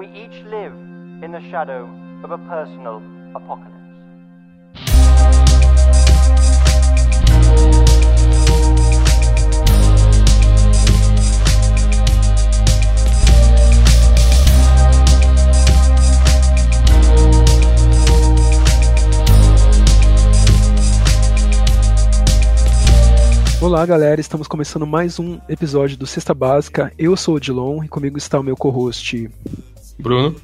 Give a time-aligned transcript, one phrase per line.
[0.00, 0.72] we each live
[1.22, 1.86] in the shadow
[2.24, 3.02] of a personal
[3.36, 3.76] apocalypse.
[23.60, 24.18] Olá, galera.
[24.18, 26.90] Estamos começando mais um episódio do Sexta Básica.
[26.98, 29.30] Eu sou o Dilon e comigo está o meu co-host
[30.00, 30.34] Bruno.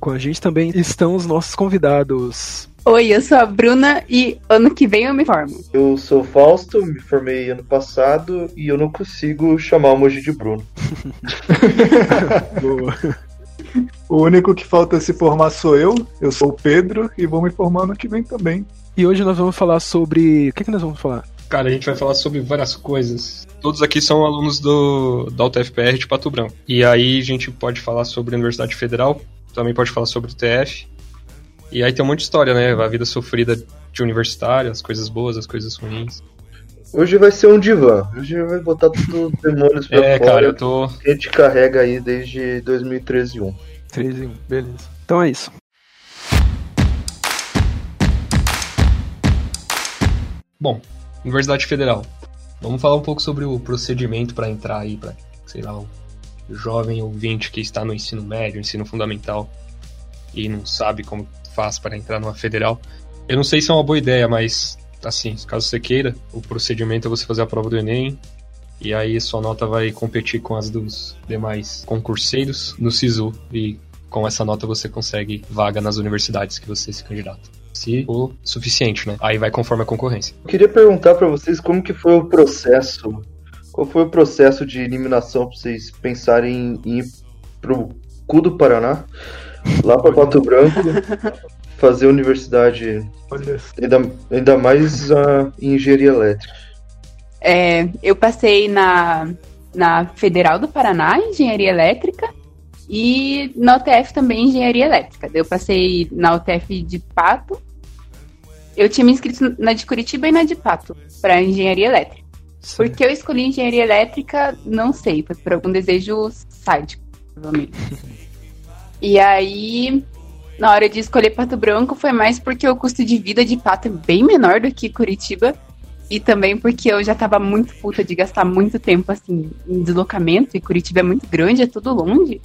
[0.00, 2.68] Com a gente também estão os nossos convidados.
[2.84, 5.56] Oi, eu sou a Bruna e ano que vem eu me formo.
[5.72, 10.20] Eu sou o Fausto, me formei ano passado e eu não consigo chamar o Moji
[10.20, 10.66] de Bruno.
[12.60, 13.16] Boa.
[14.08, 15.94] O único que falta se formar sou eu.
[16.20, 18.66] Eu sou o Pedro e vou me formar ano que vem também.
[18.96, 20.50] E hoje nós vamos falar sobre.
[20.50, 21.24] O que, que nós vamos falar?
[21.52, 23.46] Cara, a gente vai falar sobre várias coisas.
[23.60, 26.54] Todos aqui são alunos do, da UTFPR de Pato Branco.
[26.66, 29.20] E aí a gente pode falar sobre a Universidade Federal,
[29.52, 30.86] também pode falar sobre o TF.
[31.70, 32.72] E aí tem um monte de história, né?
[32.72, 33.54] A vida sofrida
[33.92, 36.22] de universitário, as coisas boas, as coisas ruins.
[36.90, 38.08] Hoje vai ser um divã.
[38.16, 40.30] Hoje vai botar tudo os demônios pra É, fora.
[40.32, 40.88] cara, eu tô.
[41.02, 43.54] Que a gente carrega aí desde 2013 1.
[43.92, 44.88] 3 em 1, beleza.
[45.04, 45.52] Então é isso.
[50.58, 50.80] Bom,
[51.24, 52.04] Universidade Federal.
[52.60, 55.88] Vamos falar um pouco sobre o procedimento para entrar aí, para, sei lá, o
[56.50, 59.50] jovem ouvinte que está no ensino médio, ensino fundamental
[60.34, 62.80] e não sabe como faz para entrar numa federal.
[63.28, 67.08] Eu não sei se é uma boa ideia, mas assim, caso você queira, o procedimento
[67.08, 68.18] é você fazer a prova do Enem
[68.80, 73.78] e aí sua nota vai competir com as dos demais concurseiros no SISU e
[74.10, 77.61] com essa nota você consegue vaga nas universidades que você se candidata.
[77.72, 79.16] Se for suficiente, né?
[79.20, 80.34] Aí vai conforme a concorrência.
[80.44, 83.22] Eu queria perguntar pra vocês como que foi o processo.
[83.72, 87.04] Qual foi o processo de eliminação pra vocês pensarem em ir
[87.60, 87.88] pro
[88.26, 89.04] cu do Paraná,
[89.84, 90.80] lá pra Pato Branco,
[91.78, 93.00] fazer universidade,
[93.80, 96.54] ainda, ainda mais a engenharia elétrica.
[97.40, 99.28] É, eu passei na,
[99.74, 102.28] na Federal do Paraná, Engenharia Elétrica,
[102.94, 105.30] e na UTF também, Engenharia Elétrica.
[105.32, 107.58] Eu passei na UTF de Pato.
[108.76, 112.22] Eu tinha me inscrito na de Curitiba e na de Pato, para Engenharia Elétrica.
[112.76, 115.24] Por que eu escolhi Engenharia Elétrica, não sei.
[115.26, 117.02] Foi por algum desejo sádico,
[117.32, 117.72] provavelmente.
[119.04, 120.04] E aí,
[120.60, 123.88] na hora de escolher Pato Branco, foi mais porque o custo de vida de Pato
[123.88, 125.56] é bem menor do que Curitiba.
[126.08, 130.56] E também porque eu já tava muito puta de gastar muito tempo, assim, em deslocamento.
[130.56, 132.40] E Curitiba é muito grande, é tudo longe.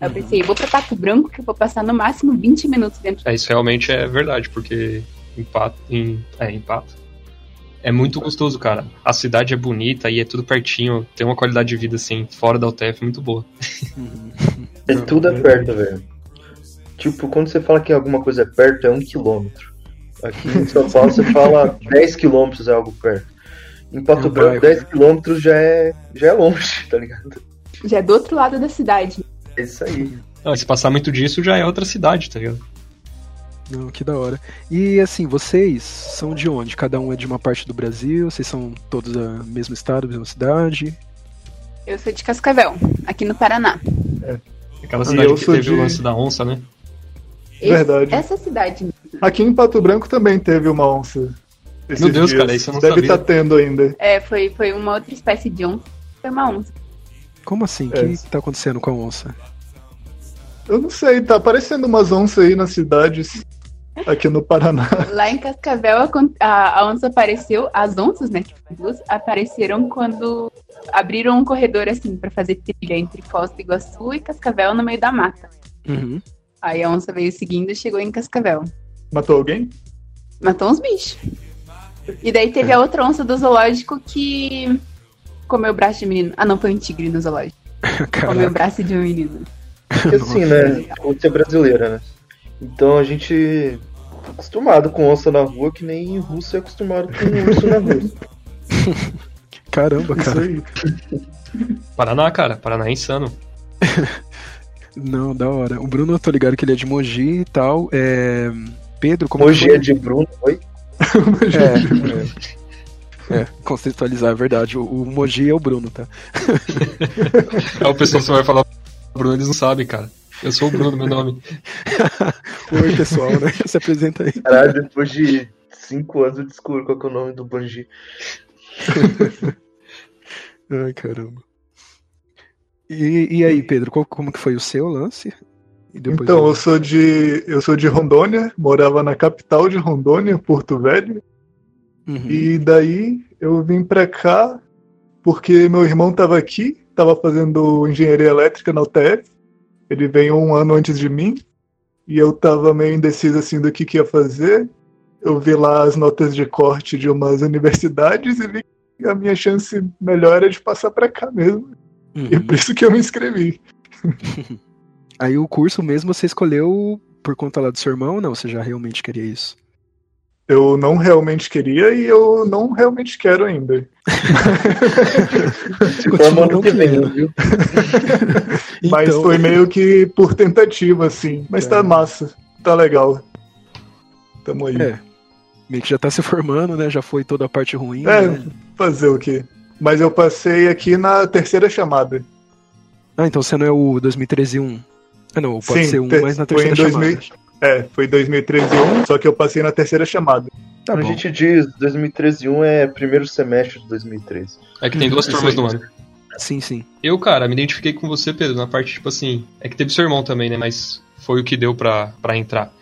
[0.00, 3.28] Eu pensei, vou pra Pato Branco, que eu vou passar no máximo 20 minutos dentro.
[3.28, 5.02] É, isso realmente é verdade, porque
[5.36, 6.94] empato, em, é, empato.
[7.82, 8.86] É muito gostoso, cara.
[9.04, 11.06] A cidade é bonita e é tudo pertinho.
[11.14, 13.44] Tem uma qualidade de vida, assim, fora da UTF muito boa.
[14.86, 16.04] É tudo é perto, velho.
[16.98, 19.72] Tipo, quando você fala que alguma coisa é perto, é um quilômetro.
[20.22, 23.26] Aqui em São Paulo você fala 10 quilômetros é algo perto.
[23.90, 24.60] Em Pato Branco, bairro.
[24.60, 27.30] 10 quilômetros já é, já é longe, tá ligado?
[27.84, 29.24] Já é do outro lado da cidade.
[29.56, 30.18] É isso aí.
[30.44, 32.60] Não, se passar muito disso, já é outra cidade, tá ligado?
[33.70, 34.38] Não, que da hora.
[34.70, 36.76] E assim, vocês são de onde?
[36.76, 38.30] Cada um é de uma parte do Brasil?
[38.30, 40.96] Vocês são todos da mesmo estado, mesma cidade?
[41.86, 42.74] Eu sou de Cascavel,
[43.06, 43.80] aqui no Paraná.
[44.82, 46.60] Aquela E cidade eu que teve de- o lance da onça, né?
[47.60, 48.14] Esse- Verdade.
[48.14, 48.88] essa cidade.
[49.20, 51.32] Aqui em Pato Branco também teve uma onça.
[51.88, 52.32] Meu Deus, dias.
[52.34, 53.12] cara, isso eu não Deve sabia.
[53.14, 53.94] estar tendo ainda.
[53.98, 55.84] É, foi, foi uma outra espécie de onça.
[56.20, 56.72] Foi uma onça.
[57.44, 57.88] Como assim?
[57.88, 58.08] O É.
[58.16, 59.34] que tá acontecendo com a onça?
[60.68, 63.44] Eu não sei, tá aparecendo umas onças aí nas cidades
[64.06, 64.88] aqui no Paraná.
[65.12, 66.10] Lá em Cascavel, a,
[66.40, 70.50] a, a onça apareceu, as onças, né, que foram duas, apareceram quando
[70.92, 74.98] abriram um corredor, assim, pra fazer trilha entre Foz do Iguaçu e Cascavel no meio
[74.98, 75.50] da mata.
[75.86, 76.20] Uhum.
[76.62, 78.64] Aí a onça veio seguindo e chegou em Cascavel.
[79.12, 79.68] Matou alguém?
[80.40, 81.18] Matou uns bichos.
[82.22, 84.80] E daí teve a outra onça do zoológico que
[85.54, 86.34] comeu o braço de menino.
[86.36, 87.56] Ah, não, foi um tigre no zoológico.
[87.86, 88.50] Comeu o Caraca.
[88.50, 89.42] braço de um menino.
[89.88, 90.84] Porque assim, né?
[91.00, 92.00] Você é brasileira, né?
[92.60, 93.78] Então a gente
[94.24, 98.00] tá acostumado com onça na rua, que nem russo é acostumado com urso na rua.
[99.70, 100.40] Caramba, Isso cara.
[100.40, 100.62] aí.
[101.96, 102.56] Paraná, cara.
[102.56, 103.30] Paraná é insano.
[104.96, 105.80] Não, da hora.
[105.80, 107.88] O Bruno, eu tô ligado que ele é de Mogi e tal.
[107.92, 108.50] É...
[109.00, 109.70] Pedro, como foi?
[109.70, 110.58] é de Bruno, oi?
[111.00, 112.63] É, é.
[113.30, 114.76] É, contextualizar, é verdade.
[114.78, 116.06] O, o Mogi é o Bruno, tá?
[117.80, 118.64] Aí o pessoal só vai falar
[119.14, 120.10] Bruno, eles não sabem, cara.
[120.42, 121.40] Eu sou o Bruno, meu nome.
[122.72, 123.50] Oi, pessoal, né?
[123.66, 124.32] Se apresenta aí.
[124.32, 127.86] Caralho, depois de cinco anos eu descubro qual que é o nome do Banji.
[130.70, 131.42] Ai, caramba.
[132.88, 135.32] E, e aí, Pedro, qual- como que foi o seu lance?
[135.94, 137.44] E Então, eu- eu sou de.
[137.46, 141.22] Eu sou de Rondônia, morava na capital de Rondônia, Porto Velho.
[142.06, 142.28] Uhum.
[142.28, 144.60] E daí eu vim pra cá
[145.22, 149.24] porque meu irmão tava aqui, tava fazendo engenharia elétrica na UTF.
[149.88, 151.34] Ele veio um ano antes de mim.
[152.06, 154.68] E eu tava meio indeciso assim do que, que ia fazer.
[155.22, 158.62] Eu vi lá as notas de corte de umas universidades e vi
[158.98, 161.70] que a minha chance melhor era de passar pra cá mesmo.
[162.14, 162.46] E é Uhum.
[162.46, 163.58] por isso que eu me inscrevi.
[165.18, 168.34] Aí o curso mesmo você escolheu por conta lá do seu irmão ou não?
[168.34, 169.56] Você já realmente queria isso?
[170.46, 173.88] Eu não realmente queria e eu não realmente quero ainda.
[176.10, 177.08] Continua não querendo.
[177.10, 177.32] viu?
[178.90, 181.46] Mas Então- foi meio que por tentativa, assim.
[181.48, 181.82] Mas tá É.
[181.82, 183.22] massa, tá legal.
[184.44, 184.76] Tamo aí.
[184.76, 184.98] É.
[185.68, 186.90] Meio que já tá se formando, né?
[186.90, 188.02] Já foi toda a parte ruim.
[188.06, 188.28] É.
[188.28, 188.42] né?
[188.76, 189.44] Fazer o quê?
[189.80, 192.22] Mas eu passei aqui na terceira chamada.
[193.16, 194.78] Ah, então você não é o 2013 1.
[195.34, 197.22] Ah, não, pode Sim, ser um, mas na foi em terceira 2000.
[197.22, 197.43] chamada.
[197.60, 200.48] É, foi 2013 um, só que eu passei na terceira chamada.
[200.84, 201.02] Tá a bom.
[201.02, 204.58] gente diz 2013 1 é primeiro semestre de 2013.
[204.82, 205.80] É que tem duas turmas no ano.
[206.36, 206.84] Sim, sim.
[207.02, 209.44] Eu, cara, me identifiquei com você, Pedro, na parte, tipo assim.
[209.60, 210.56] É que teve seu irmão também, né?
[210.56, 212.72] Mas foi o que deu pra, pra entrar.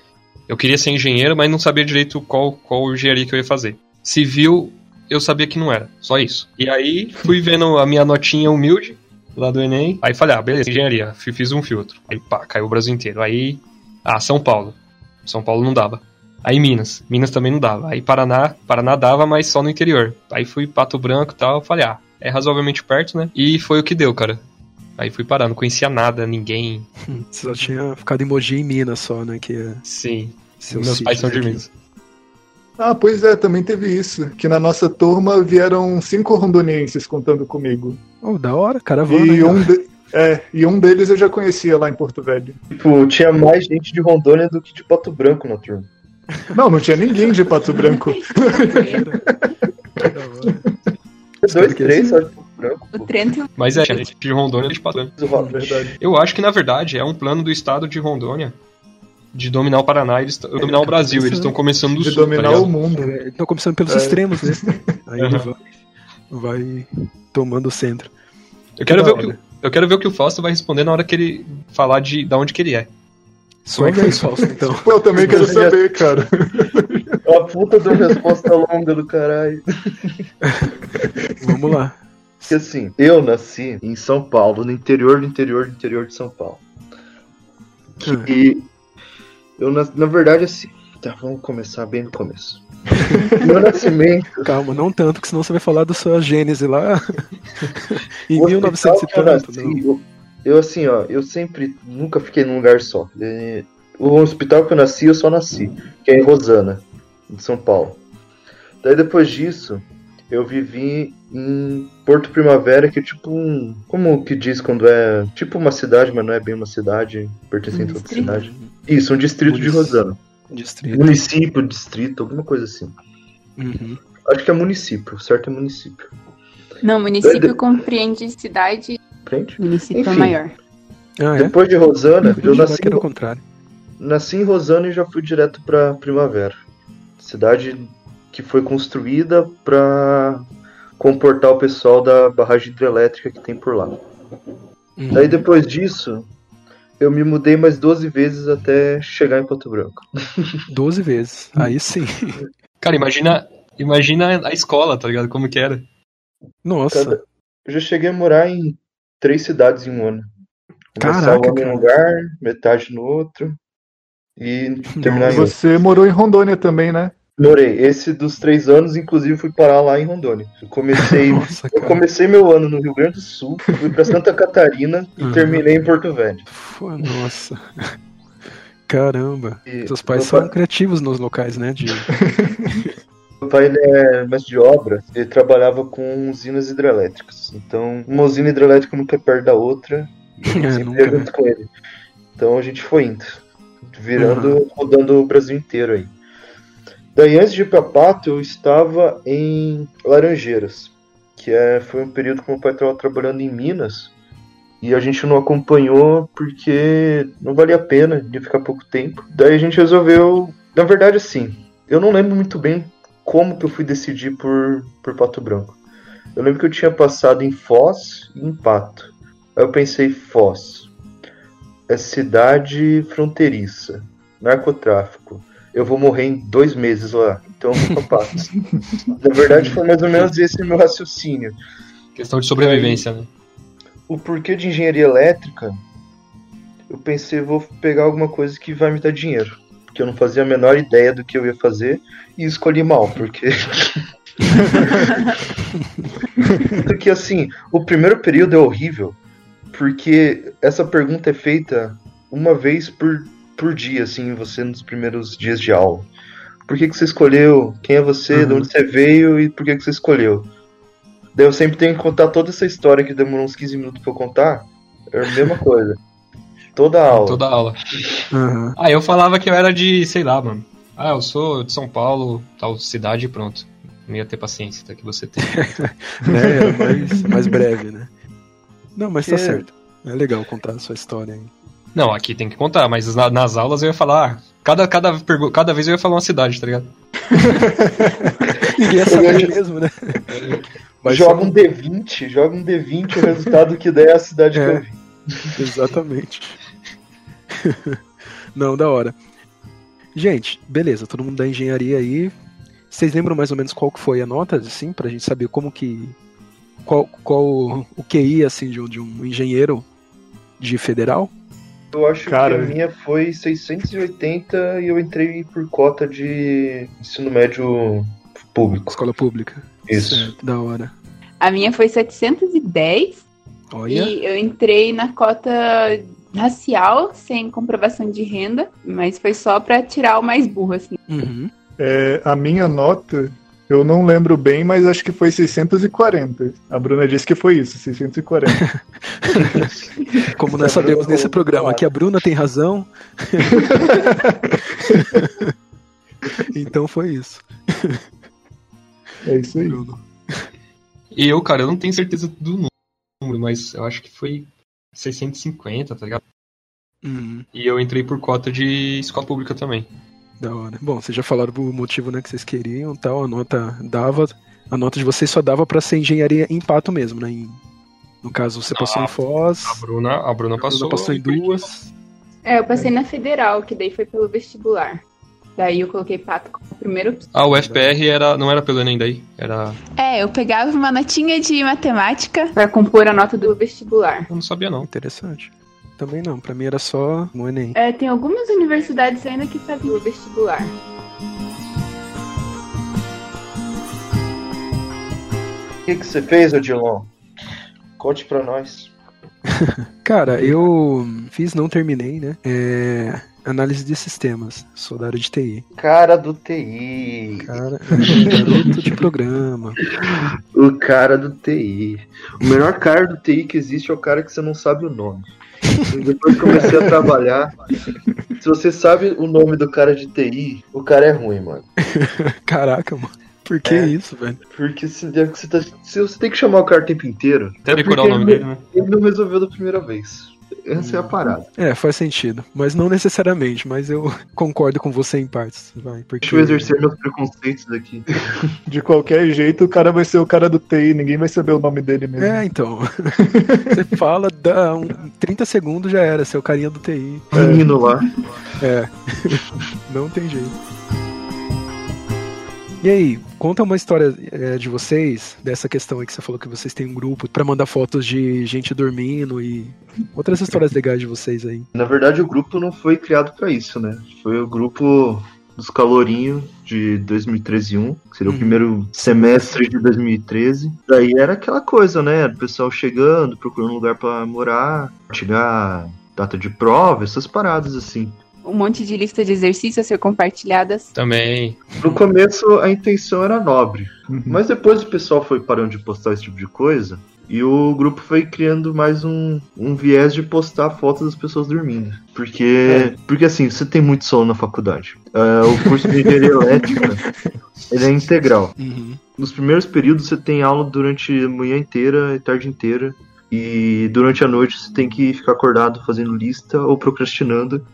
[0.48, 3.76] Eu queria ser engenheiro, mas não sabia direito qual, qual engenharia que eu ia fazer.
[4.02, 4.72] Civil,
[5.08, 5.88] eu sabia que não era.
[6.00, 6.48] Só isso.
[6.58, 8.96] E aí, fui vendo a minha notinha humilde
[9.36, 9.98] lá do Enem.
[10.02, 11.12] Aí falei, ah, beleza, engenharia.
[11.14, 12.00] Fiz um filtro.
[12.08, 13.22] Aí, pá, caiu o Brasil inteiro.
[13.22, 13.58] Aí,
[14.04, 14.75] ah, São Paulo.
[15.25, 16.00] São Paulo não dava.
[16.43, 17.02] Aí Minas.
[17.08, 17.88] Minas também não dava.
[17.90, 20.14] Aí Paraná, Paraná dava, mas só no interior.
[20.31, 21.62] Aí fui Pato Branco e tal.
[21.62, 23.31] Falei, ah, é razoavelmente perto, né?
[23.34, 24.40] E foi o que deu, cara.
[24.99, 26.87] Aí fui parar, não conhecia nada, ninguém.
[27.31, 29.38] Você só tinha ficado em Mogi e Minas só, né?
[29.38, 30.32] Que é Sim.
[30.58, 31.46] seu Meus pais são de aqui.
[31.46, 31.70] Minas.
[32.78, 34.31] Ah, pois é, também teve isso.
[34.31, 37.96] Que na nossa turma vieram cinco rondonienses contando comigo.
[38.20, 39.26] Oh, da hora, caravana.
[39.26, 42.55] E um, de- é, e um deles eu já conhecia lá em Porto Velho.
[42.69, 45.85] Tipo, tinha mais gente de Rondônia do que de Pato Branco na turma.
[46.55, 48.14] Não, não tinha ninguém de Pato Branco.
[51.53, 52.88] Dois, três assim- só de Pato Branco.
[52.93, 52.99] O.
[53.06, 55.43] Trento Mas é, gente de Rondônia e de Pato Branco.
[55.50, 55.97] Verdade.
[56.00, 58.53] Eu acho que, na verdade, é um plano do estado de Rondônia
[59.35, 61.20] de dominar o Paraná e eles dominar o Brasil.
[61.23, 62.62] Eles estão começando do De sul, tá dominar ligado?
[62.64, 63.03] o mundo.
[63.03, 63.97] É, Estão começando pelos É.
[63.97, 64.53] extremos, né?
[65.09, 65.55] Aí ele Aham.
[66.31, 66.87] vai, vai
[67.32, 68.11] tomando o centro.
[68.79, 70.93] Eu quero, ver o que, eu quero ver o que o Fausto vai responder na
[70.93, 72.87] hora que ele falar de, da onde que ele é.
[73.64, 74.75] Só a vez, Fausto, então.
[74.75, 76.29] Pô, eu também quero saber, cara.
[77.29, 79.62] A puta de uma resposta longa do caralho.
[81.44, 81.94] Vamos lá.
[82.41, 86.29] Porque assim, eu nasci em São Paulo, no interior do interior do interior de São
[86.29, 86.59] Paulo.
[88.09, 88.25] Ah.
[88.29, 88.61] E
[89.61, 90.69] eu, nas- na verdade, assim.
[91.02, 92.62] Tá, vamos começar bem no começo.
[93.44, 94.44] Meu nascimento.
[94.44, 97.02] Calma, não tanto, que senão você vai falar da sua gênese lá
[98.31, 99.50] em o 1900 e eu tanto.
[99.50, 99.78] nasci, não.
[99.78, 100.00] eu,
[100.44, 103.10] eu, assim, ó, eu sempre nunca fiquei num lugar só.
[103.99, 105.72] O hospital que eu nasci, eu só nasci,
[106.04, 106.81] que é em Rosana,
[107.28, 107.99] em São Paulo.
[108.81, 109.82] Daí depois disso,
[110.31, 113.75] eu vivi em Porto Primavera, que é tipo um.
[113.88, 115.26] Como que diz quando é.
[115.34, 118.52] Tipo uma cidade, mas não é bem uma cidade, pertencente a outra cidade.
[118.87, 120.16] Isso, um distrito de Rosana.
[120.52, 120.99] Distrito.
[120.99, 122.90] Município, distrito, alguma coisa assim.
[123.56, 123.96] Uhum.
[124.28, 126.08] Acho que é município, certo é município.
[126.82, 129.60] Não, município compreende cidade, Frente?
[129.60, 130.19] município Enfim.
[130.19, 130.50] maior.
[131.20, 131.44] Ah, é?
[131.44, 133.42] Depois de Rosana, eu Eu nasci que era o contrário.
[133.99, 136.54] Nasci em Rosana e já fui direto para Primavera.
[137.18, 137.88] Cidade
[138.32, 140.40] que foi construída para
[140.99, 143.87] comportar o pessoal da barragem hidrelétrica que tem por lá.
[143.87, 145.12] Uhum.
[145.12, 146.26] Daí depois disso,
[147.02, 150.02] eu me mudei mais 12 vezes até chegar em Pato Branco.
[150.71, 151.50] 12 vezes.
[151.56, 152.04] Aí sim.
[152.80, 153.47] Cara, imagina,
[153.78, 155.28] imagina a escola, tá ligado?
[155.28, 155.82] Como que era.
[156.64, 157.04] Nossa.
[157.04, 157.23] Cada-
[157.66, 158.76] Eu já cheguei a morar em
[159.21, 160.23] três cidades em um ano.
[161.00, 163.54] Começar Caraca, em um lugar, metade no outro.
[164.37, 165.47] E terminar em outro.
[165.47, 167.12] Você morou em Rondônia também, né?
[167.38, 167.78] Morei.
[167.80, 170.46] Esse dos três anos, inclusive, fui parar lá em Rondônia.
[170.60, 174.32] Eu comecei Nossa, Eu comecei meu ano no Rio Grande do Sul, fui pra Santa
[174.34, 175.32] Catarina e Uhum.
[175.32, 176.38] terminei em Porto Velho.
[176.78, 177.58] Pô, Nossa.
[178.86, 179.60] Caramba.
[179.64, 181.72] E Seus pais são pai- criativos nos locais, né?
[181.72, 181.86] De...
[183.40, 187.50] Meu pai ele é mestre de obra, ele trabalhava com usinas hidrelétricas.
[187.52, 190.08] Então, uma usina hidrelétrica nunca é perto da outra.
[190.54, 191.66] Eu É, sempre junto com ele.
[192.36, 193.24] Então a gente foi indo,
[193.98, 196.06] virando, rodando o Brasil inteiro aí.
[197.14, 200.90] Daí antes de ir pra Pato, eu estava em Laranjeiras,
[201.37, 204.11] que é, foi um período que meu pai estava trabalhando em Minas.
[204.81, 209.25] E a gente não acompanhou porque não valia a pena, ia ficar pouco tempo.
[209.37, 210.52] Daí a gente resolveu.
[210.75, 211.54] Na verdade, assim,
[211.87, 212.85] eu não lembro muito bem
[213.25, 215.76] como que eu fui decidir por, por Pato Branco.
[216.35, 219.12] Eu lembro que eu tinha passado em Foz e em Pato.
[219.54, 220.90] Aí eu pensei, Foz.
[221.88, 224.02] é cidade fronteiriça,
[224.40, 225.40] narcotráfico.
[225.75, 228.02] Eu vou morrer em dois meses lá, então eu.
[229.07, 231.55] Na verdade, foi mais ou menos esse meu raciocínio.
[232.14, 233.25] Questão de sobrevivência, né?
[234.07, 235.73] O porquê de engenharia elétrica,
[236.91, 239.57] eu pensei, vou pegar alguma coisa que vai me dar dinheiro.
[239.87, 242.00] Porque eu não fazia a menor ideia do que eu ia fazer
[242.37, 243.49] e escolhi mal, porque.
[246.87, 249.14] porque assim, o primeiro período é horrível,
[249.76, 251.97] porque essa pergunta é feita
[252.31, 253.25] uma vez por,
[253.56, 256.04] por dia, assim, você nos primeiros dias de aula.
[256.66, 257.75] Por que, que você escolheu?
[257.82, 258.42] Quem é você?
[258.42, 258.47] Uhum.
[258.49, 259.38] De onde você veio?
[259.40, 260.44] E por que, que você escolheu?
[261.35, 264.11] Daí eu sempre tenho que contar toda essa história que demorou uns 15 minutos pra
[264.11, 264.64] eu contar.
[265.12, 265.94] É a mesma coisa.
[266.75, 267.26] Toda a aula.
[267.26, 267.75] Toda aula.
[268.32, 268.75] Aham.
[268.78, 270.64] Ah, eu falava que eu era de, sei lá, mano.
[270.97, 273.66] Ah, eu sou de São Paulo, tal cidade e pronto.
[274.06, 275.42] Não ia ter paciência até que você tem.
[276.26, 276.56] né?
[276.56, 278.09] Era mais, mais breve, né?
[278.97, 279.38] Não, mas tá É.
[279.38, 279.73] certo.
[280.04, 281.40] É legal contar a sua história aí.
[281.94, 284.38] Não, aqui tem que contar, mas na- nas aulas eu ia falar.
[284.38, 285.12] ah, Cada, cada,
[285.52, 286.87] cada vez eu ia falar uma cidade, tá ligado?
[288.78, 289.90] Ninguém ia saber mesmo, né?
[291.02, 294.64] Mas joga um D20, joga um D20, o resultado que der é a cidade É.
[294.64, 294.92] que eu vi.
[295.62, 296.40] Exatamente.
[298.54, 299.12] Não, da hora.
[300.14, 302.30] Gente, beleza, todo mundo da engenharia aí.
[302.88, 305.72] Vocês lembram mais ou menos qual que foi a nota, assim, pra gente saber como
[305.72, 306.08] que.
[306.84, 307.44] Qual, qual
[307.96, 309.84] o QI, assim, de um, de um engenheiro
[310.61, 311.30] de federal?
[311.92, 312.56] Eu acho Cara.
[312.58, 318.04] que a minha foi 680 e eu entrei por cota de ensino médio
[318.54, 318.90] público.
[318.90, 319.62] Escola pública.
[319.88, 320.14] Isso.
[320.14, 320.92] Certo, da hora.
[321.38, 323.25] A minha foi 710
[323.72, 323.92] Olha.
[323.92, 325.50] e eu entrei na cota
[326.34, 330.96] racial, sem comprovação de renda, mas foi só pra tirar o mais burro, assim.
[331.08, 331.50] Uhum.
[331.78, 333.30] É, a minha nota,
[333.73, 336.55] eu não lembro bem, mas acho que foi 640.
[336.71, 338.83] A Bruna disse que foi isso, 640.
[340.38, 342.87] Como nós sabemos nesse programa que a Bruna tem razão.
[346.55, 347.41] então foi isso,
[349.26, 349.69] É isso aí.
[349.69, 349.99] Bruno.
[351.11, 352.67] E eu, cara, eu não tenho certeza do
[353.23, 354.47] número, mas eu acho que foi
[354.95, 356.23] 650, tá ligado?
[357.05, 357.45] Uhum.
[357.52, 359.87] E eu entrei por cota de escola pública também.
[360.42, 360.76] Da hora.
[360.82, 363.22] Bom, vocês já falaram o motivo né, que vocês queriam tal.
[363.22, 364.26] A nota dava.
[364.68, 367.30] A nota de vocês só dava pra ser engenharia em pato mesmo, né?
[367.30, 367.49] Em-
[368.25, 369.64] no caso, você passou Ah, em Foz.
[369.66, 370.88] A Bruna, a Bruna a passou.
[370.88, 371.92] Bruna passou em duas.
[372.42, 375.00] É, eu passei na federal, que daí foi pelo vestibular.
[375.56, 377.30] Daí eu coloquei pato como primeiro opção.
[377.32, 379.72] Ah, o FPR era, não era pelo Enem daí, era...
[379.96, 382.49] É, eu pegava uma notinha de matemática.
[382.54, 384.26] Pra compor a nota do vestibular.
[384.28, 384.82] Eu não sabia não.
[384.82, 385.52] Interessante.
[386.02, 387.71] Também não, pra mim era só no Enem.
[387.76, 390.61] É, tem algumas universidades ainda que fazem o vestibular.
[395.80, 397.02] O que, que você fez, Odilon?
[397.99, 398.90] Conte pra nós.
[400.02, 402.37] Cara, eu fiz, não terminei, né?
[402.44, 404.66] É, análise de sistemas.
[404.75, 405.64] Sou da área de TI.
[405.76, 407.44] Cara do TI.
[407.47, 409.73] Cara, garoto de programa.
[410.52, 412.00] O cara do TI.
[412.40, 414.90] O melhor cara do TI que existe é o cara que você não sabe o
[414.90, 415.23] nome.
[416.04, 417.54] Depois que comecei a trabalhar.
[418.40, 421.64] Se você sabe o nome do cara de TI, o cara é ruim, mano.
[422.45, 423.11] Caraca, mano.
[423.45, 423.87] Por que É.
[423.87, 424.38] isso, velho?
[424.57, 427.73] Porque se, você tá- se você tem que chamar o cara o tempo inteiro, Até
[427.73, 428.57] é decorar o nome ele, dele, né?
[428.75, 430.31] ele não resolveu da primeira vez.
[430.64, 431.47] Essa é a parada.
[431.57, 432.45] É, faz sentido.
[432.54, 435.73] Mas não necessariamente, mas eu concordo com você em partes.
[435.76, 436.21] Vai, porque...
[436.21, 438.02] Deixa eu exercer meus preconceitos aqui.
[438.66, 441.59] De qualquer jeito, o cara vai ser o cara do TI, ninguém vai saber o
[441.59, 442.26] nome dele mesmo.
[442.26, 442.78] É, então.
[443.69, 444.87] Você fala, dá um,
[445.21, 447.21] 30 segundos já era, seu carinha do TI.
[447.33, 448.00] Menino lá.
[448.62, 448.88] É.
[449.92, 450.50] Não tem jeito.
[452.83, 456.49] E aí, conta uma história é, de vocês, dessa questão aí que você falou que
[456.49, 459.66] vocês têm um grupo pra mandar fotos de gente dormindo e
[460.14, 461.64] outras histórias legais de vocês aí.
[461.75, 463.99] Na verdade, o grupo não foi criado pra isso, né?
[464.22, 465.20] Foi o grupo
[465.56, 468.37] dos Calorinhos de 2013-1, que seria Uhum.
[468.37, 470.70] o primeiro semestre de 2013.
[470.87, 472.26] Daí era aquela coisa, né?
[472.26, 478.12] O pessoal chegando, procurando um lugar pra morar, tirar data de prova, essas paradas assim.
[478.44, 480.88] Um monte de lista de exercícios a ser compartilhadas.
[480.92, 481.56] Também.
[481.82, 484.22] No começo a intenção era nobre, Uhum.
[484.26, 486.99] mas depois o pessoal foi parando de postar esse tipo de coisa.
[487.28, 491.90] E o grupo foi criando mais um, um viés de postar fotos das pessoas dormindo.
[492.14, 494.96] Porque, porque assim, você tem muito sono na faculdade.
[495.14, 496.90] Ah, o curso de engenharia elétrica
[497.70, 498.52] ele é integral.
[498.58, 498.94] Uhum.
[499.16, 502.94] Nos primeiros períodos você tem aula durante a manhã inteira e tarde inteira.
[503.32, 507.66] E durante a noite você tem que ficar acordado fazendo lista ou procrastinando.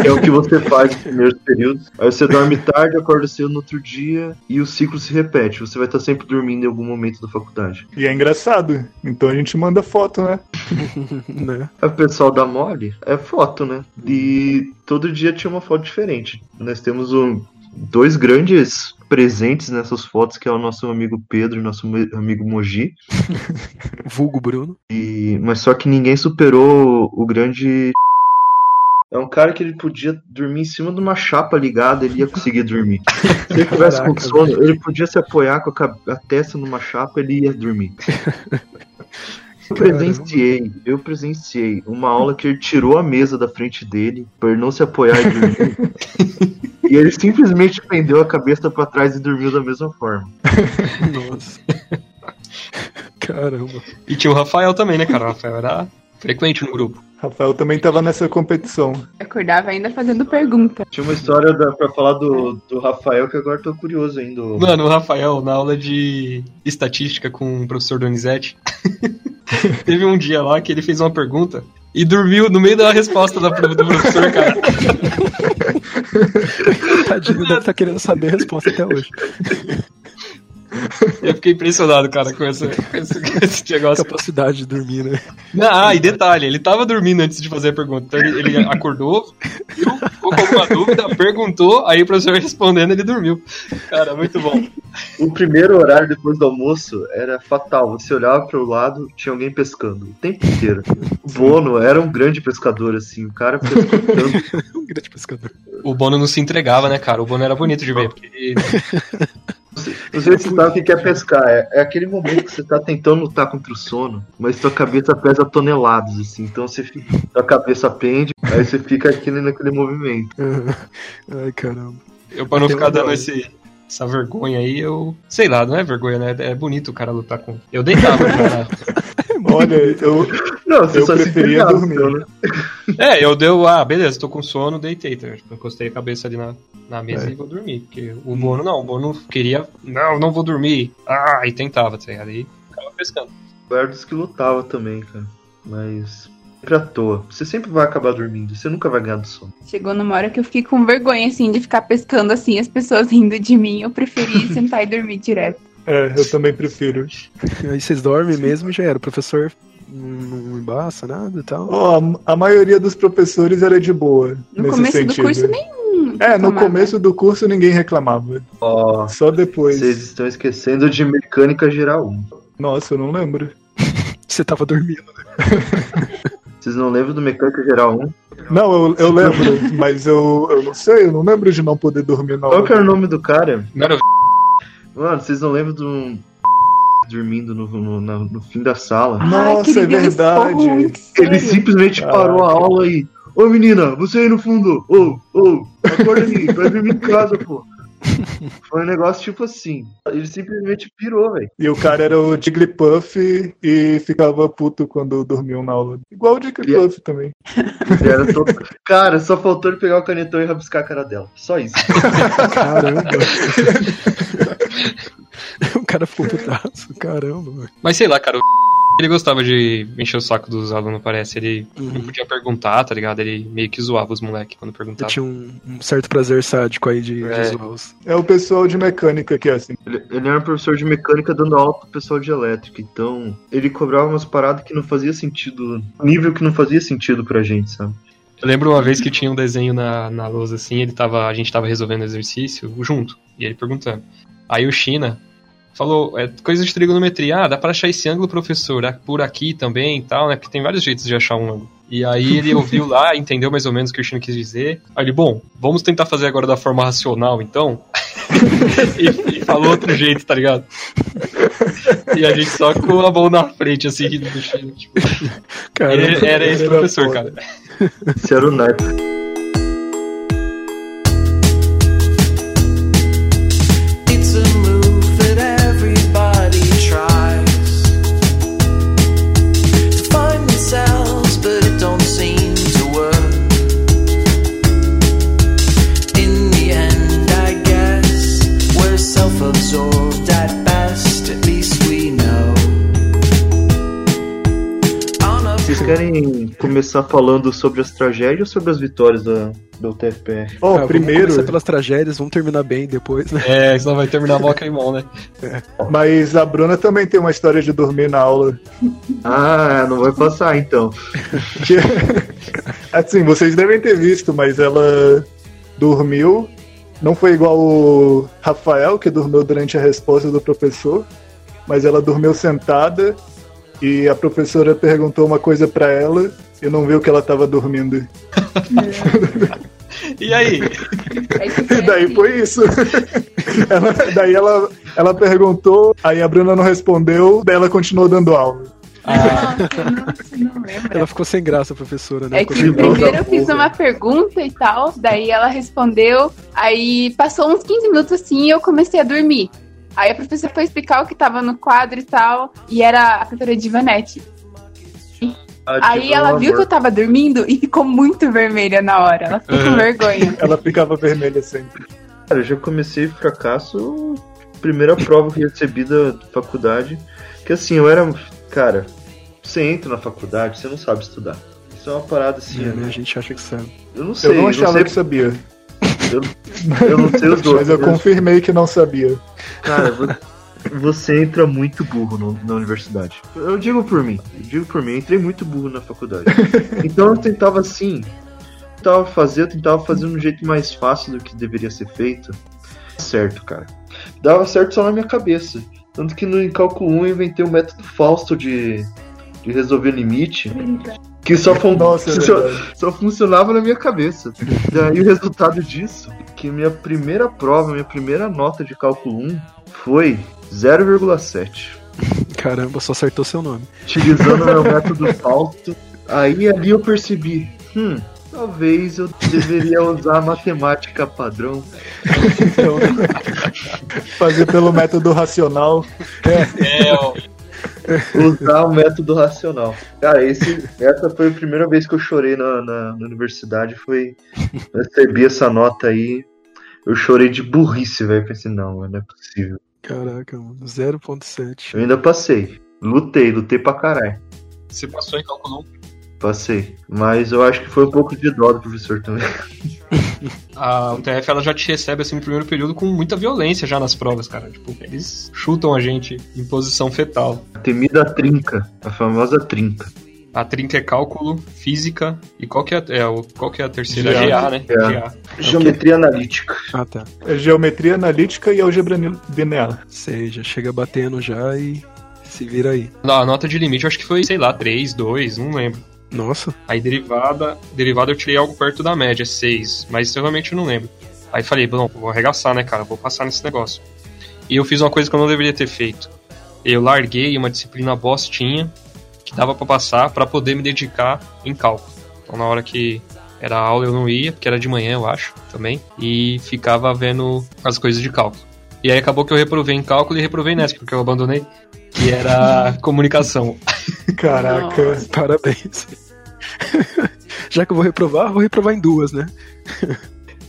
[0.00, 1.92] que é o que você faz nos primeiros períodos.
[1.98, 5.60] Aí você dorme tarde, acorda cedo no outro dia e o ciclo se repete.
[5.60, 7.86] Você vai estar sempre dormindo em algum momento da faculdade.
[7.94, 8.86] E é engraçado.
[9.04, 10.40] Então a gente manda foto, né?
[11.28, 11.68] né?
[11.82, 13.84] Aí o pessoal da Mole é foto, né?
[14.06, 16.42] E todo dia tinha uma foto diferente.
[16.58, 17.42] Nós temos um,
[17.74, 22.94] dois grandes presentes nessas fotos, que é o nosso amigo Pedro e nosso amigo Moji.
[24.06, 24.78] Vulgo Bruno.
[24.88, 27.90] E, mas só que ninguém superou o grande.
[29.12, 32.28] É um cara que ele podia dormir em cima de uma chapa ligada, ele ia
[32.28, 33.00] conseguir dormir.
[33.50, 37.18] Se ele tivesse com sono, ele podia se apoiar com a, a testa numa chapa,
[37.18, 37.92] ele ia dormir.
[39.70, 44.50] Eu presenciei, eu presenciei uma aula que ele tirou a mesa da frente dele para
[44.50, 45.92] ele não se apoiar e dormir.
[46.90, 50.28] e ele simplesmente prendeu a cabeça pra trás e dormiu da mesma forma.
[51.30, 51.60] Nossa.
[53.20, 53.80] Caramba.
[54.08, 55.24] E tinha o Rafael também, né, cara?
[55.24, 55.86] O Rafael era
[56.18, 57.00] frequente no grupo.
[57.20, 58.94] Rafael também tava nessa competição.
[59.18, 60.86] Acordava ainda fazendo pergunta.
[60.90, 64.40] Tinha uma história da, pra falar do, do Rafael que agora tô curioso ainda.
[64.40, 68.56] Mano, o Rafael, na aula de estatística com o professor Donizete,
[69.84, 71.62] teve um dia lá que ele fez uma pergunta
[71.94, 74.56] e dormiu no meio da resposta da, do professor, cara.
[77.06, 79.10] Tadinho, deve estar querendo saber a resposta até hoje.
[81.22, 84.04] Eu fiquei impressionado, cara, com, essa, com esse, com esse negócio.
[84.04, 85.20] Capacidade de dormir, né?
[85.60, 88.06] Ah, e detalhe, ele tava dormindo antes de fazer a pergunta.
[88.06, 89.34] Então ele, ele acordou,
[89.76, 93.42] viu, ficou com alguma dúvida, perguntou, aí o professor respondendo, ele dormiu.
[93.88, 94.64] Cara, muito bom.
[95.18, 97.92] O primeiro horário depois do almoço era fatal.
[97.98, 100.82] Você olhava pro lado, tinha alguém pescando o tempo inteiro.
[101.22, 103.26] O Bono era um grande pescador, assim.
[103.26, 104.70] O cara pescou tanto.
[104.80, 105.50] Um grande pescador.
[105.84, 107.22] O Bono não se entregava, né, cara?
[107.22, 108.54] O Bono era bonito de ver, porque ele-
[110.12, 111.42] você sabe o que é pescar.
[111.46, 115.14] É, é aquele momento que você tá tentando lutar contra o sono, mas sua cabeça
[115.14, 116.44] pesa toneladas, assim.
[116.44, 120.34] Então você fica, sua cabeça pende, aí você fica aqui naquele movimento.
[121.30, 121.94] Ai, caramba.
[122.30, 123.50] eu pra não Tem ficar dando esse,
[123.88, 125.16] essa vergonha aí, eu.
[125.28, 126.36] Sei lá, não é vergonha, né?
[126.38, 127.58] É bonito o cara lutar com.
[127.72, 128.68] Eu deitava, cara.
[129.52, 130.26] Olha, eu,
[130.66, 131.94] Não, você Eu só se preferia dormir.
[131.94, 132.24] então, né?
[132.98, 135.30] É, eu deu, ah, beleza, tô com sono, deitei, tá?
[135.36, 136.54] Tipo, encostei a cabeça ali na,
[136.88, 137.32] na mesa É.
[137.32, 137.80] e vou dormir.
[137.80, 140.92] Porque o Bono não, o Bono queria, não, não vou dormir.
[141.06, 142.28] Ah, e tentava, tá ligado?
[142.28, 143.28] Aí ficava pescando.
[143.68, 145.24] Eu era dos que lutava também, cara.
[145.64, 146.28] Mas
[146.60, 147.24] sempre à toa.
[147.30, 148.54] Você sempre vai acabar dormindo.
[148.54, 149.52] Você nunca vai ganhar do sono.
[149.66, 153.10] Chegou numa hora que eu fiquei com vergonha, assim, de ficar pescando assim, as pessoas
[153.10, 153.82] rindo de mim.
[153.82, 155.60] Eu preferi sentar e dormir direto.
[155.90, 157.04] É, eu também prefiro.
[157.68, 158.96] Aí vocês dormem mesmo e já era.
[158.96, 159.52] O professor
[159.88, 161.68] não embaça nada e tal.
[161.68, 164.38] Ó, a, a maioria dos professores era de boa.
[164.56, 165.16] No nesse começo sentido.
[165.16, 166.16] do curso nenhum.
[166.20, 168.40] É, no começo do curso ninguém reclamava.
[168.60, 169.80] Ó, Só depois.
[169.80, 172.24] vocês estão esquecendo de mecânica geral 1.
[172.56, 173.50] Nossa, eu não lembro.
[174.28, 175.02] Você tava dormindo.
[176.60, 178.12] Vocês não lembram do mecânica geral 1?
[178.48, 182.02] Não, eu, eu lembro, mas eu, eu não sei, eu não lembro de não poder
[182.02, 183.66] dormir na Qual que era o nome do cara?
[183.74, 183.98] Não era
[185.00, 186.18] Mano, vocês não lembram do
[187.08, 189.18] dormindo no, no, na- no fim da sala?
[189.20, 190.92] Ai, Nossa, ele é um verdade.
[191.18, 193.06] Ele simplesmente parou a aula e.
[193.34, 194.84] Ô menina, você aí no fundo!
[194.88, 197.64] Ô, ô, acorda aí, vai dormir em casa, pô.
[198.70, 199.86] Foi um negócio tipo assim.
[200.08, 201.50] Ele simplesmente pirou, velho.
[201.58, 205.98] E o cara era o Jigglypuff e ficava puto quando dormiam na aula.
[206.10, 207.30] Igual o Jigglypuff também.
[208.00, 211.28] Ele era todo- Cara, só faltou ele pegar o canetão e rabiscar a cara dela.
[211.36, 211.74] Só isso.
[212.54, 213.02] Caramba.
[215.76, 216.92] o cara ficou putaço.
[216.98, 217.68] Caramba, velho.
[217.82, 218.40] Mas sei lá, cara, o
[219.00, 221.38] ele gostava de encher o saco dos alunos, parece.
[221.38, 221.90] Ele Uhum.
[221.92, 223.20] não podia perguntar, tá ligado?
[223.20, 225.10] Ele meio que zoava os moleques quando Eu perguntava.
[225.10, 227.40] tinha um, um certo prazer sádico aí de, É.
[227.42, 227.94] de zoá-los.
[228.04, 229.74] É o pessoal de mecânica que é assim.
[229.86, 232.82] Ele, ele era um professor de mecânica dando aula pro pessoal de elétrica.
[232.82, 235.82] Então, ele cobrava umas paradas que não fazia sentido.
[236.02, 237.94] Nível que não fazia sentido pra gente, sabe?
[238.42, 241.32] Eu lembro uma vez que tinha um desenho na, na lousa assim, ele tava, a
[241.34, 244.02] gente tava resolvendo o exercício junto, e ele perguntando.
[244.50, 245.16] Aí o China
[245.74, 249.98] falou, é coisa de trigonometria, ah, dá pra achar esse ângulo, professor, por aqui também
[249.98, 250.34] e tal, né?
[250.34, 251.70] Porque tem vários jeitos de achar um ângulo.
[251.88, 254.82] E aí ele ouviu lá, entendeu mais ou menos o que o China quis dizer.
[254.96, 257.80] Aí ele, bom, vamos tentar fazer agora da forma racional, então.
[258.98, 260.64] e, e falou outro jeito, tá ligado?
[262.16, 264.72] E a gente só com a mão na frente, assim, rindo do China.
[264.72, 264.94] Tipo,
[265.74, 266.02] Caramba.
[266.02, 267.32] ele era esse professor, cara.
[268.16, 269.09] Esse era o naipe.
[296.70, 300.56] Começar falando sobre as tragédias ou sobre as vitórias da, da UTFPR?
[300.62, 303.42] Ó, Ah, vamos primeiro, começar pelas tragédias, vamos terminar bem depois, né?
[303.46, 305.04] É, senão vai terminar mó queimão, né?
[305.90, 308.58] mas a Bruna também tem uma história de dormir na aula.
[309.24, 310.90] Ah, não vai passar então.
[312.92, 315.24] Assim, vocês devem ter visto, mas ela
[315.76, 316.48] dormiu.
[317.02, 321.04] Não foi igual o Rafael, que dormiu durante a resposta do professor,
[321.66, 323.16] mas ela dormiu sentada
[323.82, 326.30] e a professora perguntou uma coisa pra ela
[326.62, 328.06] e não viu que ela tava dormindo.
[330.20, 330.60] E aí?
[330.60, 332.62] Tu E daí foi isso.
[333.68, 338.62] Ela- daí ela, ela perguntou, aí a Bruna não respondeu, daí ela continuou dando aula.
[339.02, 340.62] Ah, Nossa, não.
[340.90, 342.42] Ela ficou sem graça, a professora, né?
[342.42, 343.24] É que primeiro eu porra.
[343.24, 348.50] fiz uma pergunta e tal, daí ela respondeu, aí passou uns 15 minutos assim e
[348.50, 349.50] eu comecei a dormir.
[349.96, 353.26] Aí a professora foi explicar o que tava no quadro e tal, e era a
[353.26, 354.22] cantora de Ivanete.
[355.66, 359.26] Aí ela viu que eu tava dormindo e ficou muito vermelha na hora.
[359.26, 359.76] Ela ficou com Uhum.
[359.76, 360.34] vergonha.
[360.40, 361.86] Ela ficava vermelha sempre.
[362.26, 364.14] Cara, eu já comecei fracasso.
[364.60, 366.98] Primeira prova que recebi da faculdade.
[367.46, 368.12] Que assim, eu era.
[368.50, 368.86] Cara,
[369.42, 371.36] você entra na faculdade, você não sabe estudar.
[371.76, 372.62] Isso é uma parada assim.
[372.64, 372.86] É, né?
[372.86, 373.72] A gente acha que sabe.
[373.94, 375.32] Eu não sei, Eu não achava sei, que sabia,
[376.12, 377.56] eu não sei os dois.
[377.60, 379.16] mas eu confirmei que não sabia.
[379.62, 380.06] Cara, vo-
[380.80, 383.20] você entra muito burro no- na universidade.
[383.34, 386.24] Eu digo por mim, eu digo por mim, eu entrei muito burro na faculdade.
[386.84, 388.02] Então eu tentava assim,
[388.76, 392.30] tentava fazer, eu tentava fazer de um jeito mais fácil do que deveria ser feito.
[392.98, 393.66] Certo, cara.
[394.22, 395.62] Dava certo só na minha cabeça.
[395.94, 398.84] Tanto que no cálculo 1 eu inventei o método Fausto de,
[399.42, 400.50] de resolver limite.
[401.22, 402.34] Que só, fun Nossa, é que só,
[402.74, 404.32] só funcionava na minha cabeça.
[404.72, 409.40] Daí o resultado disso, que minha primeira prova, minha primeira nota de cálculo 1
[409.84, 410.18] foi
[410.52, 411.80] 0,7.
[412.36, 413.62] Caramba, só acertou seu nome.
[413.82, 415.76] Utilizando o meu método Fausto.
[416.08, 417.96] Aí ali eu percebi, hum,
[418.32, 421.62] talvez eu deveria usar a matemática padrão.
[422.40, 422.78] Então?
[424.18, 425.84] Fazer pelo método racional.
[426.24, 427.14] é, ó,
[428.14, 429.74] Usar o método racional.
[430.00, 433.74] Cara, esse, essa foi a primeira vez que eu chorei na, na, na universidade.
[433.74, 434.16] Foi.
[434.72, 436.24] Eu recebi essa nota aí.
[436.86, 438.26] Eu chorei de burrice, velho.
[438.26, 439.60] Pensei, não, mano, não é possível.
[439.82, 440.56] Caraca, mano.
[440.64, 441.74] 0.7.
[441.74, 442.60] Eu ainda passei.
[442.82, 444.20] Lutei, lutei pra caralho.
[444.68, 445.79] você passou em cálculo 1.
[446.20, 446.76] Passei.
[446.86, 449.26] Mas eu acho que foi um pouco de dó do professor também.
[450.54, 453.94] A UTF ela já te recebe assim no primeiro período com muita violência já nas
[453.94, 454.50] provas, cara.
[454.50, 457.42] Tipo, eles chutam a gente em posição fetal.
[457.54, 458.70] A temida trinca.
[458.84, 459.90] A famosa trinca.
[460.32, 463.68] A trinca é cálculo, física e qual que é, é o, qual que é a
[463.68, 464.12] terceira?
[464.12, 464.26] GA.
[464.26, 464.64] GA, né?
[464.68, 464.90] GA.
[464.90, 465.14] GA.
[465.38, 466.54] Geometria analítica.
[466.72, 467.04] Ah, tá.
[467.26, 468.96] É geometria analítica e álgebra
[469.34, 469.84] linear.
[469.88, 471.82] Sei, já chega batendo já e
[472.22, 472.90] se vira aí.
[473.02, 475.80] Não, a nota de limite eu acho que foi, sei lá, 3, 2, não lembro.
[476.10, 480.64] Nossa, Aí derivada, derivada eu tirei algo perto da média, 6, mas eu realmente não
[480.64, 480.88] lembro.
[481.32, 482.82] Aí falei, bom, vou arregaçar, né, cara?
[482.82, 483.80] Vou passar nesse negócio.
[484.48, 486.10] E eu fiz uma coisa que eu não deveria ter feito.
[486.64, 488.72] Eu larguei uma disciplina bostinha
[489.24, 491.92] que dava pra passar pra poder me dedicar em cálculo.
[492.24, 493.00] Então na hora que
[493.40, 497.44] era aula eu não ia, porque era de manhã, eu acho, também, e ficava vendo
[497.64, 498.42] as coisas de cálculo.
[498.82, 501.44] E aí acabou que eu reprovei em cálculo e reprovei nessa, porque eu abandonei,
[501.92, 503.56] que era comunicação.
[504.16, 504.98] Caraca.
[505.12, 505.86] parabéns.
[507.50, 509.26] já que eu vou reprovar, vou reprovar em duas, né?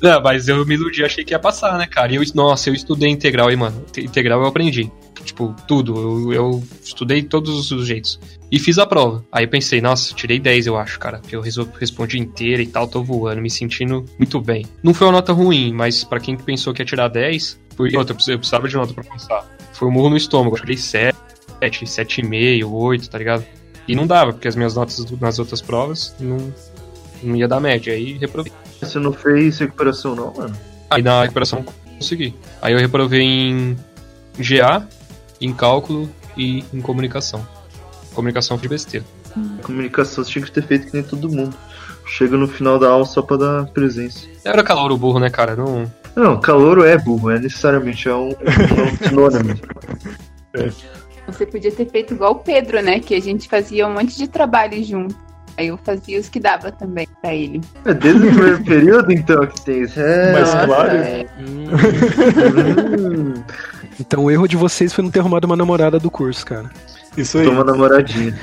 [0.01, 2.11] Não, mas eu me iludi, achei que ia passar, né, cara?
[2.11, 3.85] E eu, nossa, eu estudei integral aí, mano.
[3.91, 4.91] Te- Integral eu aprendi.
[5.23, 5.95] Tipo, tudo.
[5.95, 8.19] Eu, eu estudei todos os jeitos.
[8.51, 9.23] E fiz a prova.
[9.31, 11.19] Aí eu pensei, nossa, tirei 10, eu acho, cara.
[11.19, 14.65] Porque eu respondi inteira e tal, tô voando, me sentindo muito bem.
[14.81, 18.15] Não foi uma nota ruim, mas pra quem pensou que ia tirar 10, porque outra,
[18.27, 19.45] eu precisava de nota pra passar.
[19.73, 20.55] Foi um murro no estômago.
[20.57, 21.15] Eu tirei 7,
[21.69, 23.45] 7,5, 8, tá ligado?
[23.87, 26.53] E não dava, porque as minhas notas nas outras provas não,
[27.21, 27.93] não ia dar média.
[27.93, 28.51] Aí reprovei.
[28.79, 30.55] Você não fez recuperação, não, mano?
[30.89, 32.35] Aí na recuperação eu consegui.
[32.61, 33.77] Aí eu reprovei em
[34.37, 34.87] GA,
[35.39, 37.45] em cálculo e em comunicação.
[38.13, 39.05] Comunicação foi de besteira.
[39.63, 41.55] Comunicação você tinha que ter feito que nem todo mundo.
[42.05, 44.27] Chega no final da aula só pra dar presença.
[44.43, 45.55] Era calor o burro, né, cara?
[45.55, 45.89] Não.
[46.15, 49.59] Não, calouro é burro, é necessariamente é um, é um sinônimo.
[51.27, 52.99] Você podia ter feito igual o Pedro, né?
[52.99, 55.15] Que a gente fazia um monte de trabalho junto.
[55.57, 57.61] Aí eu fazia os que dava também pra ele.
[57.85, 59.99] É desde o primeiro período, então, que tem isso.
[59.99, 60.97] É, Mas nossa, claro.
[60.97, 61.25] é.
[61.39, 63.33] hum,
[63.99, 66.69] Então o erro de vocês foi não ter arrumado uma namorada do curso, cara.
[67.17, 67.45] Isso aí.
[67.45, 68.39] toma namoradinha.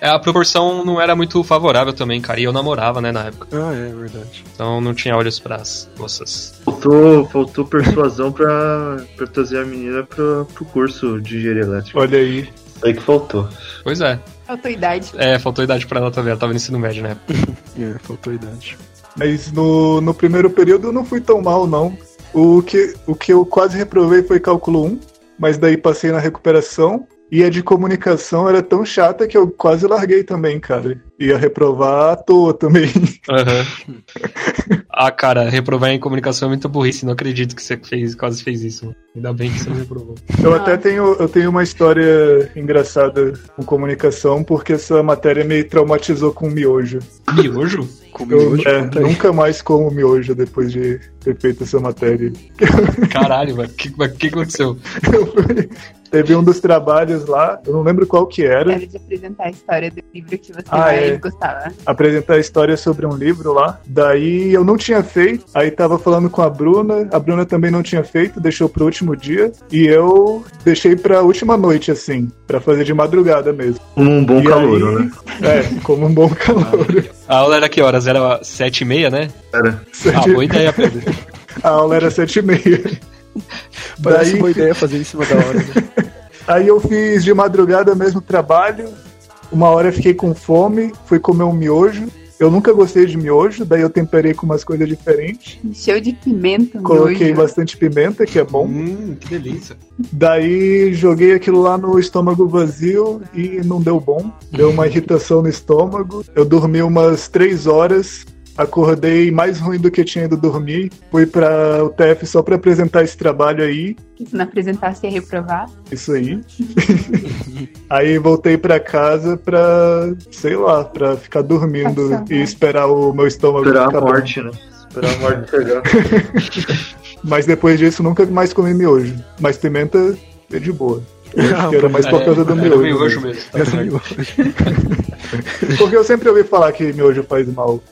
[0.00, 2.40] É, a proporção não era muito favorável também, cara.
[2.40, 3.46] E eu namorava, né, na época.
[3.52, 4.44] Ah, é verdade.
[4.52, 6.54] Então não tinha olhos pras moças.
[6.64, 11.98] Faltou, faltou persuasão pra, pra trazer a menina pra, pro curso de engenharia elétrica.
[12.00, 12.40] Olha aí.
[12.40, 13.48] Isso aí que faltou.
[13.84, 14.18] Pois é.
[14.44, 15.12] Faltou idade.
[15.16, 17.16] É, faltou idade pra ela também, ela tava no ensino médio, né?
[17.78, 18.76] É, faltou idade.
[19.16, 21.96] Mas no, no primeiro período eu não fui tão mal, não.
[22.34, 25.00] O que, o que eu quase reprovei foi cálculo 1,
[25.38, 27.06] mas daí passei na recuperação.
[27.32, 31.00] E a de comunicação era tão chata que eu quase larguei também, cara.
[31.18, 32.92] Ia reprovar à toa também.
[33.26, 33.66] Aham.
[34.90, 38.62] ah, cara, reprovar em comunicação é muito burrice, não acredito que você fez, quase fez
[38.62, 38.94] isso.
[39.16, 40.14] Ainda bem que você não reprovou.
[40.44, 46.34] Eu até tenho, eu tenho uma história engraçada com comunicação, porque essa matéria me traumatizou
[46.34, 46.98] com miojo.
[47.32, 47.88] Miojo?
[48.12, 52.32] Comigo Eu hoje, é, nunca mais como miojo depois de ter feito essa matéria.
[53.10, 53.70] Caralho, mano.
[53.70, 54.76] O que, que aconteceu?
[55.12, 55.68] Eu fui-
[56.10, 59.50] Teve um dos trabalhos lá, eu não lembro qual que era, Era de apresentar a
[59.50, 61.16] história do livro que você Ah, mais é.
[61.16, 61.72] gostava.
[61.86, 63.80] apresentar a história sobre um livro lá.
[63.86, 67.82] Daí eu não tinha feito, aí tava falando com a Bruna, a Bruna também não
[67.82, 72.84] tinha feito, deixou pro último dia, e eu deixei pra última noite, assim, pra fazer
[72.84, 73.80] de madrugada mesmo.
[73.94, 75.10] Como um bom E calouro, aí- né?
[75.48, 76.88] É, como um bom calor.
[77.32, 78.06] A aula era que horas?
[78.06, 79.30] Era sete e meia, né?
[79.54, 79.80] Era.
[80.14, 81.00] Ah, boa ideia, Pedro.
[81.62, 83.00] A aula era sete e meia.
[84.02, 85.54] Parece Daí- boa ideia fazer em cima da hora.
[85.54, 86.10] Né?
[86.46, 88.92] Aí eu fiz de madrugada mesmo trabalho.
[89.50, 92.06] Uma hora eu fiquei com fome, fui comer um miojo.
[92.42, 95.60] Eu nunca gostei de miojo, daí eu temperei com umas coisas diferentes.
[95.64, 97.40] Encheu de pimenta, Coloquei miojo.
[97.40, 98.66] bastante pimenta, que é bom.
[98.66, 99.76] Hum, que delícia.
[100.10, 104.28] Daí joguei aquilo lá no estômago vazio e não deu bom.
[104.50, 106.24] Deu uma irritação no estômago.
[106.34, 108.26] Eu dormi umas três horas.
[108.62, 110.90] Acordei mais ruim do que tinha ido dormir.
[111.10, 113.96] Fui pra UTF só pra apresentar esse trabalho aí.
[114.14, 115.68] Que se não apresentasse ia reprovar.
[115.90, 116.40] Isso aí.
[117.90, 122.24] aí voltei pra casa pra, sei lá, pra ficar dormindo e mal.
[122.30, 124.50] esperar o meu estômago Esperar a morte, né?
[124.88, 125.82] Esperar a morte pegar.
[127.24, 129.14] Mas depois disso nunca mais comi miojo.
[129.40, 130.16] Mas pimenta
[130.52, 131.02] é de boa.
[131.34, 132.82] Eu que era mais por É, causa do era miojo.
[132.82, 133.26] miojo mesmo.
[133.28, 133.50] mesmo.
[133.52, 134.16] Tá Era miojo.
[135.78, 137.82] Porque eu sempre ouvi falar que miojo faz mal.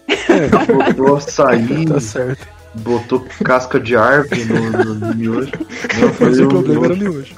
[0.95, 2.47] Botou açaí, Tá certo.
[2.75, 5.53] botou casca de árvore no, no, no miojo.
[6.01, 7.35] Não, Mas foi o problema era miojo.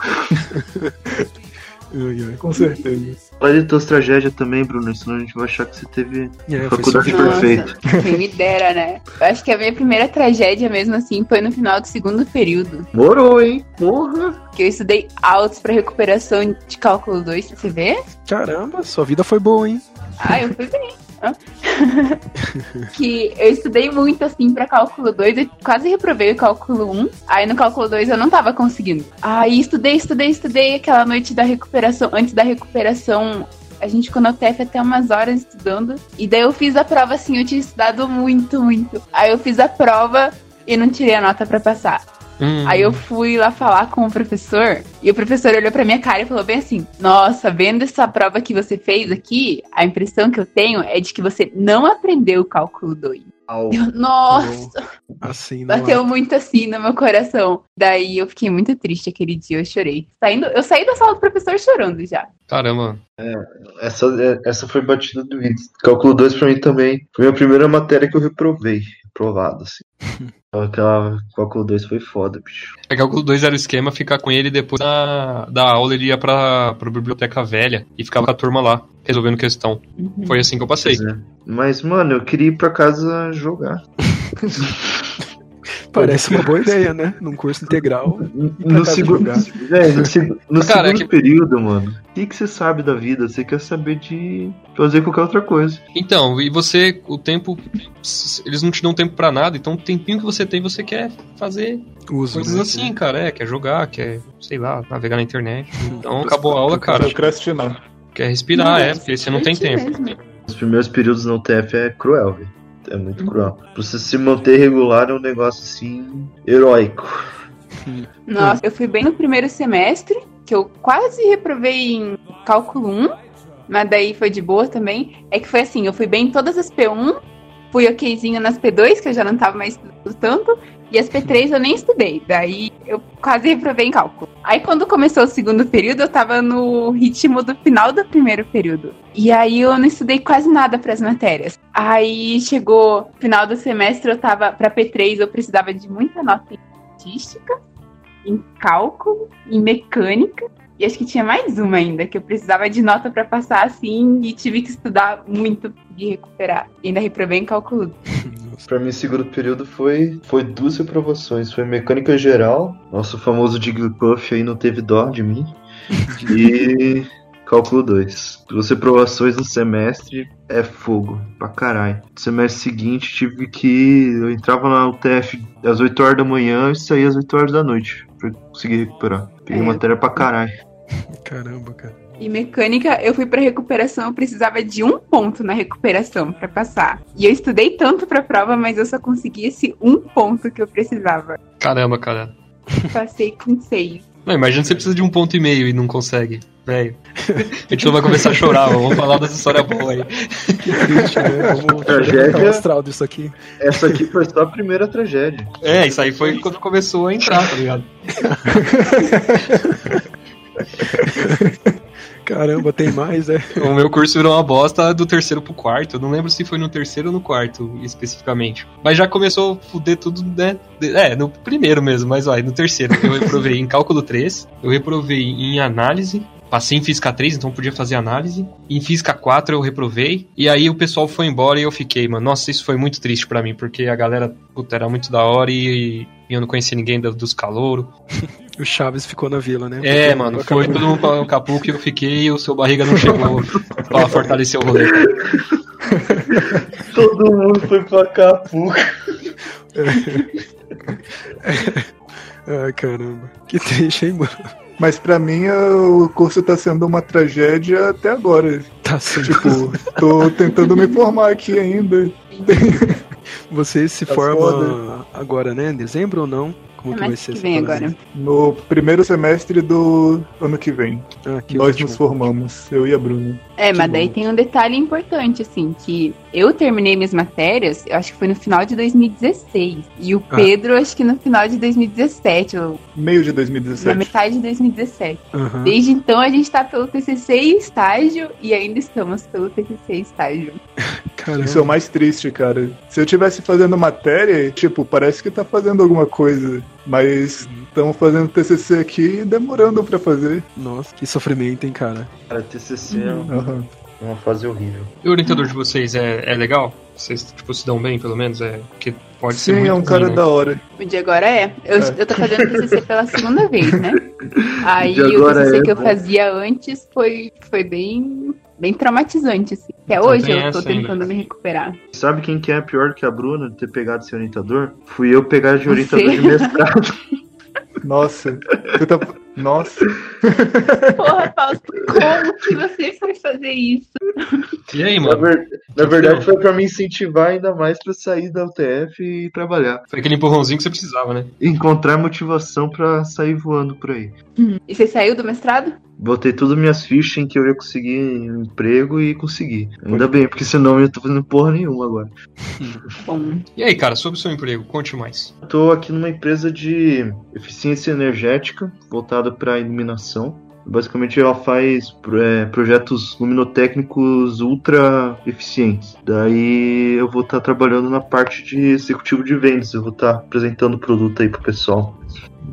[1.93, 2.25] Miojo.
[2.25, 2.37] Ai, ai.
[2.37, 3.17] Com certeza.
[3.41, 6.69] Olha de tuas tragédias também, Bruno, senão a gente vai achar que você teve É,
[6.69, 7.77] faculdade perfeita.
[8.03, 9.01] Quem me dera, né?
[9.21, 12.87] Eu acho que a minha primeira tragédia mesmo assim foi no final do segundo período.
[12.93, 13.65] Morou, hein?
[13.77, 14.51] Porra!
[14.55, 18.03] Que eu estudei altos pra recuperação de cálculo 2, você vê?
[18.29, 19.81] Caramba, sua vida foi boa, hein?
[20.19, 20.93] Ah, eu fui bem.
[22.95, 27.09] Que eu estudei muito assim pra cálculo 2, eu quase reprovei o cálculo 1.
[27.27, 29.05] Aí no cálculo 2 eu não tava conseguindo.
[29.21, 33.47] Aí estudei, estudei, estudei aquela noite da recuperação, antes da recuperação.
[33.81, 35.97] A gente ficou no TF até umas horas estudando.
[36.19, 39.03] E daí eu fiz a prova assim, eu tinha estudado muito, muito.
[39.13, 40.33] Aí eu fiz a prova
[40.67, 42.12] e não tirei a nota pra passar.
[42.43, 42.65] Hum.
[42.67, 46.23] Aí eu fui lá falar com o professor e o professor olhou pra minha cara
[46.23, 50.41] e falou bem assim: Nossa, vendo essa prova que você fez aqui, a impressão que
[50.41, 53.23] eu tenho é de que você não aprendeu o cálculo 2.
[53.47, 53.71] Au.
[53.73, 54.89] Eu, Nossa,
[55.21, 56.05] Assim, não bateu é.
[56.05, 57.63] muito assim no meu coração.
[57.77, 60.09] Daí eu fiquei muito triste aquele dia, eu chorei.
[60.19, 62.27] Saindo, eu saí da sala do professor chorando já.
[62.49, 62.99] Caramba.
[63.81, 65.71] Essa, é- essa foi batida do índice.
[65.83, 67.07] Cálculo 2 pra mim também.
[67.15, 68.81] Foi a primeira matéria que eu reprovei.
[69.05, 69.85] Reprovado, assim.
[70.55, 72.75] Aquela cálculo 2 foi foda, bicho.
[72.91, 76.19] É cálculo 2 era o esquema, ficar com ele depois da, da aula ele ia
[76.19, 79.81] pra, pra biblioteca velha e ficava com a turma lá, resolvendo questão.
[79.97, 80.27] Uhum.
[80.27, 80.95] Foi assim que eu passei.
[80.95, 81.17] É.
[81.47, 83.83] Mas, mano, eu queria ir pra casa jogar.
[85.93, 87.15] Parece uma boa ideia, né?
[87.21, 88.19] Num curso integral.
[88.59, 89.31] No segundo.
[89.69, 92.83] Véi, no, seg- no Cara, é segundo que- período, mano, o que, que você sabe
[92.83, 93.29] da vida?
[93.29, 95.79] Você quer saber de fazer qualquer outra coisa.
[95.95, 97.59] Então, e você, o tempo.
[98.47, 101.11] Eles não te dão tempo pra nada, então o tempinho que você tem, você quer
[101.37, 101.79] fazer
[102.11, 102.63] Uso, coisas né?
[102.63, 103.19] assim, cara.
[103.19, 105.71] É, quer jogar, quer, sei lá, navegar na internet.
[105.99, 107.05] Então acabou a aula, cara.
[107.05, 107.83] Procrastinar.
[108.15, 109.91] Quer respirar, é, porque você não tem tempo.
[110.47, 112.49] Os primeiros períodos no UTF é cruel, velho.
[112.91, 113.59] É muito cruel.
[113.75, 116.29] Pra você se manter regular é um negócio assim.
[116.47, 117.07] heróico.
[118.27, 123.09] Nossa, eu fui bem no primeiro semestre, que eu quase reprovei em cálculo 1,
[123.69, 125.27] mas daí foi de boa também.
[125.31, 127.21] É que foi assim, eu fui bem em todas as P1,
[127.71, 129.81] fui okzinho nas P2, que eu já não tava mais
[130.21, 130.59] tanto,
[130.93, 132.23] e as P3 eu nem estudei.
[132.27, 134.31] Daí eu quase reprovei em cálculo.
[134.45, 138.95] Aí quando começou o segundo período, eu tava no ritmo do final do primeiro período.
[139.15, 141.59] E aí eu não estudei quase nada para as matérias.
[141.73, 146.59] Aí chegou final do semestre, eu tava para P3, eu precisava de muita nota em
[146.99, 147.73] estatística
[148.25, 150.47] em cálculo, em mecânica,
[150.79, 154.21] e acho que tinha mais uma ainda, que eu precisava de nota pra passar assim,
[154.23, 156.69] e tive que estudar muito de recuperar.
[156.83, 157.95] E ainda reprovei em cálculo.
[158.67, 161.53] Pra mim, segundo período foi, foi duas reprovações.
[161.53, 165.45] Foi mecânica geral, nosso famoso Jigglypuff aí não teve dó de mim.
[166.31, 167.05] E
[167.45, 168.45] Cálculo 2.
[168.53, 171.97] Você provações no semestre é fogo pra caralho.
[171.97, 174.13] No semestre seguinte tive que.
[174.15, 177.63] Eu entrava na UTF às 8 horas da manhã e saía às 8 horas da
[177.63, 178.07] noite.
[178.19, 179.29] Pra conseguir recuperar.
[179.45, 179.67] Peguei É.
[179.67, 180.53] matéria pra caralho.
[181.25, 181.95] Caramba, cara.
[182.23, 187.03] E mecânica, eu fui pra recuperação, eu precisava de um ponto na recuperação pra passar.
[187.17, 190.69] E eu estudei tanto pra prova, mas eu só consegui esse um ponto que eu
[190.69, 191.37] precisava.
[191.59, 192.33] Caramba, cara.
[192.93, 194.03] Passei com seis.
[194.25, 196.39] Não, imagina você precisa de um ponto e meio e não consegue.
[196.65, 196.95] Velho.
[197.69, 200.05] A gente não vai começar a chorar, vamos falar das histórias boas aí.
[200.05, 201.55] Que triste, né?
[201.67, 202.51] Vamos Tragédia.
[202.51, 203.33] astral disso aqui.
[203.59, 205.45] Essa aqui foi só a primeira tragédia.
[205.61, 207.83] É, isso aí foi quando começou a entrar, tá ligado?
[212.25, 213.43] Caramba, tem mais, é?
[213.63, 215.97] O meu curso virou uma bosta do terceiro pro quarto.
[215.97, 218.67] Eu não lembro se foi no terceiro ou no quarto, especificamente.
[218.83, 220.57] Mas já começou a fuder tudo, né?
[220.81, 222.95] É, no primeiro mesmo, mas vai, no terceiro.
[223.03, 226.25] Eu reprovei em cálculo 3, eu reprovei em análise.
[226.51, 228.47] Passei em Física 3, então podia fazer análise.
[228.69, 230.29] Em Física 4 eu reprovei.
[230.37, 232.27] E aí o pessoal foi embora e eu fiquei, mano.
[232.27, 235.51] Nossa, isso foi muito triste pra mim, porque a galera, puta, era muito da hora
[235.51, 237.87] e, e eu não conhecia ninguém dos calouros.
[238.59, 239.81] O Chaves ficou na vila, né?
[239.83, 242.85] É, Porque mano, foi todo mundo pra Capuco e eu fiquei e o seu barriga
[242.85, 243.43] não chegou
[243.89, 244.85] pra fortalecer o rolê.
[246.95, 248.75] Todo mundo foi pra Acapulco.
[252.47, 253.31] Ai, caramba.
[253.47, 254.31] Que triste, hein, mano?
[254.79, 258.63] Mas pra mim o curso tá sendo uma tragédia até agora.
[258.83, 259.27] Tá sendo.
[259.33, 262.11] Tipo, tô tentando me formar aqui ainda.
[263.51, 265.07] Você se Tá forma foda.
[265.15, 265.71] agora, né?
[265.71, 266.55] Em dezembro ou não?
[266.83, 267.95] Como que vai Semestre ser que vem agora.
[268.15, 271.03] No primeiro semestre do ano que vem.
[271.25, 271.89] Ah, que Nós ótimo.
[271.89, 273.39] nos formamos, eu e a Bruna.
[273.63, 274.13] É, Que mas daí bom.
[274.15, 278.35] tem um detalhe importante, assim, que eu terminei minhas matérias, eu acho que foi no
[278.35, 279.79] final de 2016.
[280.01, 280.37] E o Ah.
[280.37, 283.97] Pedro, acho que no final de 2017, ou Meio de na 2017.
[283.99, 285.19] metade de 2017.
[285.33, 285.63] Aham.
[285.63, 290.01] Desde então a gente tá pelo TCC e estágio, e ainda estamos pelo TCC e
[290.01, 290.53] estágio.
[291.17, 291.45] Caramba.
[291.45, 292.69] Isso é o mais triste, cara.
[292.89, 296.61] Se eu tivesse fazendo matéria, tipo, parece que tá fazendo alguma coisa.
[296.85, 300.43] Mas estamos fazendo TCC aqui e demorando pra fazer.
[300.57, 302.07] Nossa, que sofrimento, hein, cara.
[302.29, 303.65] Cara, TCC é Aham.
[304.01, 304.83] uma fase horrível.
[305.03, 306.75] E o orientador de vocês é, é legal?
[306.95, 308.41] Vocês tipo, se dão bem, pelo menos?
[308.43, 310.15] É, porque pode ser Sim, muito é um ruim, cara né?
[310.15, 310.61] da hora.
[310.79, 311.55] O de agora é.
[311.65, 311.95] Eu, É.
[311.99, 313.93] eu tô fazendo TCC pela segunda vez, né?
[314.65, 315.83] Aí o TCC é, que eu bom.
[315.83, 319.73] fazia antes foi, foi bem, bem traumatizante, assim.
[319.85, 320.83] Até Então hoje eu tô essa ainda.
[320.83, 321.75] tentando me recuperar.
[321.93, 324.73] Sabe quem que é pior que a Bruna de ter pegado esse orientador?
[324.85, 325.71] Fui eu pegar de Você?
[325.71, 326.95] orientador de mestrado.
[327.85, 328.39] Nossa.
[328.87, 328.99] Tá...
[329.37, 329.81] Nossa.
[330.97, 333.91] Porra, Fausto, como que você foi fazer isso?
[334.75, 335.21] E aí, Na, mano?
[335.21, 335.47] ver-
[335.77, 339.83] na verdade, foi pra me incentivar ainda mais pra sair da UTF e trabalhar.
[339.89, 341.27] Foi aquele empurrãozinho que você precisava, né?
[341.41, 344.11] Encontrar motivação pra sair voando por aí.
[344.67, 345.75] E você saiu do mestrado?
[345.99, 349.69] Botei todas minhas fichas em que eu ia conseguir um emprego e consegui.
[349.85, 352.09] Ainda bem, porque senão eu ia tô fazendo porra nenhuma agora.
[353.07, 355.35] Bom, E aí, cara, sobre o seu emprego, conte mais.
[355.49, 360.37] Tô aqui numa empresa de eficiência energética voltada para iluminação.
[360.65, 365.97] Basicamente ela faz é, projetos luminotécnicos ultra eficientes.
[366.05, 369.75] Daí eu vou estar trabalhando na parte de executivo de vendas.
[369.75, 371.99] Eu vou estar apresentando o produto aí pro pessoal.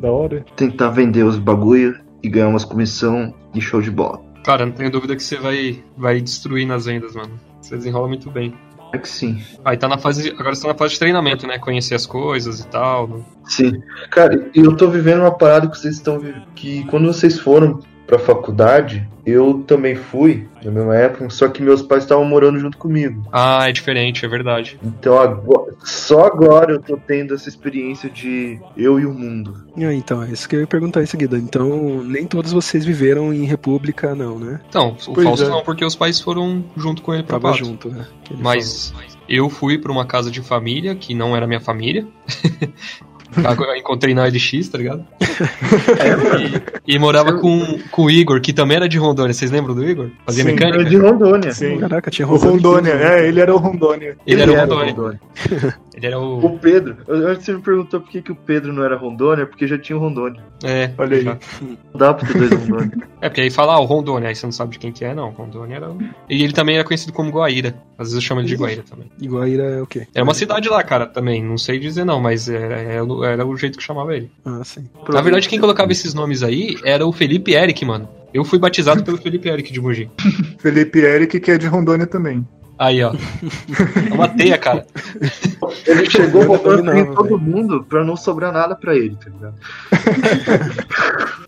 [0.00, 0.44] Da hora.
[0.56, 4.20] Tentar vender os bagulho e ganhar umas comissão e show de bola.
[4.44, 7.38] Cara, não tenho dúvida que você vai, vai destruir nas vendas, mano.
[7.60, 8.54] Você desenrola muito bem.
[8.92, 9.40] É que sim.
[9.64, 10.30] Aí tá na fase.
[10.30, 11.58] Agora você tá na fase de treinamento, né?
[11.58, 13.06] Conhecer as coisas e tal.
[13.06, 13.20] né?
[13.44, 13.80] Sim.
[14.10, 16.20] Cara, eu tô vivendo uma parada que vocês estão
[16.56, 17.78] que quando vocês foram
[18.10, 22.76] pra faculdade, eu também fui na mesma época, só que meus pais estavam morando junto
[22.76, 23.22] comigo.
[23.32, 24.80] Ah, é diferente, é verdade.
[24.82, 29.64] Então agora, só agora eu tô tendo essa experiência de eu e o mundo.
[29.76, 31.38] Ah, então, é isso que eu ia perguntar em seguida.
[31.38, 34.60] Então, nem todos vocês viveram em república, não, né?
[34.68, 35.48] Então, o Pois Fausto é.
[35.48, 38.08] não, porque os pais foram junto com ele pra Tava junto, né?
[38.38, 38.92] Mas
[39.28, 42.06] eu fui pra uma casa de família que não era minha família.
[43.36, 45.04] Eu encontrei na LX, tá ligado?
[46.86, 49.32] e, e morava com, com o Igor, que também era de Rondônia.
[49.32, 50.10] Vocês lembram do Igor?
[50.26, 50.84] Fazia Sim, É mecânica?
[50.84, 51.52] de Rondônia.
[51.52, 51.78] Sim.
[51.78, 54.16] Caraca, tinha O Rondônia, é, ele era o Rondônia.
[54.26, 55.20] Ele, era o era Rondônia.
[56.00, 56.38] Ele era o.
[56.46, 59.78] O Pedro, você me perguntou por que, que o Pedro não era Rondônia, porque já
[59.78, 60.42] tinha o Rondônia.
[60.64, 61.24] É, Olha aí.
[61.24, 61.38] já.
[61.60, 62.92] Não dá pra ter dois Rondônia.
[63.20, 65.14] É, porque aí fala, ah, o Rondônia, aí você não sabe de quem que é,
[65.14, 65.28] não.
[65.30, 65.90] Rondônia era.
[65.90, 65.98] o-
[66.28, 67.74] E ele também era conhecido como Guaíra.
[67.98, 69.10] Às vezes eu chamo ele de Guaíra também.
[69.20, 70.06] Iguaíra é o quê?
[70.14, 71.44] Era uma cidade lá, cara, também.
[71.44, 74.30] Não sei dizer não, mas era, era, era o jeito que chamava ele.
[74.44, 74.88] Ah, sim.
[75.12, 78.08] Na verdade, quem colocava esses nomes aí era o Felipe Eric, mano.
[78.32, 80.08] Eu fui batizado pelo Felipe Eric de Mogi.
[80.60, 82.46] Felipe Eric, que é de Rondônia também.
[82.78, 83.12] Aí, ó.
[84.10, 84.86] É uma teia, cara.
[85.86, 89.54] Ele chegou roubando em todo mundo pra não sobrar nada pra ele, tá ligado?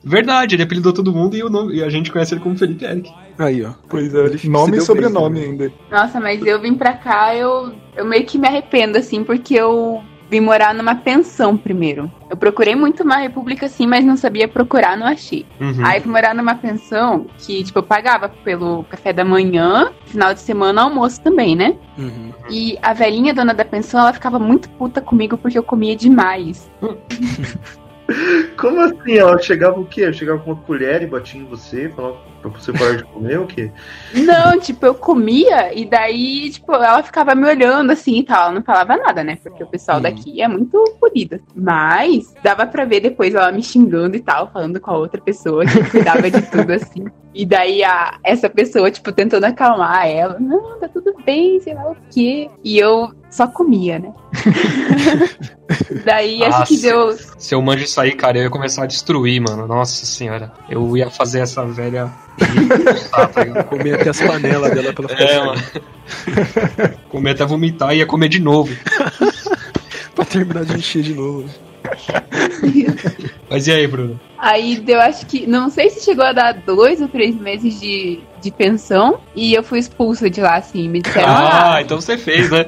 [0.04, 2.84] Verdade, ele apelidou todo mundo e, o nome- e a gente conhece ele como Felipe
[2.84, 3.10] Eric.
[3.38, 3.72] Aí, ó.
[3.88, 5.72] Pois é, Ele nome e sobrenome bem, ainda.
[5.90, 10.02] Nossa, mas eu vim pra cá, eu, eu meio que me arrependo, assim, porque eu
[10.32, 12.10] vim morar numa pensão primeiro.
[12.30, 15.44] Eu procurei muito uma república, assim, mas não sabia procurar, não achei.
[15.60, 15.84] Uhum.
[15.84, 20.40] Aí fui morar numa pensão que, tipo, eu pagava pelo café da manhã, final de
[20.40, 21.76] semana, almoço também, né?
[21.98, 22.32] Uhum.
[22.48, 26.70] E a velhinha dona da pensão, ela ficava muito puta comigo porque eu comia demais.
[28.56, 29.18] Como assim?
[29.18, 30.04] Ela chegava o quê?
[30.04, 32.16] Ela chegava com uma colher e batia em você, falava
[32.50, 33.70] pra você parar de comer o quê?
[34.14, 38.44] Não, tipo, eu comia e daí, tipo, ela ficava me olhando assim e tal.
[38.46, 39.36] Ela não falava nada, né?
[39.42, 40.02] Porque o pessoal Hum.
[40.02, 41.40] daqui é muito polido.
[41.54, 45.64] Mas dava pra ver depois ela me xingando e tal, falando com a outra pessoa
[45.64, 47.04] que cuidava de tudo assim.
[47.34, 50.36] E daí a, essa pessoa, tipo, tentando acalmar ela.
[50.38, 52.50] Não, tá tudo bem, sei lá o quê.
[52.62, 54.12] E eu só comia, né?
[56.04, 56.82] daí acho que Nossa.
[56.82, 57.18] deu.
[57.38, 59.66] Se eu manjo sair, cara, eu ia começar a destruir, mano.
[59.66, 60.52] Nossa senhora.
[60.68, 62.10] Eu ia fazer essa velha.
[63.12, 63.28] Ah?
[63.64, 66.94] Comer até as panelas dela pela É.
[67.08, 68.74] Comer até vomitar e ia comer de novo.
[70.14, 71.48] Pra terminar de encher de novo.
[73.52, 74.18] Mas e aí, Bruno?
[74.38, 75.46] Aí deu, acho que.
[75.46, 79.20] Não sei se chegou a dar dois ou três meses de, de pensão.
[79.36, 80.88] E eu fui expulsa de lá, assim.
[80.88, 81.28] Me disseram.
[81.28, 82.66] Ah, "Ah, então você fez, né?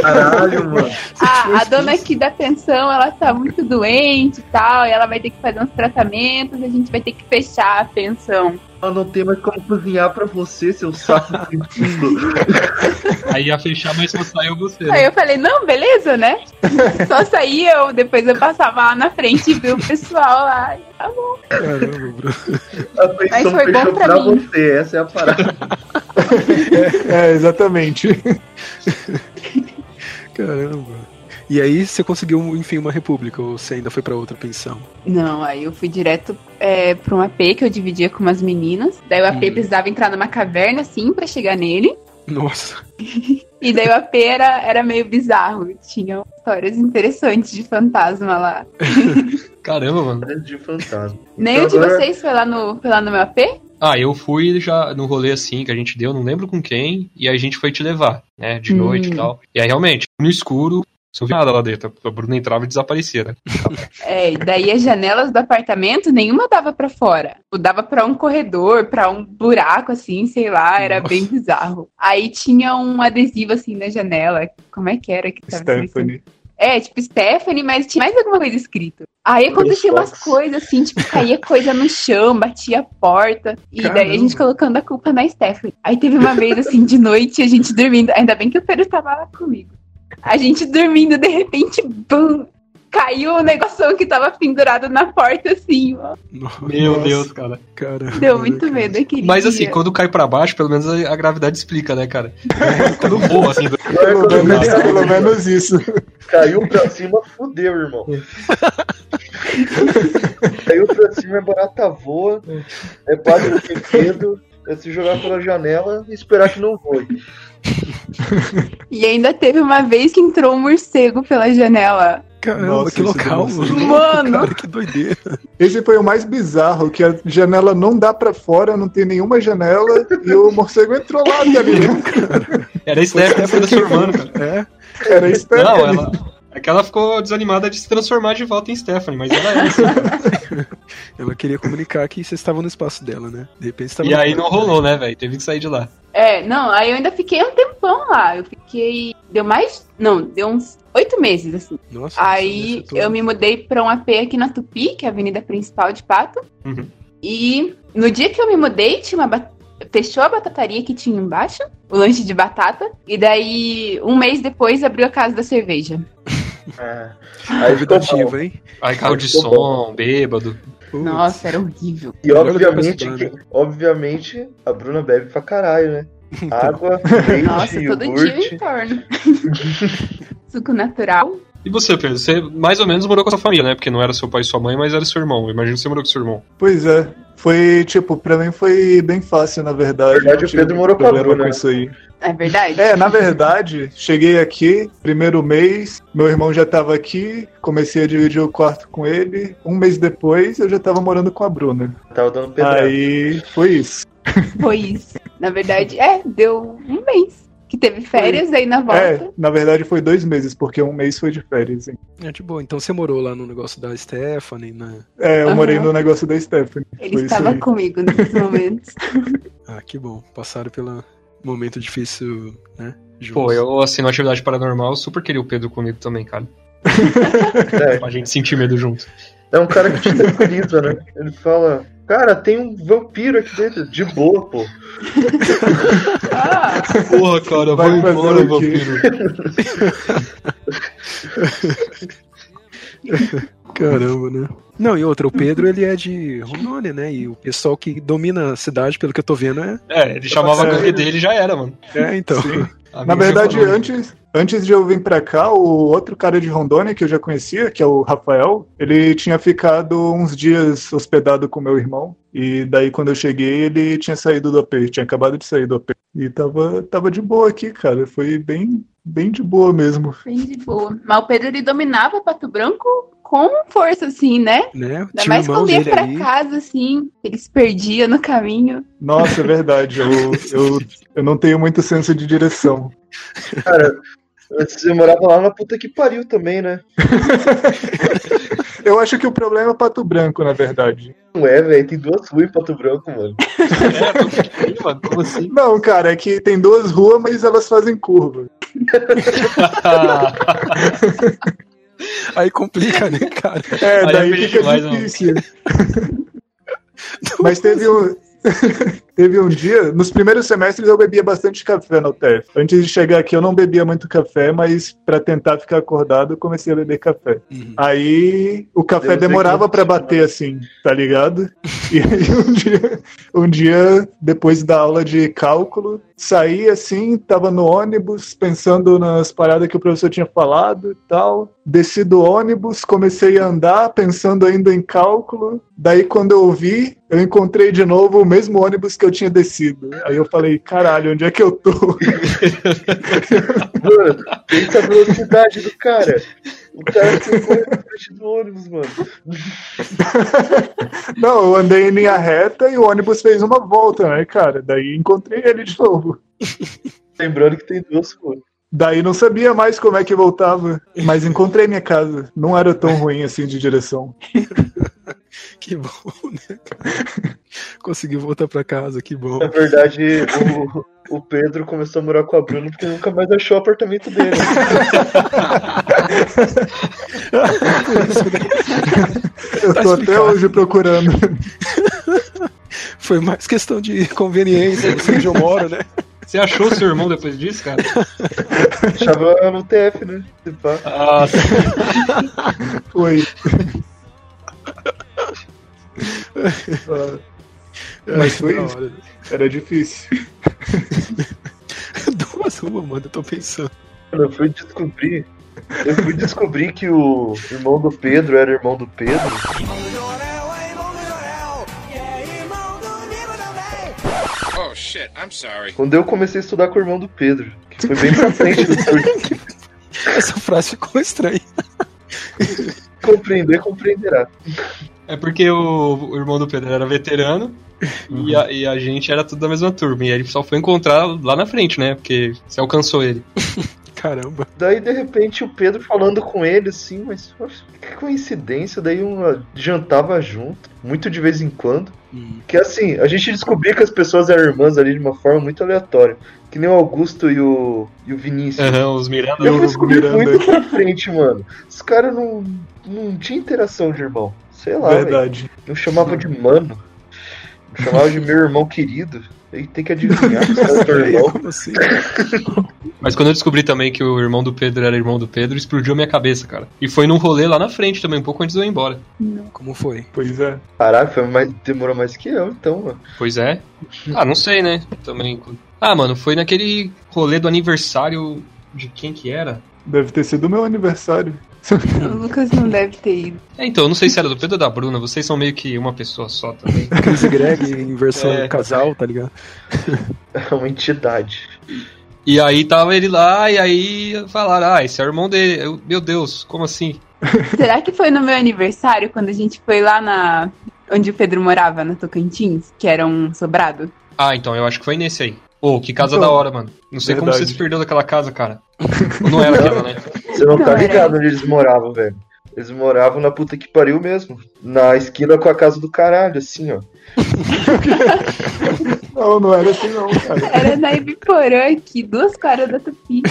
[0.00, 0.90] Caralho, mano.
[1.20, 4.86] a, a dona aqui da pensão, ela tá muito doente e tal.
[4.86, 6.60] E ela vai ter que fazer uns tratamentos.
[6.60, 8.58] A gente vai ter que fechar a pensão.
[8.82, 11.32] Ela não tem mais como cozinhar pra você, seu saco.
[13.32, 14.84] Aí ia fechar, mas só saiu você.
[14.84, 15.06] Aí Né?
[15.08, 16.38] eu falei, não, beleza, né?
[17.08, 20.76] Só saí eu, depois eu passava lá na frente e vi o pessoal lá.
[20.98, 21.36] Tá bom.
[21.48, 22.34] Caramba, Bruno.
[22.98, 24.36] A pensão foi bom pra pra, mim.
[24.38, 25.56] você, essa é a parada.
[27.08, 28.08] É, exatamente.
[30.34, 30.92] Caramba.
[31.48, 34.78] E aí você conseguiu, enfim, uma república, ou você ainda foi pra outra pensão?
[35.04, 39.00] Não, aí eu fui direto é, pra um AP que eu dividia com umas meninas.
[39.08, 39.52] Daí o AP Hum.
[39.52, 41.96] precisava entrar numa caverna, assim, pra chegar nele.
[42.28, 42.76] Nossa.
[43.60, 45.68] E daí o AP era, era meio bizarro.
[45.86, 48.66] Tinha histórias interessantes de fantasma lá.
[49.62, 50.40] Caramba, mano.
[50.42, 51.18] de fantasma.
[51.36, 53.38] Nem Então o de agora- vocês foi lá no, foi lá no meu AP?
[53.80, 57.10] Ah, eu fui já no rolê assim que a gente deu, não lembro com quem,
[57.14, 58.58] e aí a gente foi te levar, né?
[58.58, 58.78] De Hum.
[58.78, 59.38] noite e tal.
[59.54, 61.92] E aí realmente, no escuro, você não via nada lá dentro.
[62.04, 63.34] A Bruna entrava e desaparecia, né?
[64.04, 67.36] É, e daí as janelas do apartamento, nenhuma dava pra fora.
[67.44, 71.08] Tipo, Dava pra um corredor, pra um buraco, assim, sei lá, era Nossa.
[71.08, 71.88] bem bizarro.
[71.98, 74.48] Aí tinha um adesivo, assim, na janela.
[74.70, 75.90] Como é que era que tava escrito?
[75.90, 76.22] Stephanie.
[76.58, 79.04] É, tipo Stephanie, mas tinha mais alguma coisa escrito.
[79.24, 83.58] Aí acontecia umas coisas assim, tipo, caía coisa no chão, batia a porta.
[83.70, 84.18] E daí a Caramba.
[84.18, 85.74] gente colocando a culpa na Stephanie.
[85.82, 88.10] Aí teve uma vez, assim, de noite, a gente dormindo.
[88.10, 89.70] Ainda bem que o Pedro tava lá comigo.
[90.22, 92.46] A gente dormindo, de repente, bum!
[92.90, 96.16] Caiu o negocinho que tava pendurado na porta, assim, ó.
[96.62, 97.60] Meu Nossa, Deus, cara.
[97.74, 98.10] Cara.
[98.12, 99.52] Deu muito medo aquele Mas dia.
[99.52, 102.32] assim, quando cai pra baixo, pelo menos a, a gravidade explica, né, cara?
[102.98, 103.76] Quando voa, assim, do...
[103.76, 105.78] Pelo menos, pelo menos isso.
[106.28, 108.06] Caiu pra cima, fudeu, irmão.
[110.64, 112.42] Caiu pra cima, é barata voa,
[113.08, 117.06] é padre do brinquedo, é se jogar pela janela e esperar que não voe.
[118.90, 122.24] E ainda teve uma vez que entrou um morcego pela janela.
[122.40, 123.86] Caramba, Nossa, que isso local, um mano.
[123.86, 124.32] Mano.
[124.32, 125.16] Cara, que doideira.
[125.58, 129.40] Esse foi o mais bizarro, que a janela não dá pra fora, não tem nenhuma
[129.40, 132.66] janela, e o morcego entrou lá, tá ligado?
[132.86, 133.28] Era isso, né?
[133.30, 134.68] Foi transformando, cara.
[135.04, 135.64] É, Era Stephanie.
[135.64, 136.12] Não, ela.
[136.52, 139.60] É que ela ficou desanimada de se transformar de volta em Stephanie, mas ela é
[139.60, 140.68] assim, cara.
[141.18, 143.46] ela queria comunicar que vocês estavam no espaço dela, né?
[143.60, 145.14] De repente você tava E aí não rolou, né, velho?
[145.14, 145.86] Teve que sair de lá.
[146.16, 148.38] É, não, aí eu ainda fiquei um tempão lá.
[148.38, 149.14] Eu fiquei.
[149.30, 149.86] Deu mais.
[149.98, 151.78] Não, deu uns oito meses, assim.
[151.90, 155.12] Nossa, Aí você eu me mudei pra um AP aqui na Tupi, que é a
[155.12, 156.40] avenida principal de Pato.
[156.64, 156.86] Uhum.
[157.22, 159.26] E no dia que eu me mudei, tinha uma.
[159.26, 159.50] ba-
[159.92, 162.90] Fechou a batataria que tinha embaixo, o lanche de batata.
[163.06, 166.00] E daí, um mês depois, abriu a casa da cerveja.
[166.78, 167.10] É.
[167.46, 167.98] Aí ficou
[168.40, 168.54] hein?
[168.80, 170.58] Aí carro de som, bêbado.
[170.92, 172.14] Nossa, era horrível.
[172.22, 176.06] E obviamente, que, obviamente, a Bruna bebe pra caralho, né?
[176.50, 177.00] Água,
[177.44, 178.54] Nossa, leite, todo dia iogurte.
[178.54, 179.02] entorno.
[180.48, 181.36] Suco natural.
[181.66, 182.16] E você, Pedro?
[182.16, 183.74] Você mais ou menos morou com a sua família, né?
[183.74, 185.46] Porque não era seu pai e sua mãe, mas era seu irmão.
[185.46, 186.40] Eu imagino que você morou com seu irmão.
[186.56, 187.08] Pois é.
[187.34, 190.20] Foi, tipo, pra mim foi bem fácil, na verdade.
[190.20, 191.50] Na verdade, o Pedro morou com a problema Bruna, com né?
[191.50, 191.90] isso aí.
[192.20, 192.80] É verdade?
[192.80, 198.40] É, na verdade, cheguei aqui, primeiro mês, meu irmão já tava aqui, comecei a dividir
[198.40, 199.56] o quarto com ele.
[199.64, 201.92] Um mês depois, eu já tava morando com a Bruna.
[202.14, 202.82] Tava dando pedrada.
[202.82, 204.06] Aí, foi isso.
[204.60, 205.18] Foi isso.
[205.40, 207.45] Na verdade, é, deu um mês.
[207.68, 209.00] Que teve férias aí na volta.
[209.02, 211.88] É, na verdade foi dois meses, porque um mês foi de férias.
[211.88, 211.98] hein.
[212.22, 212.62] É de boa.
[212.62, 215.00] Então você morou lá no negócio da Stephanie, né?
[215.18, 215.56] É, eu Aham.
[215.56, 216.86] morei no negócio da Stephanie.
[217.00, 218.94] Ele foi estava comigo nesses momentos.
[219.68, 220.22] Ah, que bom.
[220.32, 221.02] Passaram pelo
[221.42, 222.94] momento difícil, né?
[223.18, 223.42] Juntos.
[223.42, 226.46] Pô, eu assino atividade paranormal, eu super queria o Pedro comigo também, cara.
[227.82, 229.06] É, Pra gente sentir medo junto.
[229.50, 230.96] é um cara que te tranquiliza, né?
[231.16, 233.86] Ele fala, cara, tem um vampiro aqui dentro.
[233.88, 234.64] De boa, pô.
[236.32, 238.74] Ah, Porra, cara, Vai fazer o quê?
[243.74, 244.48] Caramba, né?
[244.78, 247.12] Não, e outra, o Pedro ele é de Rondônia, né?
[247.12, 249.78] E o pessoal que domina a cidade, pelo que eu tô vendo, é.
[249.88, 250.70] É, ele chamava a É.
[250.70, 251.76] gangue dele e já era, mano.
[251.94, 252.36] É, então.
[252.92, 256.94] Na minha verdade, antes, antes de eu vir pra cá, o outro cara de Rondônia
[256.94, 261.60] que eu já conhecia, que é o Rafael, ele tinha ficado uns dias hospedado com
[261.60, 262.14] meu irmão.
[262.32, 265.76] E daí, quando eu cheguei, ele tinha saído do AP, tinha acabado de sair do
[265.76, 265.90] AP.
[266.14, 268.06] E tava, tava de boa aqui, cara.
[268.06, 270.14] Foi bem, bem de boa mesmo.
[270.24, 270.98] bem de boa.
[271.04, 272.86] Mas o Pedro ele dominava Pato Branco
[273.22, 274.66] com força, assim, né?
[274.72, 274.98] né?
[274.98, 276.16] Ainda Tinha mais quando ia pra aí.
[276.16, 278.84] casa, assim, ele se perdia no caminho.
[279.00, 280.00] Nossa, é verdade.
[280.00, 280.08] Eu,
[280.52, 280.78] eu,
[281.16, 282.90] eu não tenho muito senso de direção.
[283.64, 283.96] Cara,
[284.50, 286.80] você morava lá na puta que pariu também, né?
[288.84, 291.12] Eu acho que o problema é Pato Branco, na verdade.
[291.34, 291.84] Não é, velho.
[291.88, 293.34] Tem duas ruas em Pato Branco, mano.
[294.62, 295.48] É, mano, como assim?
[295.52, 298.46] Não, cara, é que tem duas ruas, mas elas fazem curva.
[302.36, 303.60] Aí complica, né, cara?
[303.80, 304.90] É, Aí daí é fica demais, não.
[304.90, 305.34] difícil.
[307.40, 308.14] Mas teve um,
[309.14, 312.48] teve um dia, nos primeiros semestres eu bebia bastante café na UTF.
[312.54, 316.36] Antes de chegar aqui eu não bebia muito café, mas pra tentar ficar acordado eu
[316.36, 317.40] comecei a beber café.
[317.50, 317.74] Uhum.
[317.76, 321.50] Aí o café Deus demorava é que pra bater assim, tá ligado?
[321.92, 323.00] E aí um dia,
[323.32, 329.68] um dia, depois da aula de cálculo, saí assim, tava no ônibus, pensando nas paradas
[329.68, 331.52] que o professor tinha falado e tal.
[331.64, 335.60] Desci do ônibus, comecei a andar, pensando ainda em cálculo.
[335.76, 339.90] Daí, quando eu vi, eu encontrei de novo o mesmo ônibus que eu tinha descido.
[340.04, 341.70] Aí eu falei, caralho, onde é que eu tô?
[343.82, 346.20] Mano, pensa a velocidade do cara.
[346.74, 348.86] O cara ficou na frente do ônibus, mano.
[351.16, 354.60] Não, eu andei em linha reta e o ônibus fez uma volta, né, cara?
[354.60, 356.18] Daí encontrei ele de novo.
[357.18, 358.40] Lembrando que tem duas ruas.
[358.72, 362.30] Daí não sabia mais como é que voltava, mas encontrei minha casa.
[362.36, 364.14] Não era tão ruim assim de direção.
[365.60, 365.90] Que bom,
[366.32, 367.38] né, cara?
[367.82, 369.38] Conseguiu voltar pra casa, que bom.
[369.38, 370.24] Na verdade,
[371.10, 374.10] o, o Pedro começou a morar com a Bruna porque nunca mais achou o apartamento
[374.10, 374.30] dele.
[379.62, 380.22] Eu Tá tô até explicado.
[380.24, 381.10] hoje procurando.
[382.98, 385.80] Foi mais questão de conveniência, onde eu moro, né?
[386.26, 387.80] Você achou seu irmão depois disso, cara?
[388.94, 390.24] Achava no TF, né?
[390.84, 391.24] Ah,
[392.90, 393.22] Foi.
[398.06, 398.76] Mas foi isso.
[398.76, 398.92] hora.
[399.30, 400.26] Era difícil.
[402.16, 403.70] Duas ruas, mano, eu tô pensando.
[404.12, 405.24] Mano, eu fui descobrir.
[405.84, 409.16] Eu fui descobrir que o irmão do Pedro era irmão do Pedro.
[414.86, 415.72] Shit, I'm sorry.
[415.72, 417.52] Quando eu comecei a estudar com o irmão do Pedro.
[417.70, 419.56] Que foi bem pra frente do curso.
[420.06, 421.40] Essa frase ficou estranha.
[423.02, 424.28] Compreender, compreenderá.
[425.08, 427.54] é porque o, o irmão do Pedro era veterano
[428.10, 430.04] e, a, e a gente era tudo da mesma turma.
[430.04, 431.94] E aí ele só foi encontrar lá na frente, né?
[431.94, 433.22] Porque você alcançou ele.
[433.96, 434.46] Caramba.
[434.58, 438.80] Daí, de repente, o Pedro falando com ele, assim, mas poxa, que coincidência.
[438.82, 441.90] Daí um jantava junto, muito de vez em quando.
[442.14, 442.38] Hum.
[442.46, 445.64] Que assim, a gente descobriu que as pessoas eram irmãs ali de uma forma muito
[445.64, 446.16] aleatória.
[446.50, 448.66] Que nem o Augusto e o, e o Vinícius.
[448.68, 449.44] Aham, os Miranda.
[449.44, 450.24] Eu o fui descobrir Miranda.
[450.24, 451.44] muito pra frente, mano.
[451.68, 452.44] Os caras não,
[452.86, 454.32] não tinham interação de irmão.
[454.52, 454.90] Sei lá.
[454.90, 455.50] Verdade.
[455.66, 456.78] Não chamava de mano.
[457.76, 459.22] Não chamava de meu irmão querido.
[459.64, 460.44] Tem que adivinhar
[460.84, 461.72] que é assim?
[463.00, 465.92] Mas quando eu descobri também que o irmão do Pedro era irmão do Pedro, explodiu
[465.92, 466.68] a minha cabeça, cara.
[466.80, 468.98] E foi num rolê lá na frente também, um pouco antes de eu ir embora.
[469.52, 470.04] Como foi?
[470.12, 470.58] Pois é.
[470.78, 473.00] Caralho, foi mais, demorou mais que eu, então, mano.
[473.18, 473.60] Pois é.
[474.14, 474.82] Ah, não sei, né?
[475.04, 475.40] Também.
[475.80, 478.42] Ah, mano, foi naquele rolê do aniversário
[478.74, 479.60] de quem que era?
[479.84, 481.34] Deve ter sido o meu aniversário.
[482.12, 483.40] O Lucas não deve ter ido.
[483.58, 485.52] É, então, eu não sei se era do Pedro ou da Bruna, vocês são meio
[485.52, 486.86] que uma pessoa só também.
[487.02, 488.46] Chris e Greg em versão É.
[488.48, 489.30] casal, tá ligado?
[490.32, 491.48] É uma entidade.
[492.26, 495.62] E aí tava ele lá, e aí falaram, ah, esse é o irmão dele.
[495.64, 497.00] Eu, meu Deus, como assim?
[497.56, 500.50] Será que foi no meu aniversário, quando a gente foi lá na.
[500.90, 503.90] onde o Pedro morava, na Tocantins, que era um sobrado?
[504.18, 505.38] Ah, então, eu acho que foi nesse aí.
[505.60, 506.70] Pô, que casa Então, da hora, mano.
[506.92, 507.46] Não sei como verdade.
[507.46, 508.60] você se perdeu daquela casa, cara.
[509.22, 509.96] Ou não era aquela, né?
[510.36, 512.16] Você não, Não, tá era ligado onde eles moravam, velho.
[512.56, 514.38] Eles moravam na puta que pariu mesmo.
[514.62, 516.80] Na esquina com a casa do caralho, assim, ó.
[519.14, 520.46] Não, não era assim não, cara.
[520.52, 523.22] Era na Ibiporã aqui, duas quadras da Tupi.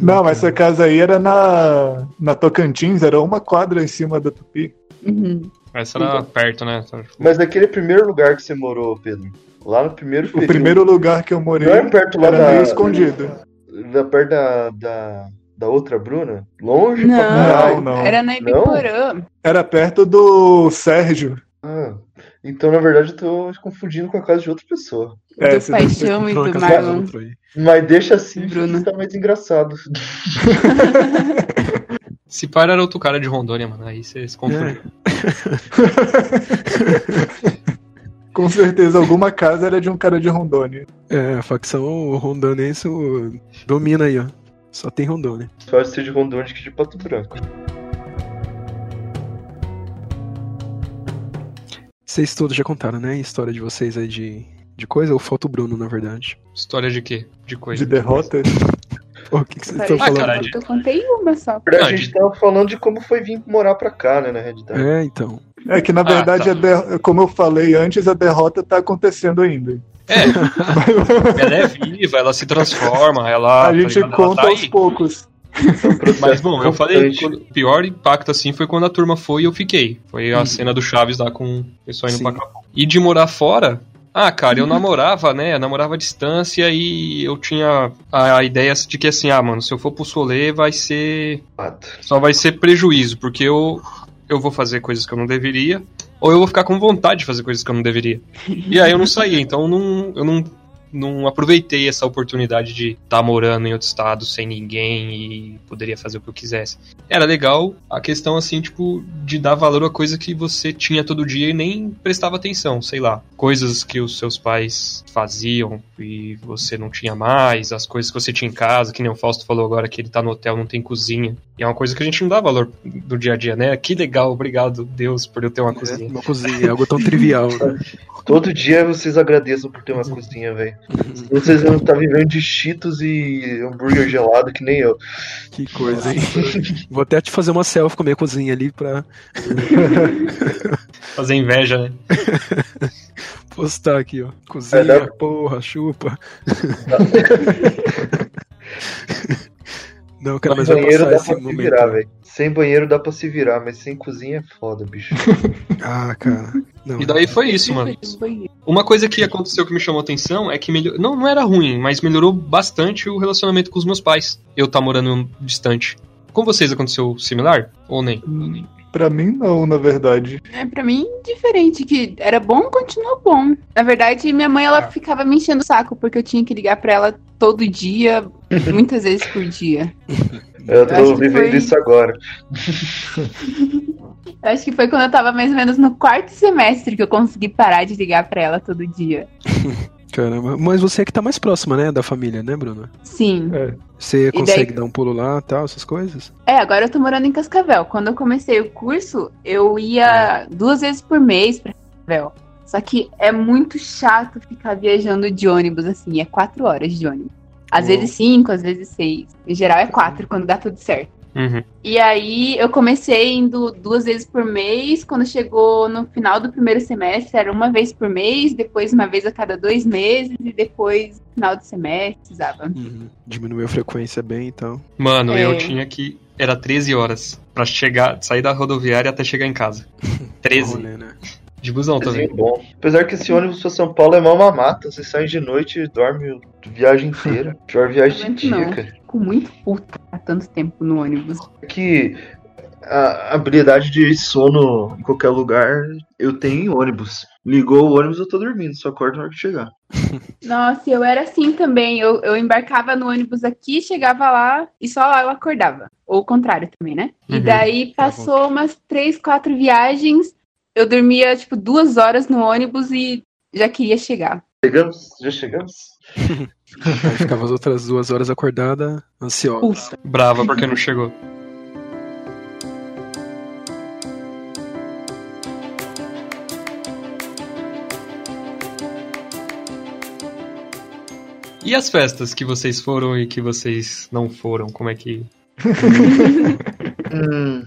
[0.00, 4.32] Não, mas essa casa aí era na, na Tocantins, era uma quadra em cima da
[4.32, 4.74] Tupi.
[5.06, 5.42] Uhum.
[5.72, 6.84] Essa era perto, né?
[7.20, 9.30] Mas naquele primeiro lugar que você morou, Pedro.
[9.64, 12.38] Lá no primeiro O período, primeiro lugar que eu morei Não é perto lá era
[12.38, 13.30] da- meio escondido.
[13.92, 16.46] Da, perto da, da, da outra Bruna?
[16.60, 17.18] Longe Não.
[17.18, 17.74] pra caralho.
[17.76, 17.96] Não, não.
[18.06, 19.22] Era na Ibiporã.
[19.42, 21.40] Era perto do Sérgio.
[21.62, 21.94] Ah,
[22.44, 25.16] então, na verdade, eu tô confundindo com a casa de outra pessoa.
[25.40, 27.04] É, do você- Paixão e do Marlon.
[27.56, 28.78] Mas deixa assim, Bruna.
[28.78, 29.74] que tá mais engraçado.
[32.28, 33.86] Se par era outro cara de Rondônia, mano.
[33.86, 34.80] Aí você se confundiu.
[38.34, 40.86] Com certeza, alguma casa era de um cara de Rondônia.
[41.08, 42.86] É, a facção rondonense
[43.66, 44.26] domina aí, ó.
[44.76, 45.50] Só tem Rondônia.
[45.70, 47.38] Pode ser de Rondônia que de Pato Branco.
[52.04, 53.12] Vocês todos já contaram, né?
[53.12, 54.44] A história de vocês aí de,
[54.76, 55.14] de coisa?
[55.14, 56.38] Ou falta o Bruno, na verdade?
[56.54, 57.26] História de quê?
[57.46, 57.86] De coisa.
[57.86, 58.42] De derrota.
[59.30, 60.16] Pô, O que, que vocês estão falando?
[60.18, 60.50] caralho.
[60.54, 61.52] Eu contei uma só.
[61.72, 64.40] Não, a de- gente tava falando de como foi vir morar pra cá, né, na
[64.42, 64.78] realidade.
[64.78, 65.40] É, então.
[65.68, 66.50] É que na Ah, verdade, tá.
[66.50, 69.80] a der- como eu falei antes, a derrota tá acontecendo ainda.
[70.08, 70.22] É,
[71.42, 73.62] ela é viva, ela se transforma, ela.
[73.62, 74.04] a tá gente ligado?
[74.14, 74.68] Ela conta tá aos aí.
[74.68, 75.28] poucos.
[76.20, 79.52] Mas bom, eu falei, o pior impacto assim foi quando a turma foi e eu
[79.52, 79.98] fiquei.
[80.10, 80.46] Foi a Uhum.
[80.46, 82.24] cena do Chaves lá com o pessoal indo Sim.
[82.24, 82.60] pra Capão.
[82.74, 83.80] E de morar fora,
[84.12, 85.54] ah, cara, eu namorava, né?
[85.54, 89.62] Eu namorava à distância e eu tinha a, a ideia de que assim, ah, mano,
[89.62, 91.42] se eu for pro Solê vai ser.
[92.02, 93.80] Só vai ser prejuízo, porque eu,
[94.28, 95.82] eu vou fazer coisas que eu não deveria,
[96.20, 98.20] ou eu vou ficar com vontade de fazer coisas que eu não deveria.
[98.48, 100.44] E aí eu não saí, então eu não, eu não,
[100.96, 106.18] não aproveitei essa oportunidade de estar morando em outro estado sem ninguém e poderia fazer
[106.18, 106.78] o que eu quisesse.
[107.08, 111.24] Era legal a questão, assim, tipo, de dar valor a coisa que você tinha todo
[111.26, 113.22] dia e nem prestava atenção, sei lá.
[113.36, 118.32] Coisas que os seus pais faziam e você não tinha mais, as coisas que você
[118.32, 120.66] tinha em casa, que nem o Fausto falou agora que ele tá no hotel, não
[120.66, 121.36] tem cozinha.
[121.58, 123.74] E é uma coisa que a gente não dá valor do dia a dia, né?
[123.76, 126.10] Que legal, obrigado, Deus, por eu ter uma É, cozinha.
[126.10, 127.78] uma cozinha, é algo tão trivial, né?
[128.26, 130.76] Todo dia vocês agradeçam por ter uma cozinha, velho.
[131.30, 134.96] Vocês não estão vivendo de cheetos e hambúrguer gelado que nem eu.
[135.50, 136.20] Que coisa, hein?
[136.90, 139.04] Vou até te fazer uma selfie com a minha cozinha ali pra
[141.16, 141.92] Fazer inveja, né?
[143.54, 144.30] postar aqui, ó.
[144.48, 146.16] Cozinha, É, dá- porra, chupa.
[150.20, 152.08] Não, cara, mas Sem vai banheiro passar dá esse pra se virar, velho.
[152.22, 155.14] Sem banheiro dá pra se virar, mas sem cozinha é foda, bicho.
[155.82, 156.52] Ah, cara.
[156.86, 157.96] Não, E daí foi isso, mano.
[158.64, 160.96] Uma coisa que aconteceu que me chamou atenção é que melhor...
[160.98, 164.40] não, não era ruim, mas melhorou bastante o relacionamento com os meus pais.
[164.56, 165.96] Eu tá morando distante.
[166.32, 167.72] Com vocês aconteceu similar?
[167.88, 168.22] Ou nem?
[168.92, 170.40] Pra mim, não, na verdade.
[170.52, 173.56] É, pra mim, diferente, que era bom, continuou bom.
[173.74, 176.76] Na verdade, minha mãe, ela ficava me enchendo o saco, porque eu tinha que ligar
[176.76, 178.24] pra ela todo dia,
[178.72, 179.92] muitas vezes por dia.
[180.68, 182.12] Eu tô que vivendo foi- isso agora.
[184.42, 187.08] Eu acho que foi quando eu tava mais ou menos no quarto semestre que eu
[187.08, 189.26] consegui parar de ligar pra ela todo dia.
[190.12, 190.56] Caramba.
[190.56, 192.88] Mas você é que tá mais próxima, né, da família, né, Bruno?
[193.02, 193.50] Sim.
[193.52, 193.74] É.
[193.98, 196.32] Você daí- consegue dar um pulo lá tal, essas coisas?
[196.46, 197.84] É, agora eu tô morando em Cascavel.
[197.84, 201.72] Quando eu comecei o curso, eu ia duas vezes por mês pra
[202.06, 202.32] Cascavel.
[202.64, 207.30] Só que é muito chato ficar viajando de ônibus, assim, é quatro horas de ônibus.
[207.70, 207.98] Às Uou.
[207.98, 209.26] vezes cinco, às vezes seis.
[209.46, 211.16] Em geral é quatro, quando dá tudo certo.
[211.34, 211.62] Uhum.
[211.84, 215.04] E aí eu comecei indo duas vezes por mês.
[215.04, 219.26] Quando chegou no final do primeiro semestre, era uma vez por mês, depois uma vez
[219.26, 222.64] a cada dois meses, e depois no final do semestre, precisava.
[222.74, 223.08] Uhum.
[223.26, 224.80] Diminuiu a frequência bem então.
[224.96, 225.44] Mano, É.
[225.44, 226.18] eu tinha que.
[226.38, 229.86] Era 13 horas pra chegar, sair da rodoviária até chegar em casa.
[230.40, 230.72] 13.
[230.74, 231.12] Rolê, né?
[231.60, 232.28] De busão também.
[232.28, 232.62] Bom.
[232.76, 234.90] Apesar que esse ônibus pra São Paulo é mal mamata.
[234.90, 237.56] Você sai de noite e dorme a viagem inteira.
[237.66, 238.70] Pior viagem de dia, não.
[238.70, 238.86] cara.
[238.92, 241.38] Fico muito puta há tanto tempo no ônibus.
[241.62, 242.16] É que
[242.82, 245.82] a habilidade de sono em qualquer lugar
[246.18, 247.26] eu tenho em ônibus.
[247.44, 249.68] Ligou o ônibus, eu tô dormindo, só acordo na hora que chegar.
[250.44, 251.98] Nossa, eu era assim também.
[251.98, 255.90] Eu, eu embarcava no ônibus aqui, chegava lá e só lá eu acordava.
[256.06, 257.10] Ou o contrário também, né?
[257.28, 257.42] E Uhum.
[257.42, 260.35] daí passou umas três, quatro viagens.
[260.76, 263.22] Eu dormia, tipo, duas horas no ônibus e
[263.54, 264.44] já queria chegar.
[264.62, 265.08] Chegamos?
[265.22, 265.72] Já chegamos?
[267.16, 269.60] Ficava as outras duas horas acordada, ansiosa.
[269.60, 269.98] Pulsa.
[270.04, 271.10] Brava porque não chegou.
[281.64, 284.66] E as festas que vocês foram e que vocês não foram?
[284.66, 285.24] Como é que.
[287.16, 287.64] Hum,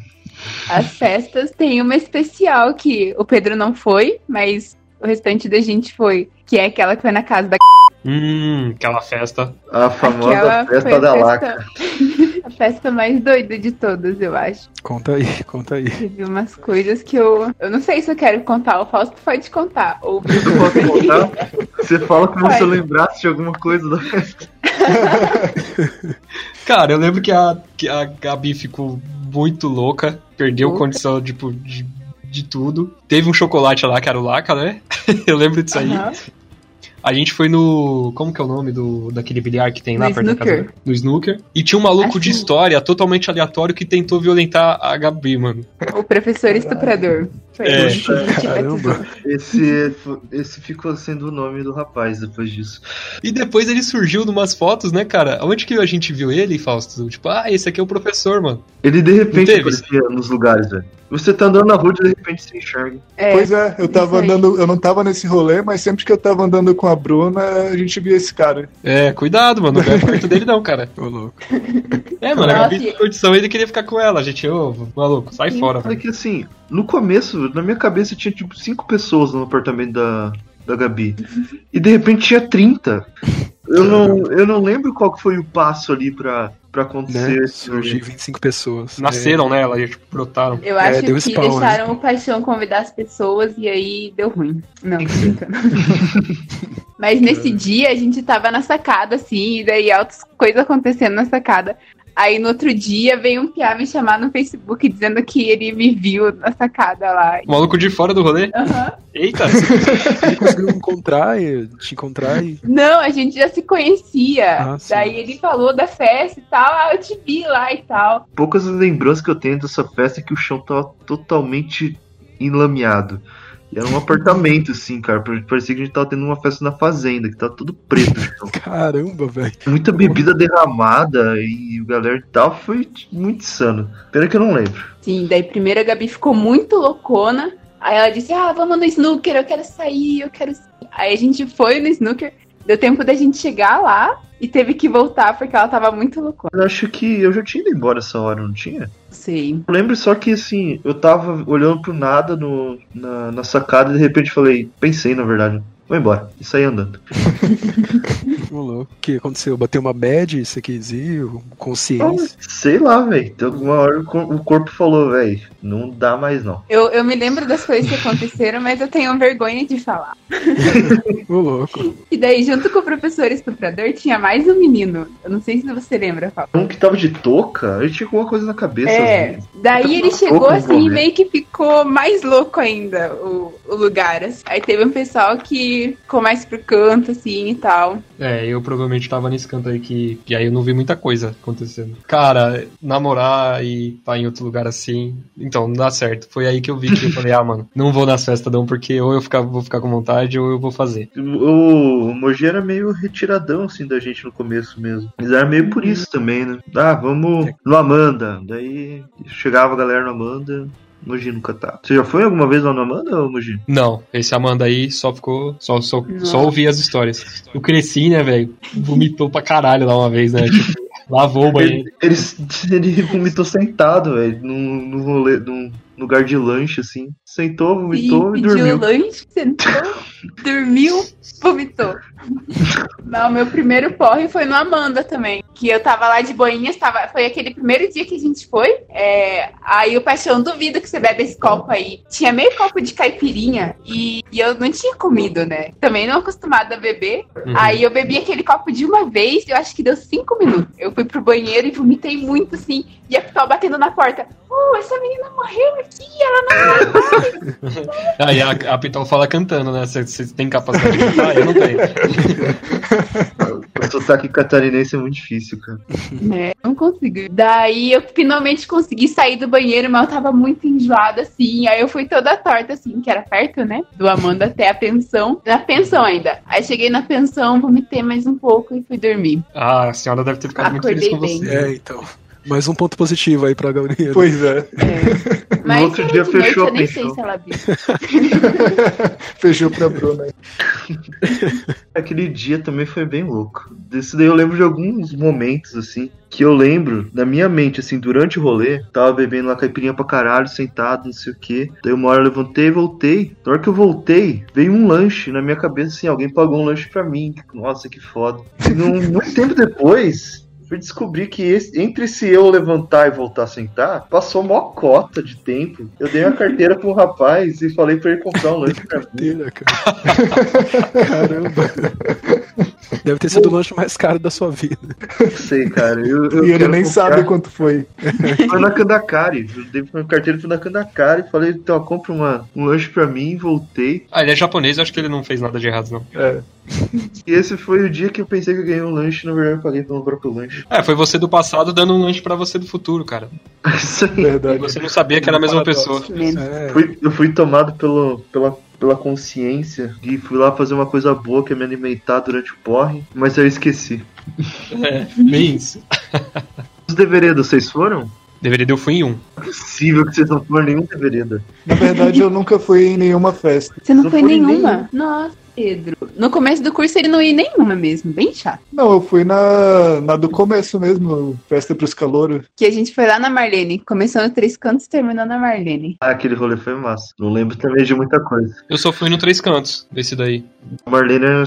[0.69, 5.93] As festas tem uma especial que o Pedro não foi, mas o restante da gente
[5.95, 6.29] foi.
[6.45, 7.57] Que é aquela que foi na casa da
[8.05, 9.53] Hum, aquela festa.
[9.73, 11.65] a famosa Aquela festa da festa- laca.
[12.41, 14.69] A festa mais doida de todas, eu acho.
[14.81, 15.87] Conta aí, conta aí.
[15.89, 17.53] Teve umas coisas que eu.
[17.59, 18.81] Eu não sei se eu quero contar.
[18.81, 19.99] O Fausto pode contar.
[20.01, 21.29] Ou Eu posso contar?
[21.77, 24.49] Você fala como se eu lembrasse de alguma coisa da festa.
[26.65, 28.99] Cara, eu lembro que a, que a Gabi ficou
[29.31, 31.85] muito louca, perdeu condição tipo, de,
[32.23, 32.93] de tudo.
[33.07, 34.81] Teve um chocolate lá que era o Laca, né?
[35.27, 35.89] eu lembro disso aí.
[37.03, 38.11] A gente foi no.
[38.15, 40.65] Como que é o nome do daquele bilhar que tem lá No perto da snooker.
[40.65, 40.73] casa?
[40.85, 41.39] No snooker.
[41.55, 45.65] E tinha um maluco Acho de história totalmente aleatório que tentou violentar a Gabi, mano.
[45.95, 47.27] O professor estuprador.
[47.53, 47.89] Foi É.
[48.41, 49.05] Caramba.
[49.25, 49.93] Esse,
[50.31, 52.81] esse ficou sendo o nome do rapaz depois disso.
[53.21, 55.39] E depois ele surgiu numas fotos, né, cara?
[55.41, 57.07] Onde que a gente viu ele, Fausto?
[57.09, 58.63] Tipo, ah, esse aqui é o professor, mano.
[58.81, 60.85] Ele de repente aparecia nos lugares, velho.
[61.09, 62.99] Você tá andando na rua e de repente você enxerga.
[63.17, 66.17] É, Pois é, eu tava andando, eu não tava nesse rolê, mas sempre que eu
[66.17, 68.69] tava andando com a Bruna, a gente via esse cara.
[68.83, 69.79] É, cuidado, mano.
[69.79, 70.89] Não vai perto dele, não, cara.
[70.97, 71.35] Ô, louco.
[72.21, 74.19] É, mano, a Nossa, Gabi condição ele queria ficar com ela.
[74.19, 75.97] A gente, ô, maluco, sai fora, velho.
[75.97, 80.33] que assim, no começo, na minha cabeça tinha tipo cinco pessoas no apartamento da,
[80.67, 81.15] da Gabi.
[81.71, 83.05] E de repente tinha 30.
[83.69, 87.45] Eu não, eu não lembro qual que foi o passo ali pra, pra acontecer Né?
[87.45, 88.97] esse Surgiu 25 pessoas.
[88.99, 90.59] Nasceram nela e tipo, brotaram.
[90.63, 91.49] Eu É, acho deu que spawn, né?
[91.67, 94.61] deixaram o Paixão convidar as pessoas e aí deu ruim.
[94.83, 95.53] Não, tô brincando.
[96.97, 101.25] Mas nesse dia a gente tava na sacada, assim, e daí altas coisas acontecendo na
[101.25, 101.77] sacada.
[102.19, 105.95] Aí no outro dia veio um piá me chamar no Facebook dizendo que ele me
[105.95, 107.39] viu na sacada lá.
[107.47, 108.51] O maluco de fora do rolê.
[108.53, 108.91] Aham.
[109.13, 109.45] Eita!
[109.45, 112.59] Ele conseguiu encontrar, e- te encontrar e.
[112.61, 114.57] Não, a gente já se conhecia.
[114.73, 114.93] Ah, sim.
[114.93, 118.27] daí ele falou da festa e tal, ah, eu te vi lá e tal.
[118.35, 121.97] Poucas lembranças que eu tenho dessa festa é que o chão tava totalmente
[122.37, 123.21] enlameado.
[123.71, 125.21] E era um apartamento, assim, cara.
[125.21, 128.21] Parecia que a gente tava tendo uma festa na fazenda, que tava tudo preto o
[128.21, 128.49] chão.
[128.63, 129.53] Caramba, velho.
[129.67, 132.55] Muita bebida derramada e o galera e tal.
[132.57, 133.89] Foi muito insano.
[134.11, 134.83] Pena que eu não lembro.
[135.01, 137.53] Sim, daí primeiro a Gabi ficou muito loucona.
[137.79, 140.53] Aí ela disse: Ah, vamos no snooker, eu quero sair, eu quero.
[140.53, 142.33] sair." Aí a gente foi no snooker,
[142.69, 146.51] deu tempo da gente chegar lá e teve que voltar porque ela tava muito loucona.
[146.53, 148.91] Eu acho que eu já tinha ido embora essa hora, não tinha?
[149.09, 149.59] Sei.
[149.67, 153.93] Eu lembro só que assim, eu tava olhando pro nada no, na, na sacada e
[153.93, 156.29] de repente falei, pensei na verdade, vou embora.
[156.39, 156.99] E saí andando.
[158.51, 158.91] Ô, louco.
[158.93, 159.55] O que aconteceu?
[159.57, 161.23] Bateu uma bad, você quis ir?
[161.57, 162.35] Consciência?
[162.39, 163.33] Sei lá, velho.
[163.35, 166.63] Tem alguma hora o cor- o corpo falou, velho, não dá mais não.
[166.69, 170.15] Eu, eu me lembro das coisas que aconteceram, mas eu tenho vergonha de falar.
[171.29, 171.95] Ô, louco.
[172.09, 175.07] E daí, junto com o professor estuprador, tinha mais um menino.
[175.23, 176.49] Eu não sei se você lembra, Fábio.
[176.55, 178.89] Um que tava de touca, ele tinha alguma coisa na cabeça.
[178.89, 179.47] É, assim.
[179.61, 184.23] daí ele chegou assim e meio que ficou mais louco ainda o, o lugar.
[184.23, 184.41] assim.
[184.45, 187.99] Aí teve um pessoal que ficou mais pro canto, assim e tal.
[188.19, 190.19] É, eu provavelmente tava nesse canto aí que.
[190.27, 191.97] E aí eu não vi muita coisa acontecendo.
[192.05, 195.15] Cara, namorar e tá em outro lugar assim.
[195.37, 196.27] Então, não dá certo.
[196.29, 198.65] Foi aí que eu vi que eu falei, ah, mano, não vou nas festas não,
[198.65, 201.09] porque ou eu ficar, vou ficar com vontade ou eu vou fazer.
[201.15, 205.11] O, o Mogi era meio retiradão, assim, da gente no começo mesmo.
[205.17, 206.59] Mas era meio por isso também, né?
[206.75, 208.41] Ah, vamos no Amanda.
[208.43, 210.67] Daí chegava a galera no Amanda,
[211.05, 211.79] Mogi nunca tá.
[211.83, 213.59] Você já foi alguma vez lá no Amanda, ou Mogi?
[213.67, 215.55] Não, esse Amanda aí só ficou.
[215.59, 216.25] Só, só, Nossa.
[216.25, 217.43] só ouvi as histórias.
[217.53, 218.53] Eu cresci, né, velho?
[218.73, 220.43] Vomitou pra caralho lá uma vez, né?
[220.43, 220.73] Tipo,
[221.09, 221.89] lavou o banheiro.
[222.01, 222.15] Ele,
[222.71, 227.09] ele, ele vomitou sentado, velho, num, num rolê, num lugar de lanche, assim.
[227.25, 228.77] Sentou, vomitou Sim, e pediu dormiu.
[228.77, 229.93] lanche, sentou,
[230.43, 231.05] dormiu,
[231.41, 231.95] vomitou.
[233.05, 235.43] Não, meu primeiro porre foi no Amanda também.
[235.59, 238.77] Que eu tava lá de boinhas, tava, foi aquele primeiro dia que a gente foi.
[238.89, 242.01] é, aí o Paixão duvido que você bebe esse copo aí.
[242.09, 245.71] Tinha meio copo de caipirinha e, e eu não tinha comido, né?
[245.81, 247.25] Também não acostumada a beber.
[247.45, 247.53] Uhum.
[247.57, 250.73] Aí eu bebi aquele copo de uma vez e eu acho que deu cinco minutos.
[250.79, 252.85] Eu fui pro banheiro e vomitei muito assim.
[253.09, 254.25] E a pessoa batendo na porta.
[254.49, 257.89] Oh, essa menina morreu aqui, ela não
[258.27, 259.85] Aí a, a Pitol fala cantando, né?
[259.85, 261.35] Você tem capacidade de cantar?
[261.35, 261.79] Eu não tenho.
[263.79, 265.79] O sotaque catarinense é muito difícil, cara.
[266.31, 267.27] É, não consigo.
[267.31, 271.67] Daí eu finalmente consegui sair do banheiro, mas eu tava muito enjoada, assim.
[271.67, 273.81] Aí eu fui toda torta, assim, que era perto, né?
[273.95, 275.41] Do Amanda até a pensão.
[275.45, 276.39] Na pensão ainda.
[276.45, 279.43] Aí cheguei na pensão, vomitei mais um pouco e fui dormir.
[279.53, 281.37] Ah, a senhora deve ter ficado muito Acordei feliz com bem.
[281.39, 281.55] você.
[281.55, 282.03] É, então.
[282.45, 284.13] Mais um ponto positivo aí pra Gabriela.
[284.13, 284.59] Pois é.
[284.59, 285.59] É.
[285.65, 287.15] Mas outro dia é fechou a Eu nem sei pensão.
[287.15, 287.55] se ela viu.
[289.39, 290.25] Fechou pra Bruna.
[291.93, 293.69] Aquele dia também foi bem louco.
[293.89, 297.99] Desse daí eu lembro de alguns momentos, assim, que eu lembro na minha mente, assim,
[297.99, 301.71] durante o rolê, tava bebendo lá caipirinha pra caralho, sentado, não sei o que.
[301.83, 303.35] Daí uma hora eu levantei e voltei.
[303.45, 306.65] Na hora que eu voltei, veio um lanche na minha cabeça, assim, alguém pagou um
[306.65, 307.35] lanche pra mim.
[307.53, 308.41] Nossa, que foda.
[308.67, 310.47] E num, muito tempo depois.
[310.69, 315.21] Fui descobrir que esse- entre se eu levantar e voltar a sentar, passou mó cota
[315.23, 315.89] de tempo.
[315.99, 319.05] Eu dei a carteira pro rapaz e falei pra ele comprar um lanche pra mim.
[319.05, 319.95] Carteira, cara.
[321.07, 321.71] Caramba.
[323.03, 324.77] Deve ter sido o lanche mais caro da sua vida.
[325.19, 326.01] Não sei, cara.
[326.05, 327.11] Eu, eu E ele nem confiar.
[327.11, 327.85] sabe quanto foi.
[328.49, 329.49] Foi na Kandakari.
[329.55, 333.07] Eu dei minha carteira fui na Kandakari e falei, então, compra uma, um lanche pra
[333.07, 334.05] mim, voltei.
[334.11, 336.05] Ah, ele é japonês, eu acho que ele não fez nada de errado, não.
[336.13, 336.41] É.
[337.25, 339.55] E esse foi o dia que eu pensei que eu ganhei um lanche, na verdade
[339.57, 340.58] eu paguei pelo próprio lanche.
[340.69, 343.29] É, foi você do passado dando um lanche pra você do futuro, cara.
[343.75, 344.11] Isso aí.
[344.11, 344.57] E Verdade.
[344.59, 346.01] você não sabia que era a mesma pessoa.
[346.09, 351.13] É, Fui- eu fui tomado pelo, pela, pela consciência e fui lá fazer uma coisa
[351.13, 354.01] boa que é me alimentar durante o porre, mas eu esqueci.
[354.83, 355.81] É, bem isso.
[356.87, 358.09] Os deveredos, vocês foram?
[358.41, 359.17] Deveria eu fui em um.
[359.37, 361.43] É possível que vocês não foram nenhum devereda.
[361.65, 363.75] Na verdade, eu nunca fui em nenhuma festa.
[363.83, 364.89] Você não, Não foi foi em nenhuma?
[364.93, 365.97] Nossa, Pedro.
[366.15, 368.61] No começo do curso ele não ia nenhuma mesmo, bem chato.
[368.71, 372.45] Não, eu fui na, na do começo mesmo, festa pros calouros.
[372.55, 373.79] Que a gente foi lá na Marlene.
[373.79, 375.97] Começou no Três Cantos e terminou na Marlene.
[375.99, 377.13] Ah, aquele rolê foi massa.
[377.19, 378.55] Não lembro também de muita coisa.
[378.69, 380.45] Eu só fui no Três Cantos, desse daí.
[380.85, 381.43] A Marlene era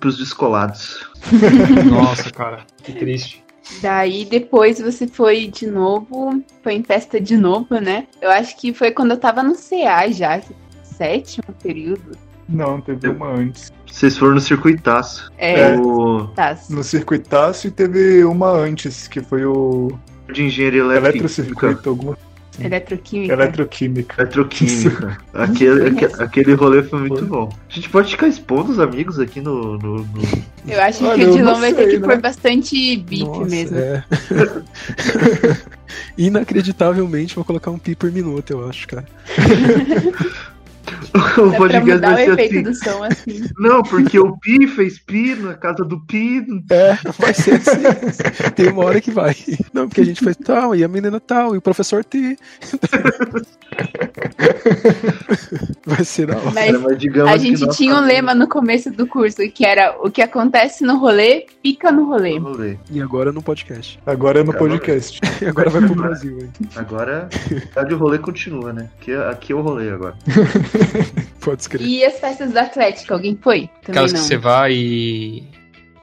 [0.00, 1.06] pros descolados.
[1.88, 3.44] Nossa, cara, que triste.
[3.80, 8.08] Daí depois você foi de novo, foi em festa de novo, né?
[8.20, 10.42] Eu acho que foi quando eu tava no CA já,
[10.82, 12.23] sétimo período.
[12.48, 13.72] Não, teve uma antes.
[13.90, 15.30] Vocês foram no circuitaço.
[15.38, 16.56] É, O tá.
[16.68, 19.92] No circuitaço e teve uma antes, que foi o
[20.32, 21.08] de engenharia elétrica.
[21.10, 22.18] eletrocircuito, alguma
[22.60, 23.32] Eletroquímica.
[23.32, 24.22] eletroquímica.
[24.22, 25.18] Eletroquímica.
[25.34, 27.48] aquele, aque- aquele rolê foi muito bom.
[27.68, 29.76] A gente pode ficar expondo os amigos aqui no.
[29.78, 30.22] no- no-
[30.66, 32.06] Eu acho Olha, que o Dilon vai ter que né?
[32.06, 33.76] pôr bastante bip nossa, mesmo.
[33.78, 34.04] é.
[36.16, 39.04] Inacreditavelmente, vou colocar um pi por minuto, eu acho, cara.
[41.38, 42.62] o pra podcast mudar o vai ser efeito assim.
[42.62, 43.44] do som assim.
[43.58, 46.44] Não, porque o Pi fez Pi na casa do Pi.
[46.70, 47.82] É, vai ser assim.
[48.56, 49.34] Tem uma hora que vai.
[49.72, 52.36] Não, porque a gente fez tal, e a menina tal, e o professor T.
[55.86, 56.50] Vai ser da hora.
[56.52, 60.10] Mas Mas digamos a gente tinha um lema no começo do curso que era o
[60.10, 62.38] que acontece no rolê, fica no rolê.
[62.38, 62.76] o rolê.
[62.90, 63.98] E agora no podcast.
[64.06, 65.20] Agora é no Agora- podcast.
[65.40, 66.50] E agora vai pro Brasil, hein?
[66.76, 68.88] Agora, na verdade, o rolê continua, né?
[69.00, 70.14] Aqui, é- aqui é o rolê agora.
[71.40, 71.84] Pode escrever.
[71.84, 73.68] E as festas da Atlética, alguém foi?
[73.82, 74.20] Também Aquelas não.
[74.20, 75.44] que você vai e.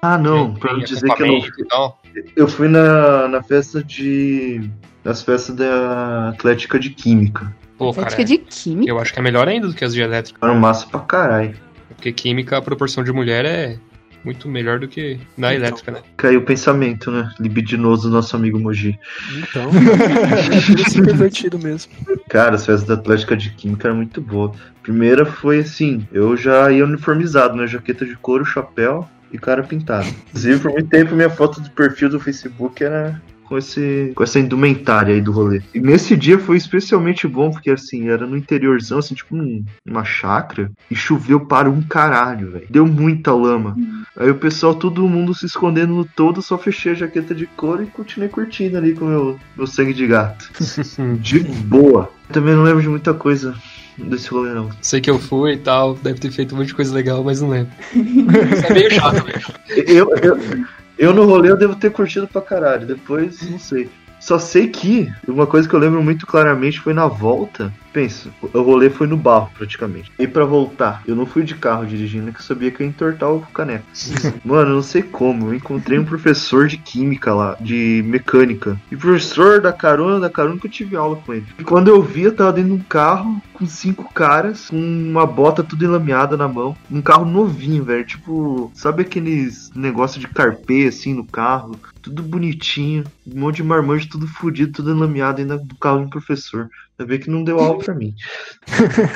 [0.02, 1.28] Ah, não, pra não dizer que eu
[1.72, 1.96] não.
[2.36, 4.70] Eu fui na, na festa de.
[5.04, 7.54] nas festas da Atlética de Química.
[7.78, 8.92] Pô, Atlética cara, de Química?
[8.92, 10.40] eu acho que é melhor ainda do que as de elétrica.
[10.42, 11.56] Era massa pra caralho.
[11.90, 13.78] Porque química, a proporção de mulher é
[14.24, 15.68] muito melhor do que na Então.
[15.68, 16.02] elétrica, né?
[16.18, 17.30] Caiu o pensamento, né?
[17.40, 18.98] Libidinoso do nosso amigo Moji.
[19.38, 19.70] Então,
[21.02, 21.92] é pervertido mesmo.
[22.30, 24.56] Cara, as festas da Atlética de Química eram muito boas.
[24.84, 27.68] Primeira foi assim, eu já ia uniformizado, né?
[27.68, 30.08] Jaqueta de couro, chapéu e cara pintado.
[30.30, 33.22] Inclusive, por muito tempo, minha foto do perfil do Facebook era
[33.52, 35.62] com, esse, com essa indumentária aí do rolê.
[35.76, 40.06] E nesse dia foi especialmente bom, porque assim, era no interiorzão, assim, tipo num- numa
[40.06, 42.68] chácara, e choveu para um caralho, velho.
[42.70, 43.76] Deu muita lama.
[44.16, 47.84] Aí o pessoal, todo mundo se escondendo no todo, só fechei a jaqueta de couro
[47.84, 50.50] e continuei curtindo ali com meu, meu sangue de gato.
[51.20, 52.10] De boa.
[52.32, 53.54] Também não lembro de muita coisa
[53.98, 54.70] desse rolê, não.
[54.82, 57.42] Sei que eu fui e tal, deve ter feito um monte de coisa legal, mas
[57.42, 57.74] não lembro.
[57.94, 59.42] Isso é meio chato, velho.
[59.88, 60.38] Eu, eu,
[60.98, 62.86] eu no rolê eu devo ter curtido pra caralho.
[62.86, 63.90] Depois, não sei.
[64.20, 67.74] Só sei que uma coisa que eu lembro muito claramente foi na volta.
[67.94, 70.12] Pensa, o rolê foi no barro praticamente.
[70.18, 72.90] E pra voltar, eu não fui de carro dirigindo, que eu sabia que eu ia
[72.90, 73.86] entortar o caneco.
[74.46, 75.48] Mano, eu não sei como.
[75.48, 78.80] Eu encontrei um professor de química lá, de mecânica.
[78.92, 81.46] E professor da carona, da carona que eu tive aula com ele.
[81.60, 85.26] E quando eu vi, eu tava dentro de um carro com cinco caras, com uma
[85.26, 86.76] bota tudo enlameada na mão.
[86.90, 88.06] Um carro novinho, velho.
[88.06, 91.76] Tipo, sabe aqueles negócio de carpê assim no carro?
[92.02, 93.04] Tudo bonitinho.
[93.28, 96.70] Um monte de marmanjo, tudo fudido, tudo enlameado ainda do carro do professor.
[97.02, 98.14] Ainda bem que não deu aula pra mim.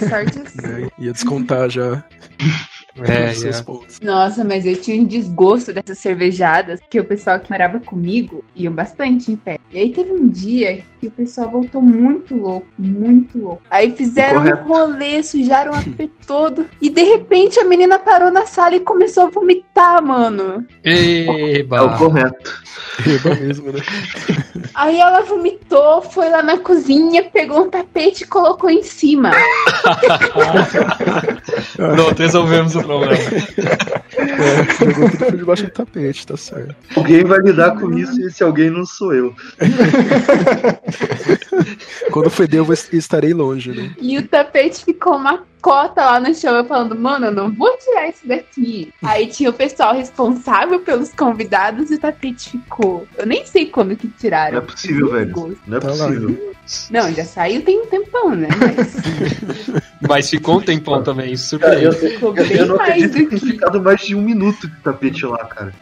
[0.10, 0.90] Sorte assim.
[0.98, 2.04] Ia descontar já.
[2.98, 3.64] É, Os seus é.
[3.64, 4.00] pontos.
[4.00, 8.72] Nossa, mas eu tinha um desgosto dessas cervejadas, que o pessoal que morava comigo ia
[8.72, 9.60] bastante em pé.
[9.72, 13.62] E aí teve um dia que o pessoal voltou muito louco, muito louco.
[13.70, 14.64] Aí fizeram Correto.
[14.64, 16.66] um rolê, sujaram o AP todo.
[16.82, 20.66] E de repente a menina parou na sala e começou a vomitar, mano.
[20.84, 21.98] É o Eba!
[21.98, 22.64] correto.
[23.00, 23.82] Reba mesmo, né?
[24.74, 29.32] Aí ela vomitou, foi lá na cozinha, pegou um tapete e colocou em cima.
[31.76, 33.16] Pronto, resolvemos o problema.
[34.18, 36.76] É, jogou tudo por debaixo do tapete, tá certo.
[36.96, 39.34] Alguém vai lidar com isso e esse alguém não sou eu.
[42.12, 43.92] Quando feder, eu estarei longe, né?
[44.00, 46.56] E o tapete ficou uma cota lá no chão.
[46.56, 48.94] Eu falando, mano, eu não vou tirar isso daqui.
[49.04, 53.08] Aí tinha o pessoal responsável pelos convidados e o tapete ficou.
[53.18, 54.52] Eu nem sei quando que tiraram.
[54.54, 55.58] Não é possível, velho.
[55.66, 56.56] Não é Tá lá, possível.
[56.90, 58.48] Não, já saiu tem um tempão, né?
[60.02, 63.26] Mas Mas ficou um tempão também, isso Cara, eu, eu, eu não acredito do que
[63.26, 63.52] tenha que.
[63.52, 65.74] ficado mais de um minuto de tapete lá, cara.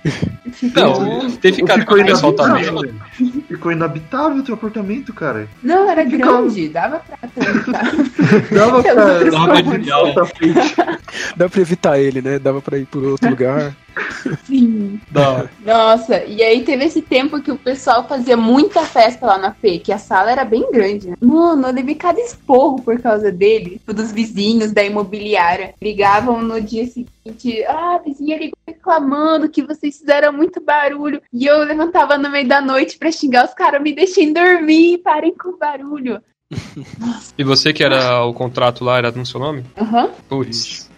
[0.75, 2.81] Não, ter ficado com Ficou o pessoal tá mesmo.
[2.81, 2.95] velho.
[3.47, 5.47] Ficou inabitável o teu apartamento, cara.
[5.61, 7.17] Não, era Ficou- grande, dava pra.
[8.51, 10.13] Dava pra dava pra o.
[11.35, 12.39] Dá pra evitar ele, né?
[12.39, 13.73] Dava pra ir por outro lugar.
[14.45, 14.99] Sim.
[15.11, 15.49] Não.
[15.65, 19.79] Nossa, e aí teve esse tempo que o pessoal fazia muita festa lá na P,
[19.79, 21.09] que a sala era bem grande.
[21.09, 21.15] Né?
[21.21, 25.73] Mano, eu levei cada esporro por causa dele, dos vizinhos da imobiliária.
[25.81, 31.21] Ligavam no dia seguinte, ah, a vizinha ligou reclamando que vocês fizeram muito barulho.
[31.31, 35.33] E eu levantava no meio da noite pra xingar os caras, me deixem dormir, parem
[35.35, 36.21] com o barulho.
[37.37, 39.65] E você que era o contrato lá, era no seu nome?
[39.75, 40.11] Aham.
[40.29, 40.89] Putz.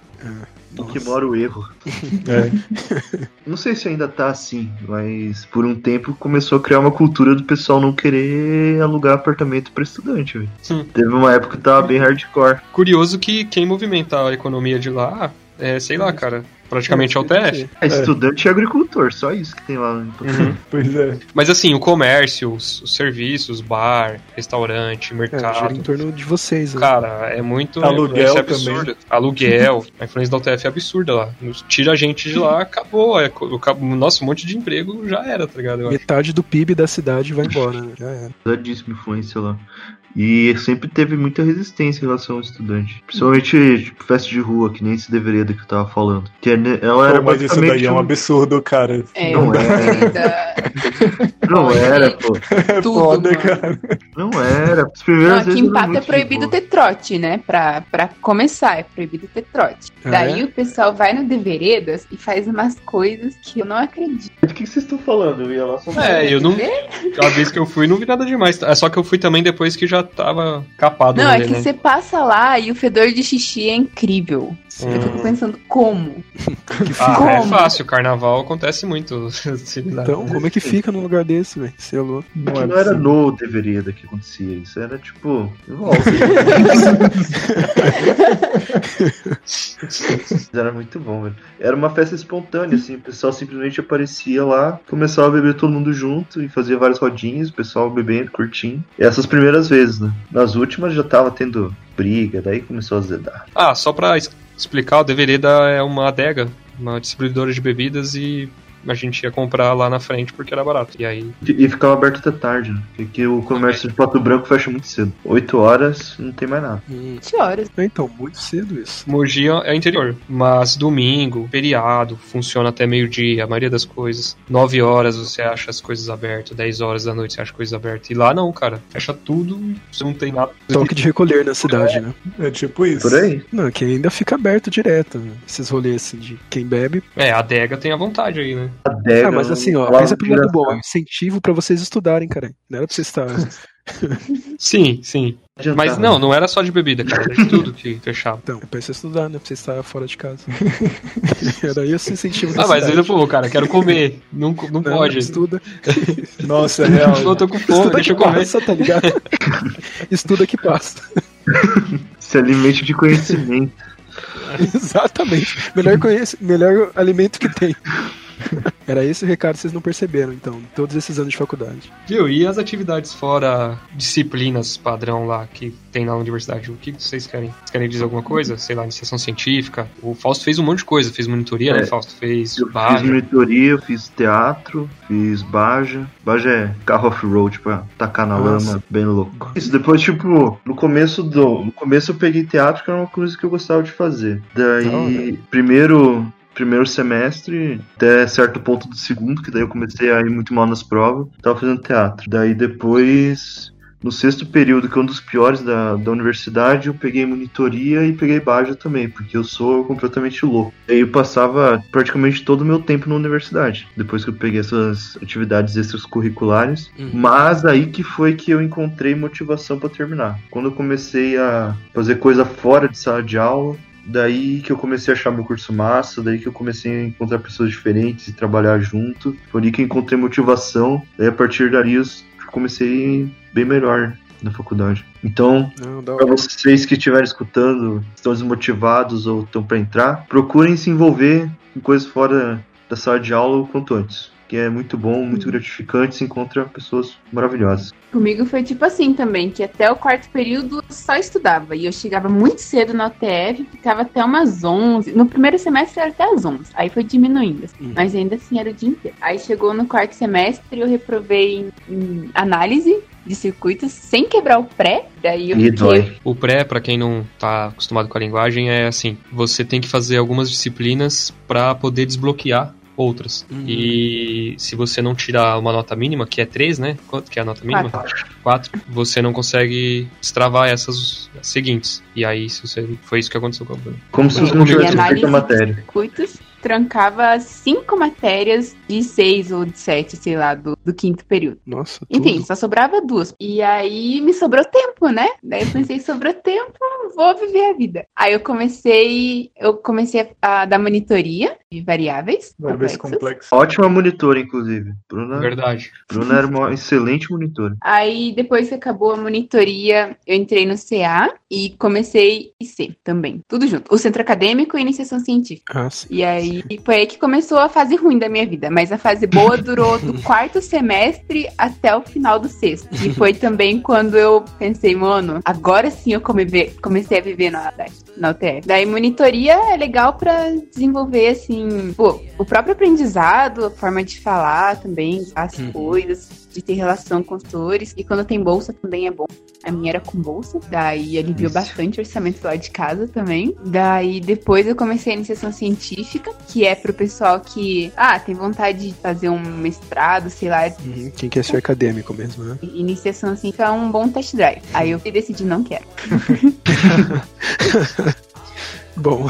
[0.78, 1.68] Em que mora o erro.
[2.28, 3.28] É.
[3.46, 7.36] Não sei se ainda tá assim, mas por um tempo começou a criar uma cultura
[7.36, 10.50] do pessoal não querer alugar apartamento pra estudante, velho.
[10.72, 10.84] Hum.
[10.94, 12.60] Teve uma época que tava bem hardcore.
[12.72, 17.24] Curioso que quem movimenta a economia de lá é, sei lá, cara, praticamente é o
[17.24, 17.70] TF.
[17.82, 19.94] É, estudante e agricultor, só isso que tem lá.
[19.94, 20.56] em Uhum.
[20.72, 21.18] Pois é.
[21.34, 25.84] Mas assim, o comércio, os, os serviços, bar, restaurante, É, gira em mercado.
[25.84, 26.80] torno de vocês, né?
[26.82, 27.84] Cara, é muito.
[27.84, 28.96] Aluguel é absurdo.
[29.10, 29.86] Aluguel.
[30.00, 31.30] A influência da UTF é absurda lá.
[31.68, 33.20] Tira a gente de lá, acabou.
[33.20, 35.90] É, acabou- nossa, um monte de emprego já era, tá ligado?
[35.90, 37.94] Metade do PIB da cidade vai embora, né?
[37.98, 38.32] Já era.
[38.44, 39.58] Pesadíssima influência lá.
[40.16, 43.04] E sempre teve muita resistência em relação ao estudante.
[43.06, 46.30] Principalmente, tipo, festa de rua, que nem esse devereda que eu tava falando.
[46.40, 49.04] Que é ela era Pô, mas isso daí basicamente é um absurdo, cara.
[49.14, 49.58] É, Não é.
[49.58, 50.56] comida,
[51.50, 52.38] Não era, pô.
[52.68, 53.42] É tudo, foda, mano.
[53.42, 53.80] cara.
[54.16, 54.74] Não era.
[54.74, 57.42] As Não, primeiras aqui vezes em era Pato é proibido ter trote, né?
[57.46, 59.92] Pra, pra começar, é proibido ter trote.
[60.04, 60.44] Ah, Daí é?
[60.44, 64.32] o pessoal vai no Deveredas e faz umas coisas que eu não acredito.
[64.42, 65.44] Do que vocês estão falando?
[65.44, 66.52] Eu ia lá só É, eu não.
[66.52, 66.88] Vê?
[67.22, 68.62] A vez que eu fui, não vi nada demais.
[68.62, 71.62] É só que eu fui também depois que já tava capado Não, é que né?
[71.62, 74.56] você passa lá e o fedor de xixi é incrível.
[74.82, 76.22] Eu fico pensando, como?
[77.00, 77.50] Ah, é Como?
[77.50, 77.86] fácil.
[77.86, 79.30] Carnaval acontece muito.
[79.78, 81.74] Então, como é que fica num lugar desse, velho?
[81.78, 82.28] Você é louco.
[82.36, 83.00] Não, é não era possível.
[83.00, 85.52] no devereda que acontecia isso, era tipo.
[85.68, 85.98] volta.
[90.54, 91.36] Era muito bom, velho.
[91.60, 95.94] Era uma festa espontânea, assim, o pessoal simplesmente aparecia lá, começava a beber todo mundo
[95.94, 98.84] junto e fazia várias rodinhas, o pessoal bebendo, curtindo.
[98.98, 100.14] E essas primeiras vezes, né?
[100.32, 103.46] Nas últimas já tava tendo briga, daí começou a zedar.
[103.56, 104.18] Ah, só pra
[104.58, 106.48] explicar, o Devereda é uma adega,
[106.80, 108.50] uma distribuidora de bebidas e
[108.88, 110.96] a gente ia comprar lá na frente porque era barato.
[111.00, 112.82] E aí, E ficava aberto até tarde, né?
[112.96, 115.12] Porque o comércio de Pato Branco fecha muito cedo.
[115.24, 116.84] 8 horas, não tem mais nada.
[116.90, 117.18] Hum.
[117.22, 117.72] 20 horas.
[117.78, 119.10] Então, muito cedo isso.
[119.10, 124.36] Mogi é interior, mas domingo, feriado, funciona até meio-dia, a maioria das coisas.
[124.50, 128.10] 9 horas você acha as coisas abertas, 10 horas da noite você acha coisas abertas.
[128.10, 129.60] E lá não, cara, fecha tudo,
[129.92, 130.52] você não tem nada.
[130.72, 132.14] Toque de recolher na cidade, né?
[132.40, 133.08] É tipo isso.
[133.10, 133.44] Por aí.
[133.52, 135.18] Não, que ainda fica aberto direto.
[135.18, 135.32] né?
[135.48, 137.04] Esses rolês assim de quem bebe.
[137.16, 138.70] É, a adega tem a vontade aí, né?
[138.84, 142.28] Adega, Ah, mas assim, ó, pensa pro lado bom, é um incentivo pra vocês estudarem,
[142.28, 142.52] cara.
[142.70, 143.28] Não era pra vocês estar.
[144.58, 145.38] Sim, sim.
[145.76, 148.40] Mas não, não era só de bebida, cara, era de tudo que fechava.
[148.42, 149.38] Então, é pra você estudar, né?
[149.38, 150.42] Pra você estar fora de casa.
[151.64, 152.92] era esse o incentivo Ah, mas cidade.
[152.98, 154.22] ainda, pô, cara, quero comer.
[154.34, 155.20] Não, não, Não, pode.
[155.20, 155.62] Estuda.
[156.44, 157.16] Nossa, é real.
[157.22, 158.40] Eu tô com fome, Estuda deixa eu comer.
[158.40, 159.22] passa, tá ligado?
[160.10, 160.98] Estuda que passa.
[162.20, 163.72] Se alimente de conhecimento.
[164.74, 165.56] Exatamente.
[165.76, 166.38] Melhor, conhece...
[166.42, 167.76] Melhor alimento que tem.
[168.88, 171.92] Era esse o recado que vocês não perceberam, então, todos esses anos de faculdade.
[172.08, 172.30] Viu?
[172.30, 176.70] E as atividades fora disciplinas padrão lá que tem na universidade?
[176.72, 177.50] O que vocês querem?
[177.50, 178.58] Vocês querem dizer alguma coisa?
[178.58, 179.88] Sei lá, iniciação científica?
[180.04, 181.12] O Fausto fez um monte de coisa.
[181.12, 181.80] Fez monitoria, É.
[181.80, 181.86] né?
[181.86, 183.04] Fausto fez Eu fiz barra.
[183.04, 186.06] monitoria, fiz teatro, fiz baja.
[186.24, 188.68] Baja é carro off-road pra tacar na Nossa.
[188.72, 189.52] lama, bem louco.
[189.56, 191.64] Isso, depois, tipo, no começo do.
[191.66, 194.42] No começo eu peguei teatro, que era uma coisa que eu gostava de fazer.
[194.54, 196.32] Daí, primeiro.
[196.56, 200.66] Primeiro semestre, até certo ponto do segundo, que daí eu comecei a ir muito mal
[200.66, 202.30] nas provas, tava fazendo teatro.
[202.30, 207.26] Daí depois, no sexto período, que é um dos piores da, da universidade, eu peguei
[207.26, 210.74] monitoria e peguei baja também, porque eu sou completamente louco.
[210.88, 215.18] Aí eu passava praticamente todo o meu tempo na universidade, depois que eu peguei essas
[215.22, 216.90] atividades extracurriculares.
[216.98, 217.10] Uhum.
[217.14, 220.40] Mas aí que foi que eu encontrei motivação pra terminar.
[220.50, 223.76] Quando eu comecei a fazer coisa fora de sala de aula,
[224.06, 227.40] daí que eu comecei a achar meu curso massa, daí que eu comecei a encontrar
[227.40, 229.36] pessoas diferentes e trabalhar junto.
[229.52, 231.02] Foi ali que eu encontrei motivação.
[231.18, 232.04] Daí a partir dali eu
[232.52, 235.06] comecei bem melhor na faculdade.
[235.24, 235.72] Então,
[236.06, 241.80] para vocês que estiverem escutando, estão desmotivados ou estão para entrar, procurem se envolver em
[241.80, 244.35] coisas fora da sala de aula o quanto antes.
[244.48, 247.94] Que é muito bom, muito gratificante, se encontra pessoas maravilhosas.
[248.12, 251.76] Comigo foi tipo assim também, que até o quarto período eu só estudava.
[251.76, 255.12] E eu chegava muito cedo na UTF, ficava até umas 11.
[255.14, 256.72] No primeiro semestre era até as 11.
[256.76, 257.66] Aí foi diminuindo.
[257.66, 257.76] assim.
[257.82, 257.94] Hum.
[257.96, 259.18] Mas ainda assim era o dia inteiro.
[259.20, 264.64] Aí chegou no quarto semestre, eu reprovei em, em análise de circuitos sem quebrar o
[264.64, 265.08] pré.
[265.22, 266.18] Daí eu fiquei.
[266.24, 269.88] O pré, pra quem não tá acostumado com a linguagem, é assim: você tem que
[269.88, 273.46] fazer algumas disciplinas pra poder desbloquear outras.
[273.50, 273.66] Uhum.
[273.68, 276.98] E se você não tirar uma nota mínima, que é 3, né?
[277.08, 277.90] Quanto que é a nota mínima?
[277.90, 278.26] Quatro.
[278.44, 282.02] 4, você não consegue destravar essas seguintes.
[282.16, 284.00] E aí, se você foi isso que aconteceu com o Bruno.
[284.12, 285.76] Como se você não tivesse feito a matéria.
[285.76, 291.60] circuitos trancava cinco matérias de seis ou de sete, sei lá, do, do quinto período.
[291.64, 292.48] Nossa, Enfim, tudo.
[292.48, 293.36] só sobrava duas.
[293.40, 295.28] E aí me sobrou tempo, né?
[295.44, 296.74] Daí eu pensei, sobrou tempo,
[297.16, 298.08] vou viver a vida.
[298.16, 303.20] Aí eu comecei, eu comecei a, a dar monitoria de variáveis Variáveis complexas.
[303.20, 303.52] complexas.
[303.52, 304.92] Ótima monitora, inclusive.
[305.08, 305.92] Bruna, Verdade.
[306.12, 307.78] Bruna era uma excelente monitora.
[307.80, 313.42] Aí depois que acabou a monitoria, eu entrei no CA e comecei IC também.
[313.48, 313.94] Tudo junto.
[313.94, 315.80] O centro acadêmico e iniciação científica.
[315.80, 316.08] Ah, sim.
[316.10, 318.70] E aí foi aí que começou a fase ruim da minha vida.
[318.70, 322.88] Mas a fase boa durou do quarto semestre até o final do sexto.
[323.04, 326.46] E foi também quando eu pensei, mano, agora sim eu come-
[326.82, 327.74] comecei a viver na,
[328.18, 328.62] na UTF.
[328.68, 334.78] Daí monitoria é legal pra desenvolver, assim, pô, o próprio aprendizado, a forma de falar
[334.80, 335.72] também, as Uhum.
[335.72, 337.94] coisas, de ter relação com os tutores.
[337.98, 339.26] E quando tem bolsa também é bom.
[339.64, 341.54] A minha era com bolsa, daí aliviou Isso.
[341.54, 343.56] bastante o orçamento lá de casa também.
[343.66, 348.90] Daí depois eu comecei a iniciação científica, que é pro pessoal que, ah, tem vontade
[348.90, 350.66] de fazer um mestrado, sei lá.
[350.86, 352.60] Uhum, Quem quer ser acadêmico mesmo, né?
[352.62, 354.62] Iniciação científica é um bom test drive.
[354.74, 355.86] Aí eu decidi, não quero.
[358.96, 359.28] Bom,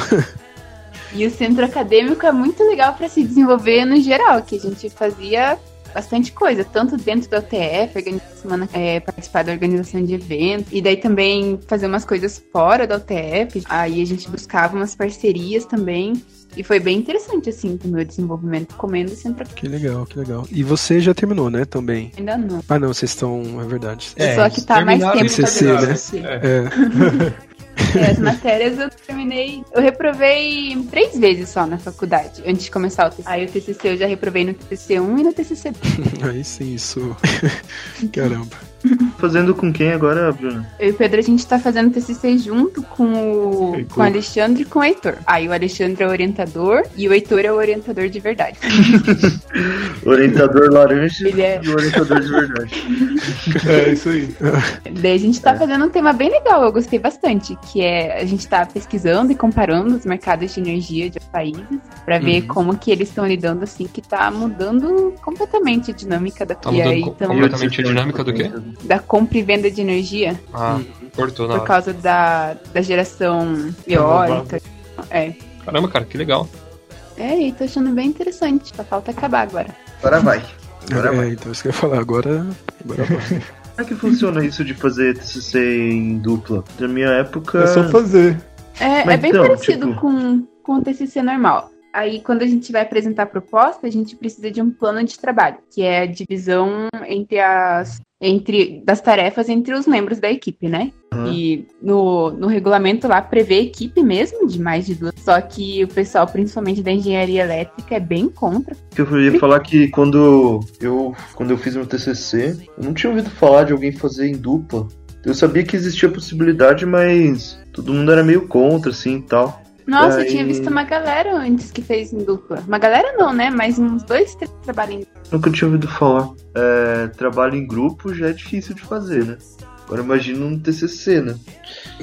[1.14, 4.90] E o centro acadêmico é muito legal para se desenvolver no geral, que a gente
[4.90, 5.58] fazia
[5.96, 10.82] bastante coisa, tanto dentro da UTF, organizar semana, é, participar da organização de eventos, e
[10.82, 13.64] daí também fazer umas coisas fora da UTF.
[13.70, 16.22] Aí a gente buscava umas parcerias também.
[16.58, 20.48] E foi bem interessante, assim, o meu desenvolvimento comendo centro que legal, que legal.
[20.50, 22.12] E você já terminou, né, também?
[22.18, 22.64] Ainda não.
[22.70, 24.14] Ah, não, vocês estão, é verdade.
[24.16, 26.30] É, Só que tá mais tempo em CC, fazendo né?
[26.42, 27.46] É, É,
[28.10, 29.64] as matérias eu terminei.
[29.74, 33.30] Eu reprovei três vezes só na faculdade, antes de começar o TCC.
[33.30, 36.24] Aí o TCC eu já reprovei no TCC 1 e no TCC 2.
[36.30, 37.16] aí sim, isso.
[38.14, 38.75] Caramba.
[39.18, 40.68] Fazendo com quem agora, Bruna?
[40.80, 44.62] Eu e o Pedro, a gente tá fazendo TCC junto com o, com o Alexandre
[44.64, 45.16] e com o Heitor.
[45.26, 48.58] Aí o Alexandre é o orientador e o Heitor é o orientador de verdade.
[50.06, 52.72] Orientador laranja Ele é- e o orientador de verdade.
[53.68, 54.36] É isso aí.
[55.02, 58.26] Daí a gente tá fazendo um tema bem legal, eu gostei bastante, que é a
[58.26, 61.64] gente tá pesquisando e comparando os mercados de energia de países
[62.04, 62.48] pra ver Uhum.
[62.48, 66.74] como que eles estão lidando assim, que tá mudando completamente a dinâmica da Tá e
[66.74, 68.52] mudando aí co- tão- completamente a dinâmica do quê?
[68.84, 70.80] Da compra e venda de energia Ah,
[71.16, 74.62] cortou na por causa da, da geração eólica.
[75.10, 75.34] É.
[75.64, 76.48] Caramba, cara, que legal.
[77.18, 78.72] É, e tô achando bem interessante.
[78.76, 79.76] Só falta acabar agora.
[80.00, 80.44] Agora vai.
[80.92, 81.30] Agora vai.
[81.30, 82.46] É, então isso que eu ia falar, agora.
[82.84, 83.20] Agora vai.
[83.20, 83.42] Como
[83.78, 85.60] é que funciona isso de fazer TCC
[85.92, 86.64] em dupla?
[86.80, 87.64] Na minha época.
[87.64, 88.40] É só fazer.
[88.80, 91.72] É, é bem então, parecido tipo- com, com o TCC normal.
[91.96, 95.18] Aí, quando a gente vai apresentar a proposta, a gente precisa de um plano de
[95.18, 100.68] trabalho, que é a divisão entre as entre das tarefas entre os membros da equipe,
[100.68, 100.92] né?
[101.14, 101.32] Uhum.
[101.32, 105.88] E no, no regulamento lá prevê equipe mesmo de mais de duas, só que o
[105.88, 108.76] pessoal, principalmente da engenharia elétrica, é bem contra.
[108.98, 113.30] Eu ia falar que quando eu, quando eu fiz meu TCC, eu não tinha ouvido
[113.30, 114.86] falar de alguém fazer em dupla.
[115.24, 119.65] Eu sabia que existia a possibilidade, mas todo mundo era meio contra, assim, e tal.
[119.88, 122.64] Nossa, eu Daí- tinha visto uma galera antes que fez em dupla.
[122.68, 123.50] Uma galera não, né?
[123.50, 126.30] Mas uns dois, três trabalham em Nunca tinha ouvido falar.
[126.56, 129.38] É, trabalho em grupo já é difícil de fazer, né?
[129.86, 131.36] Agora imagina um TCC, né?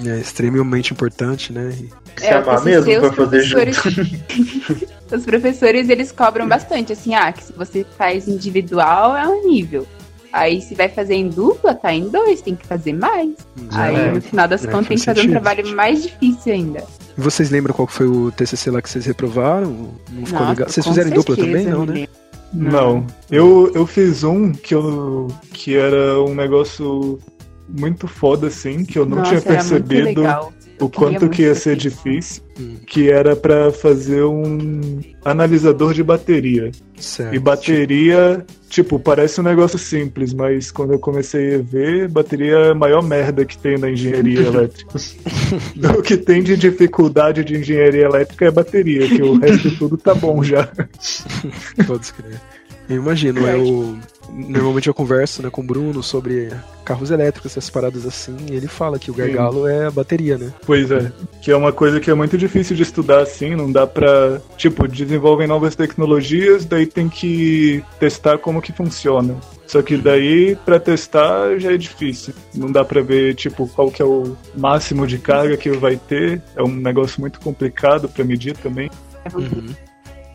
[0.07, 1.71] É extremamente importante, né?
[1.73, 3.63] E- Se É, o amar TCC, mesmo pra os fazer junto.
[3.63, 9.47] professores- Os professores, eles cobram bastante, assim, ah, que se você faz individual é um
[9.47, 9.87] nível.
[10.33, 13.31] Aí se vai fazer em dupla, tá em dois, tem que fazer mais.
[13.73, 14.13] Aí É.
[14.13, 15.41] no final das É, contas tem que fazer um sentido.
[15.43, 16.83] trabalho mais difícil ainda.
[17.16, 19.94] E vocês lembram qual foi o TCC lá que vocês reprovaram?
[20.10, 20.68] Não ficou Nossa, legal?
[20.68, 21.93] Vocês fizeram em dupla também, não, né?
[21.94, 22.10] lembro.
[22.52, 23.06] Não.
[23.30, 27.18] Eu, eu fiz um que, eu, que era um negócio
[27.68, 30.52] muito foda, assim, que eu não Nossa, tinha era muito percebido legal.
[30.85, 32.77] O queria quanto que ia ser difícil, Hum.
[32.87, 36.71] que era pra fazer um analisador de bateria.
[36.99, 37.35] Certo.
[37.35, 42.71] E bateria, tipo, parece um negócio simples, mas quando eu comecei a ver, bateria é
[42.71, 44.97] a maior merda que tem na engenharia elétrica.
[45.99, 49.97] o que tem de dificuldade de engenharia elétrica é bateria, que o resto de tudo
[49.97, 50.69] tá bom já.
[51.87, 52.41] Pode escrever.
[52.89, 53.97] Eu imagino, eu
[54.31, 56.51] normalmente eu converso né, com o Bruno sobre
[56.85, 60.53] carros elétricos, essas paradas assim, e ele fala que o gargalo é a bateria, né?
[60.66, 63.86] Pois é, que é uma coisa que é muito difícil de estudar assim, não dá
[63.86, 64.40] pra.
[64.57, 69.36] Tipo, desenvolvem novas tecnologias, daí tem que testar como que funciona.
[69.66, 72.35] Só que daí, pra testar, já é difícil.
[72.55, 76.43] Não dá pra ver, tipo, qual que é o máximo de carga que vai ter.
[76.55, 78.90] É um negócio muito complicado pra medir também.
[79.35, 79.69] Uhum.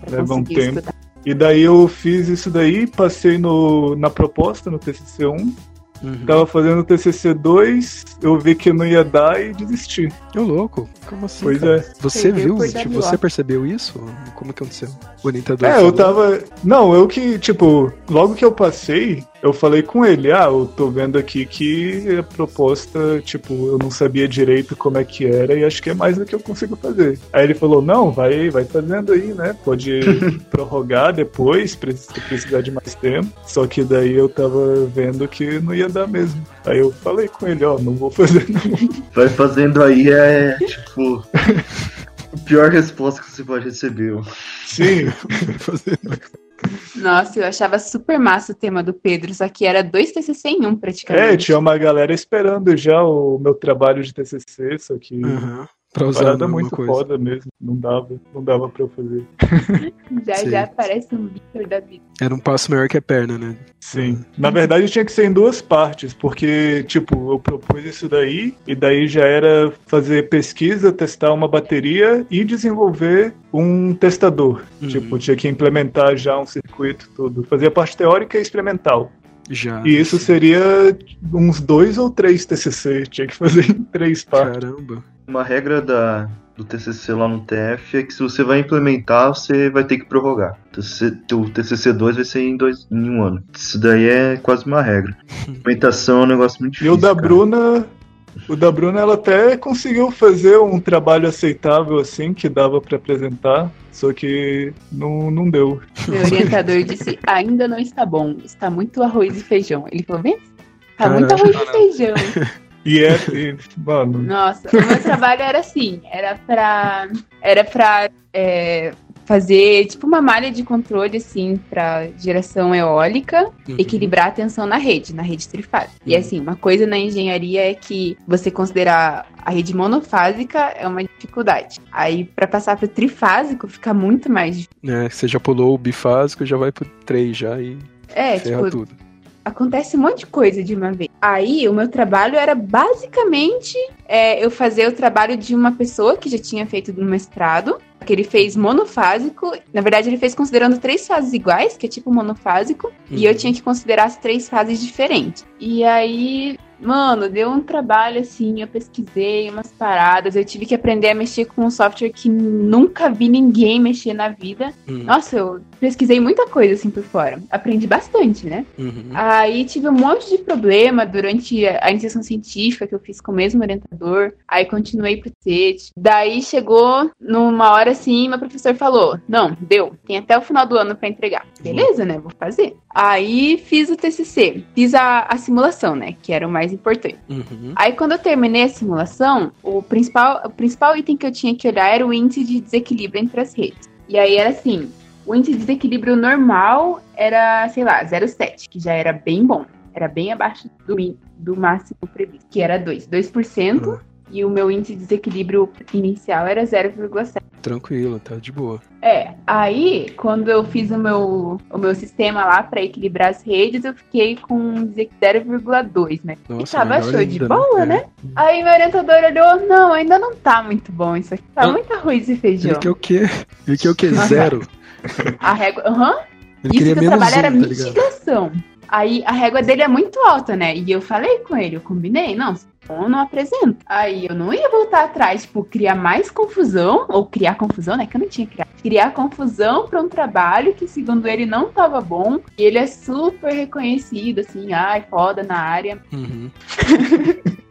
[0.02, 0.80] Pra Leva um conseguir tempo.
[0.80, 1.07] estudar.
[1.28, 5.54] E daí eu fiz isso daí, passei no, na proposta, no TCC1.
[6.02, 6.26] Uhum.
[6.26, 10.08] Tava fazendo o TCC2, eu vi que não ia dar e desisti.
[10.34, 11.44] Ô, louco, como assim?
[11.44, 11.80] Pois cara?
[11.80, 11.94] é.
[12.00, 12.58] Você viu?
[12.60, 14.00] Tipo, você percebeu isso?
[14.36, 14.88] Como que aconteceu?
[15.22, 15.68] O orientador.
[15.68, 15.88] É, falou?
[15.88, 16.40] eu tava.
[16.64, 20.90] Não, eu que, tipo, logo que eu passei, eu falei com ele, ah, eu tô
[20.90, 25.64] vendo aqui que a proposta, tipo, eu não sabia direito como é que era e
[25.64, 27.20] acho que é mais do que eu consigo fazer.
[27.32, 29.56] Aí ele falou, não, vai, vai fazendo aí, né?
[29.64, 30.00] Pode
[30.50, 33.32] prorrogar depois, se precisar de mais tempo.
[33.46, 36.42] Só que daí eu tava vendo que não ia dar mesmo.
[36.66, 39.06] Aí eu falei com ele, ó, não vou fazer não.
[39.14, 41.26] Vai fazendo aí é tipo.
[42.34, 44.16] a pior resposta que você pode receber.
[44.16, 44.24] ó.
[44.66, 45.06] Sim,
[46.96, 50.66] Nossa, eu achava super massa o tema do Pedro, só que era dois TCC em
[50.66, 51.34] um praticamente.
[51.34, 55.68] é, tinha uma galera esperando já o meu trabalho de TCC, só que Aham.
[55.98, 56.92] Pra usar parada muito coisa.
[56.92, 59.24] foda mesmo, não dava, não dava pra eu fazer.
[60.26, 60.50] Já Sim.
[60.50, 62.04] já parece um Victor da vida.
[62.22, 63.56] Era um passo maior que a perna, né?
[63.80, 64.24] Sim.
[64.38, 68.74] Na verdade tinha que ser em duas partes, porque, tipo, eu propus isso daí, e
[68.74, 74.64] daí já era fazer pesquisa, testar uma bateria e desenvolver um testador.
[74.82, 74.88] Uhum.
[74.88, 77.44] Tipo, tinha que implementar já um circuito todo.
[77.44, 79.12] Fazia a parte teórica e experimental.
[79.50, 79.82] Já.
[79.86, 80.98] E isso seria
[81.34, 84.60] uns dois ou três TCC, tinha que fazer em três partes.
[84.60, 85.04] Caramba.
[85.28, 89.70] Uma regra da, do TCC lá no TF é que se você vai implementar, você
[89.70, 90.58] vai ter que prorrogar.
[90.72, 93.44] O TCC, o TCC2 vai ser em, dois, em um ano.
[93.54, 95.18] Isso daí é quase uma regra.
[95.48, 96.94] Implementação é um negócio muito E difícil.
[96.94, 97.28] o da cara.
[97.28, 97.86] Bruna,
[98.48, 103.70] o da Bruna ela até conseguiu fazer um trabalho aceitável assim, que dava pra apresentar,
[103.92, 105.82] só que não, não deu.
[106.08, 109.86] Meu orientador disse: ainda não está bom, está muito arroz e feijão.
[109.92, 110.38] Ele falou: vem,
[110.98, 112.16] tá muito arroz e feijão.
[112.86, 117.08] E é, e, mano, Nossa, o meu trabalho era assim: era pra,
[117.42, 118.94] era pra é,
[119.26, 123.76] fazer tipo uma malha de controle assim pra geração eólica, Uhum.
[123.78, 126.00] equilibrar a tensão na rede, na rede trifásica.
[126.06, 131.04] E assim, uma coisa na engenharia é que você considerar a rede monofásica é uma
[131.04, 131.80] dificuldade.
[131.92, 134.96] Aí pra passar pro trifásico fica muito mais difícil.
[134.96, 137.78] É, você já pulou o bifásico, já vai pro 3 já e
[138.16, 139.07] É, ferra tipo, tudo.
[139.48, 141.10] Acontece um monte de coisa de uma vez.
[141.22, 143.76] Aí, o meu trabalho era basicamente
[144.08, 148.14] é, eu fazer o trabalho de uma pessoa que já tinha feito no mestrado, que
[148.14, 149.52] ele fez monofásico.
[149.74, 153.38] Na verdade, ele fez considerando três fases iguais, que é tipo monofásico, e eu Uhum.
[153.38, 155.46] tinha que considerar as três fases diferentes.
[155.60, 161.10] E aí, Mano, deu um trabalho assim, eu pesquisei umas paradas, eu tive que aprender
[161.10, 164.74] a mexer com um software que nunca vi ninguém mexer na vida.
[164.88, 165.04] Hum.
[165.04, 167.42] Nossa, eu pesquisei muita coisa assim por fora.
[167.50, 168.66] Aprendi bastante, né?
[168.78, 169.12] Uhum.
[169.14, 173.36] Aí tive um monte de problema durante a iniciação científica que eu fiz com o
[173.36, 174.34] mesmo orientador.
[174.48, 175.92] Aí continuei pro CET.
[175.96, 180.78] Daí chegou numa hora assim, meu professor falou: Não, deu, tem até o final do
[180.78, 181.46] ano pra entregar.
[181.62, 182.20] Beleza, né?
[182.20, 182.76] Vou fazer.
[182.94, 186.16] Aí fiz o TCC, fiz a, a simulação, né?
[186.22, 187.18] Que era o mais importante.
[187.30, 187.74] Uhum.
[187.76, 191.68] Aí quando eu terminei a simulação, o principal, o principal item que eu tinha que
[191.68, 193.90] olhar era o índice de desequilíbrio entre as redes.
[194.08, 194.90] E aí era assim,
[195.26, 199.66] o índice de desequilíbrio normal era, sei lá, 0,7, que já era bem bom.
[199.94, 200.96] Era bem abaixo do,
[201.38, 203.08] do máximo previsto, que era 2.
[203.08, 204.00] 2%, Uhum.
[204.32, 207.42] E o meu índice de desequilíbrio inicial era 0,7.
[207.62, 208.80] Tranquilo, tá de boa.
[209.02, 213.84] É, aí quando eu fiz o meu, o meu sistema lá pra equilibrar as redes,
[213.84, 216.38] eu fiquei com um dese- 0,2, né?
[216.48, 217.86] Nossa, e tava show de ainda, bola, É.
[217.86, 218.06] né?
[218.36, 221.44] Aí meu orientador olhou, não, ainda não tá muito bom isso aqui.
[221.54, 221.72] Tá Ah.
[221.72, 222.72] muito arroz e feijão.
[222.72, 223.22] Ele quer o quê?
[223.68, 224.10] Ele quer o quê?
[224.28, 224.62] Zero.
[225.40, 225.84] A régua.
[225.88, 226.16] Aham.
[226.64, 228.52] Ele Isso que menos trabalho um, era tá ligado?
[228.88, 230.76] Aí a régua dele é muito alta, né?
[230.76, 232.56] E eu falei com ele, eu combinei, não,
[232.90, 233.78] eu não apresento.
[233.86, 238.06] Aí eu não ia voltar atrás, tipo, criar mais confusão, ou criar confusão, né?
[238.06, 238.70] Que eu não tinha criado.
[238.82, 242.40] Criar confusão pra um trabalho que, segundo ele, não tava bom.
[242.58, 246.02] E ele é super reconhecido, assim, ai, foda na área.
[246.14, 246.50] Uhum.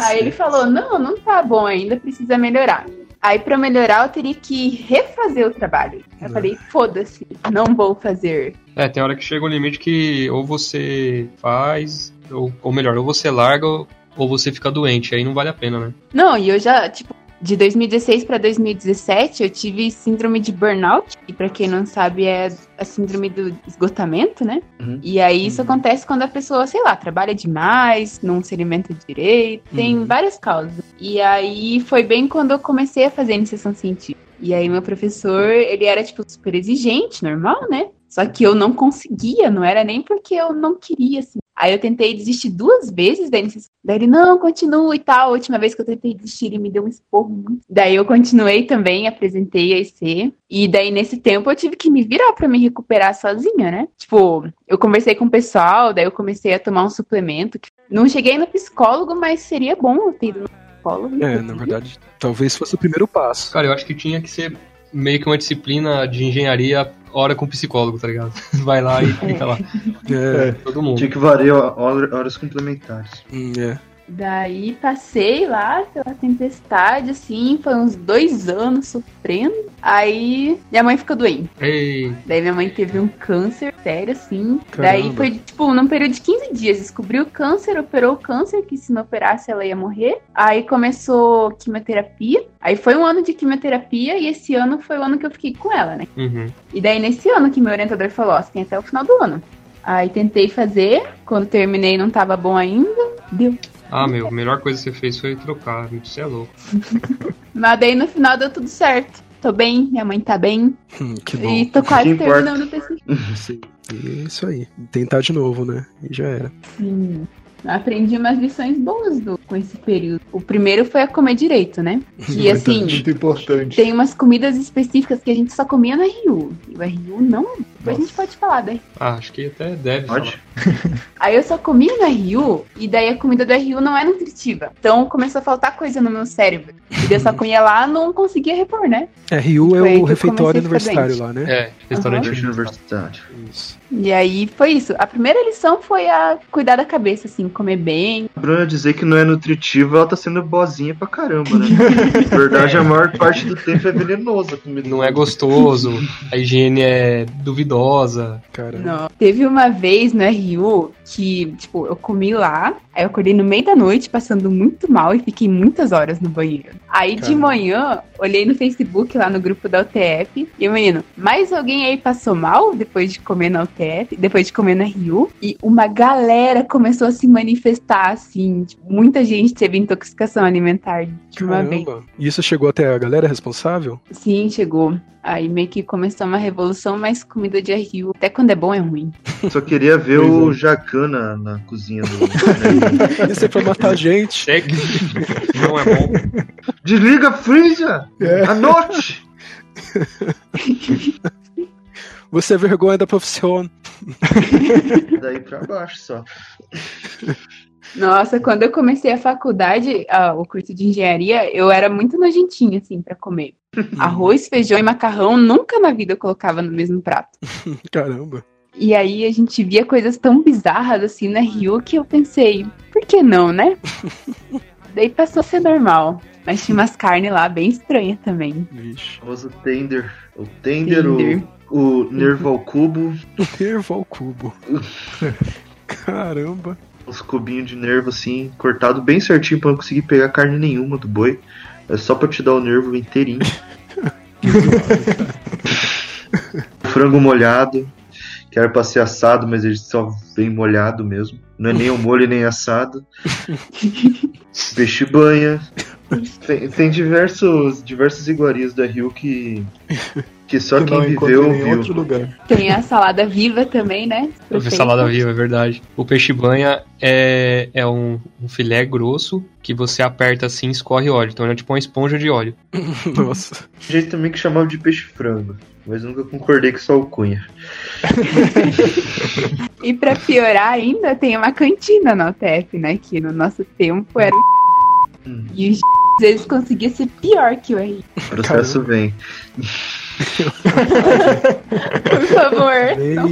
[0.00, 2.86] Aí ele falou: não, não tá bom ainda, precisa melhorar.
[3.22, 6.02] Aí pra melhorar eu teria que refazer o trabalho.
[6.20, 6.32] Eu Uhum.
[6.34, 8.54] falei: foda-se, não vou fazer.
[8.74, 13.04] É, tem hora que chega um limite que ou você faz, ou, ou melhor, ou
[13.04, 15.14] você larga ou você fica doente.
[15.14, 15.94] Aí não vale a pena, né?
[16.12, 21.32] Não, e eu já, tipo, de 2016 pra 2017 eu tive síndrome de burnout, e
[21.32, 22.48] pra quem não sabe é
[22.78, 24.62] a síndrome do esgotamento, né?
[24.80, 25.00] Uhum.
[25.02, 29.64] E aí isso acontece quando a pessoa, sei lá, trabalha demais, não se alimenta direito,
[29.74, 30.06] tem Uhum.
[30.06, 30.84] várias causas.
[31.00, 34.20] E aí foi bem quando eu comecei a fazer iniciação científica.
[34.40, 37.90] E aí meu professor, ele era tipo super exigente, normal, né?
[38.08, 41.38] Só que eu não conseguia, não era nem porque eu não queria, assim.
[41.62, 43.70] Aí eu tentei desistir duas vezes da iniciação.
[43.84, 45.28] Daí ele, não, continua e tal.
[45.28, 47.60] A última vez que eu tentei desistir, ele me deu um esporro muito.
[47.70, 50.34] Daí eu continuei também, apresentei a IC.
[50.50, 53.86] E daí nesse tempo eu tive que me virar pra me recuperar sozinha, né?
[53.96, 57.60] Tipo, eu conversei com o pessoal, daí eu comecei a tomar um suplemento.
[57.88, 61.24] Não cheguei no psicólogo, mas seria bom eu ter ido no psicólogo.
[61.24, 63.52] É, na verdade, talvez fosse o primeiro passo.
[63.52, 64.58] Cara, eu acho que tinha que ser
[64.92, 68.32] meio que uma disciplina de engenharia hora com psicólogo, tá ligado?
[68.64, 69.58] Vai lá e fica lá.
[70.10, 70.98] É, Todo mundo.
[70.98, 73.10] Tinha que variar hora- horas complementares.
[73.58, 73.78] é.
[74.08, 79.54] Daí passei lá pela tempestade, assim, foi uns dois anos sofrendo.
[79.80, 81.48] Aí minha mãe ficou doente.
[81.60, 84.60] Ei, Daí minha mãe teve um câncer sério, assim.
[84.70, 84.92] Caramba.
[84.92, 86.78] Daí foi, tipo, num período de 15 dias.
[86.78, 90.18] Descobriu o câncer, operou o câncer, que se não operasse ela ia morrer.
[90.34, 92.44] Aí começou quimioterapia.
[92.60, 95.54] Aí foi um ano de quimioterapia e esse ano foi o ano que eu fiquei
[95.54, 96.06] com ela, né?
[96.16, 96.48] uhum.
[96.72, 99.12] E daí nesse ano que meu orientador falou, ó, você tem até o final do
[99.22, 99.42] ano.
[99.82, 103.02] Aí tentei fazer, quando terminei não tava bom ainda,
[103.32, 103.56] deu.
[103.94, 105.86] Ah, meu, a melhor coisa que você fez foi trocar.
[105.88, 106.50] Você é louco.
[107.54, 109.22] Mas daí no final deu tudo certo.
[109.42, 110.74] Tô bem, minha mãe tá bem.
[110.98, 111.64] Hum, que E bom.
[111.66, 112.96] tô quase terminando o TCC.
[113.36, 113.60] Sim.
[114.24, 114.66] Isso aí.
[114.90, 115.84] Tentar de novo, né?
[116.08, 116.52] E já era.
[116.78, 117.26] Sim.
[117.64, 120.20] Aprendi umas lições boas do, com esse período.
[120.32, 122.00] O primeiro foi a comer direito, né?
[122.24, 123.76] Que assim, Muito importante.
[123.76, 126.52] tem umas comidas específicas que a gente só comia no RU.
[126.68, 127.46] E o RU não.
[127.78, 128.80] Depois a gente pode falar, né?
[128.98, 130.06] Ah, acho que até deve.
[130.06, 130.40] Pode?
[131.18, 134.72] Aí eu só comia no RU e daí a comida do RU não é nutritiva.
[134.78, 136.74] Então começou a faltar coisa no meu cérebro.
[136.90, 139.08] E daí eu só comia lá não conseguia repor, né?
[139.30, 141.44] É, Rio é o refeitório universitário lá, né?
[141.48, 142.28] É, restaurante.
[142.28, 143.20] Universidade universitário.
[143.50, 143.78] Isso.
[143.90, 144.94] E aí foi isso.
[144.98, 148.28] A primeira lição foi a cuidar da cabeça, assim, comer bem.
[148.34, 151.66] A Bruna dizer que não é nutritiva, ela tá sendo boazinha pra caramba, né?
[152.30, 154.88] Na verdade, a maior parte do tempo é venenosa a comida.
[154.88, 155.92] Não é gostoso,
[156.32, 158.42] a higiene é duvidosa.
[158.52, 158.78] Cara.
[158.78, 159.08] Não.
[159.18, 163.64] Teve uma vez no RU que, tipo, eu comi lá, aí eu acordei no meio
[163.64, 166.70] da noite passando muito mal e fiquei muitas horas no banheiro.
[166.88, 167.46] Aí de Caramba.
[167.46, 171.96] manhã, olhei no Facebook lá no grupo da UTF e o menino, mais alguém aí
[171.96, 175.30] passou mal depois de comer na UTF, depois de comer no RU?
[175.42, 181.44] E uma galera começou a se manifestar assim, tipo, muita gente teve intoxicação alimentar de
[181.44, 181.84] uma vez.
[181.84, 182.04] Caramba.
[182.18, 184.00] E isso chegou até a galera responsável?
[184.10, 184.94] Sim, chegou.
[185.22, 188.78] Aí meio que começou uma revolução, mas comida de RU, até quando é bom, é
[188.78, 189.12] ruim.
[189.50, 190.54] Só queria ver Pois o é.
[190.54, 192.24] Jacan na, na cozinha do.
[193.30, 194.34] Isso é pra matar a gente.
[194.34, 194.74] Cheque.
[195.54, 196.12] Não é bom.
[196.82, 198.04] Desliga a freezer!
[198.20, 198.44] É.
[198.46, 199.24] Anote!
[202.32, 203.70] Você é vergonha da profissão.
[205.20, 206.24] Daí pra baixo só.
[207.94, 212.78] Nossa, quando eu comecei a faculdade, ah, o curso de engenharia, eu era muito nojentinha,
[212.78, 213.54] assim, pra comer.
[213.98, 217.38] Arroz, feijão e macarrão, nunca na vida eu colocava no mesmo prato.
[217.90, 218.44] Caramba.
[218.74, 223.02] E aí a gente via coisas tão bizarras, assim, na Rio, que eu pensei, por
[223.02, 223.76] que não, né?
[224.94, 226.20] Daí passou a ser normal.
[226.44, 228.66] Mas tinha umas carnes lá bem estranhas também.
[228.72, 229.18] Vixe.
[229.18, 230.12] O famoso tender.
[230.36, 231.42] O tender, o, Tender.
[231.70, 233.14] o nervo ao cubo,
[233.60, 234.52] Nervo ao cubo.
[235.86, 236.76] Caramba.
[237.06, 241.06] os cubinhos de nervo assim, cortado bem certinho pra não conseguir pegar carne nenhuma do
[241.06, 241.38] boi.
[241.92, 243.40] É só pra te dar o nervo inteirinho.
[246.84, 247.86] Frango molhado,
[248.52, 251.38] que era pra ser assado, mas ele só vem molhado mesmo.
[251.58, 253.04] Não é nem o molho nem assado.
[254.76, 255.58] Peixe banha.
[256.46, 259.64] Tem, tem diversos, diversas iguarias da Rio que,
[260.46, 261.78] que só que quem viveu em viu.
[261.78, 262.38] outro lugar.
[262.46, 264.28] Tem a salada viva também, né?
[264.50, 265.82] Eu vi salada viva, é verdade.
[265.96, 271.08] O peixe banha é, é um, um filé grosso que você aperta assim e escorre
[271.08, 271.30] óleo.
[271.32, 272.54] Então ele é tipo uma esponja de óleo.
[273.16, 273.54] Nossa.
[273.88, 275.56] Tem gente também que chamava de peixe frango.
[275.86, 277.46] Mas nunca concordei com essa alcunha.
[279.82, 282.96] E pra piorar ainda, tem uma cantina na UTF, né?
[282.98, 284.40] Que no nosso tempo era o
[285.26, 285.44] Hum.
[285.54, 285.80] E os
[286.18, 288.04] às vezes conseguia ser pior que o RI.
[288.16, 289.14] O processo vem.
[292.10, 292.74] Por favor,
[293.14, 293.28] não.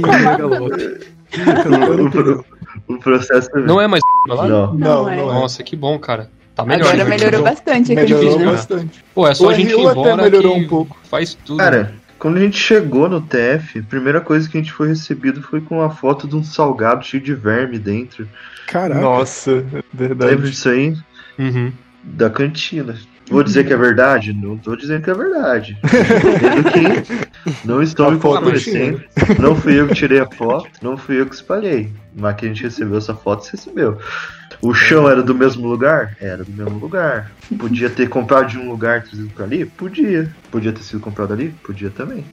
[2.89, 3.63] O, o processo vem.
[3.65, 4.47] Não é mais lá?
[4.47, 4.73] Não.
[4.73, 5.15] Não, Não, é.
[5.17, 5.33] não é.
[5.33, 6.29] Nossa, que bom, cara.
[6.55, 6.87] Tá melhor.
[6.87, 7.09] Agora né?
[7.09, 8.51] melhorou bastante a Melhorou difícil, né?
[8.51, 9.03] bastante.
[9.15, 10.97] Pô, é só O a gente ir embora melhorou que um pouco.
[11.03, 11.57] faz tudo.
[11.57, 15.41] Cara, quando a gente chegou no TF, a primeira coisa que a gente foi recebido
[15.41, 18.29] foi com uma foto de um salgado cheio de verme dentro.
[18.67, 19.01] Caraca.
[19.01, 20.41] Nossa, é Lembra verdade.
[20.43, 20.95] disso aí?
[21.39, 21.73] Uhum.
[22.03, 22.95] Da cantina.
[23.31, 24.33] Vou dizer que é verdade?
[24.33, 25.77] Não tô dizendo que é verdade.
[25.81, 29.01] Dizendo que não estou A me foto comprometendo.
[29.39, 31.89] Não fui eu que tirei a foto, não fui eu que espalhei.
[32.13, 33.97] Mas que a gente recebeu essa foto, você recebeu.
[34.61, 36.15] O chão era do mesmo lugar?
[36.19, 37.31] Era do mesmo lugar.
[37.57, 39.65] Podia ter comprado de um lugar e trazido pra ali?
[39.65, 40.29] Podia.
[40.51, 41.53] Podia ter sido comprado ali?
[41.63, 42.25] Podia também.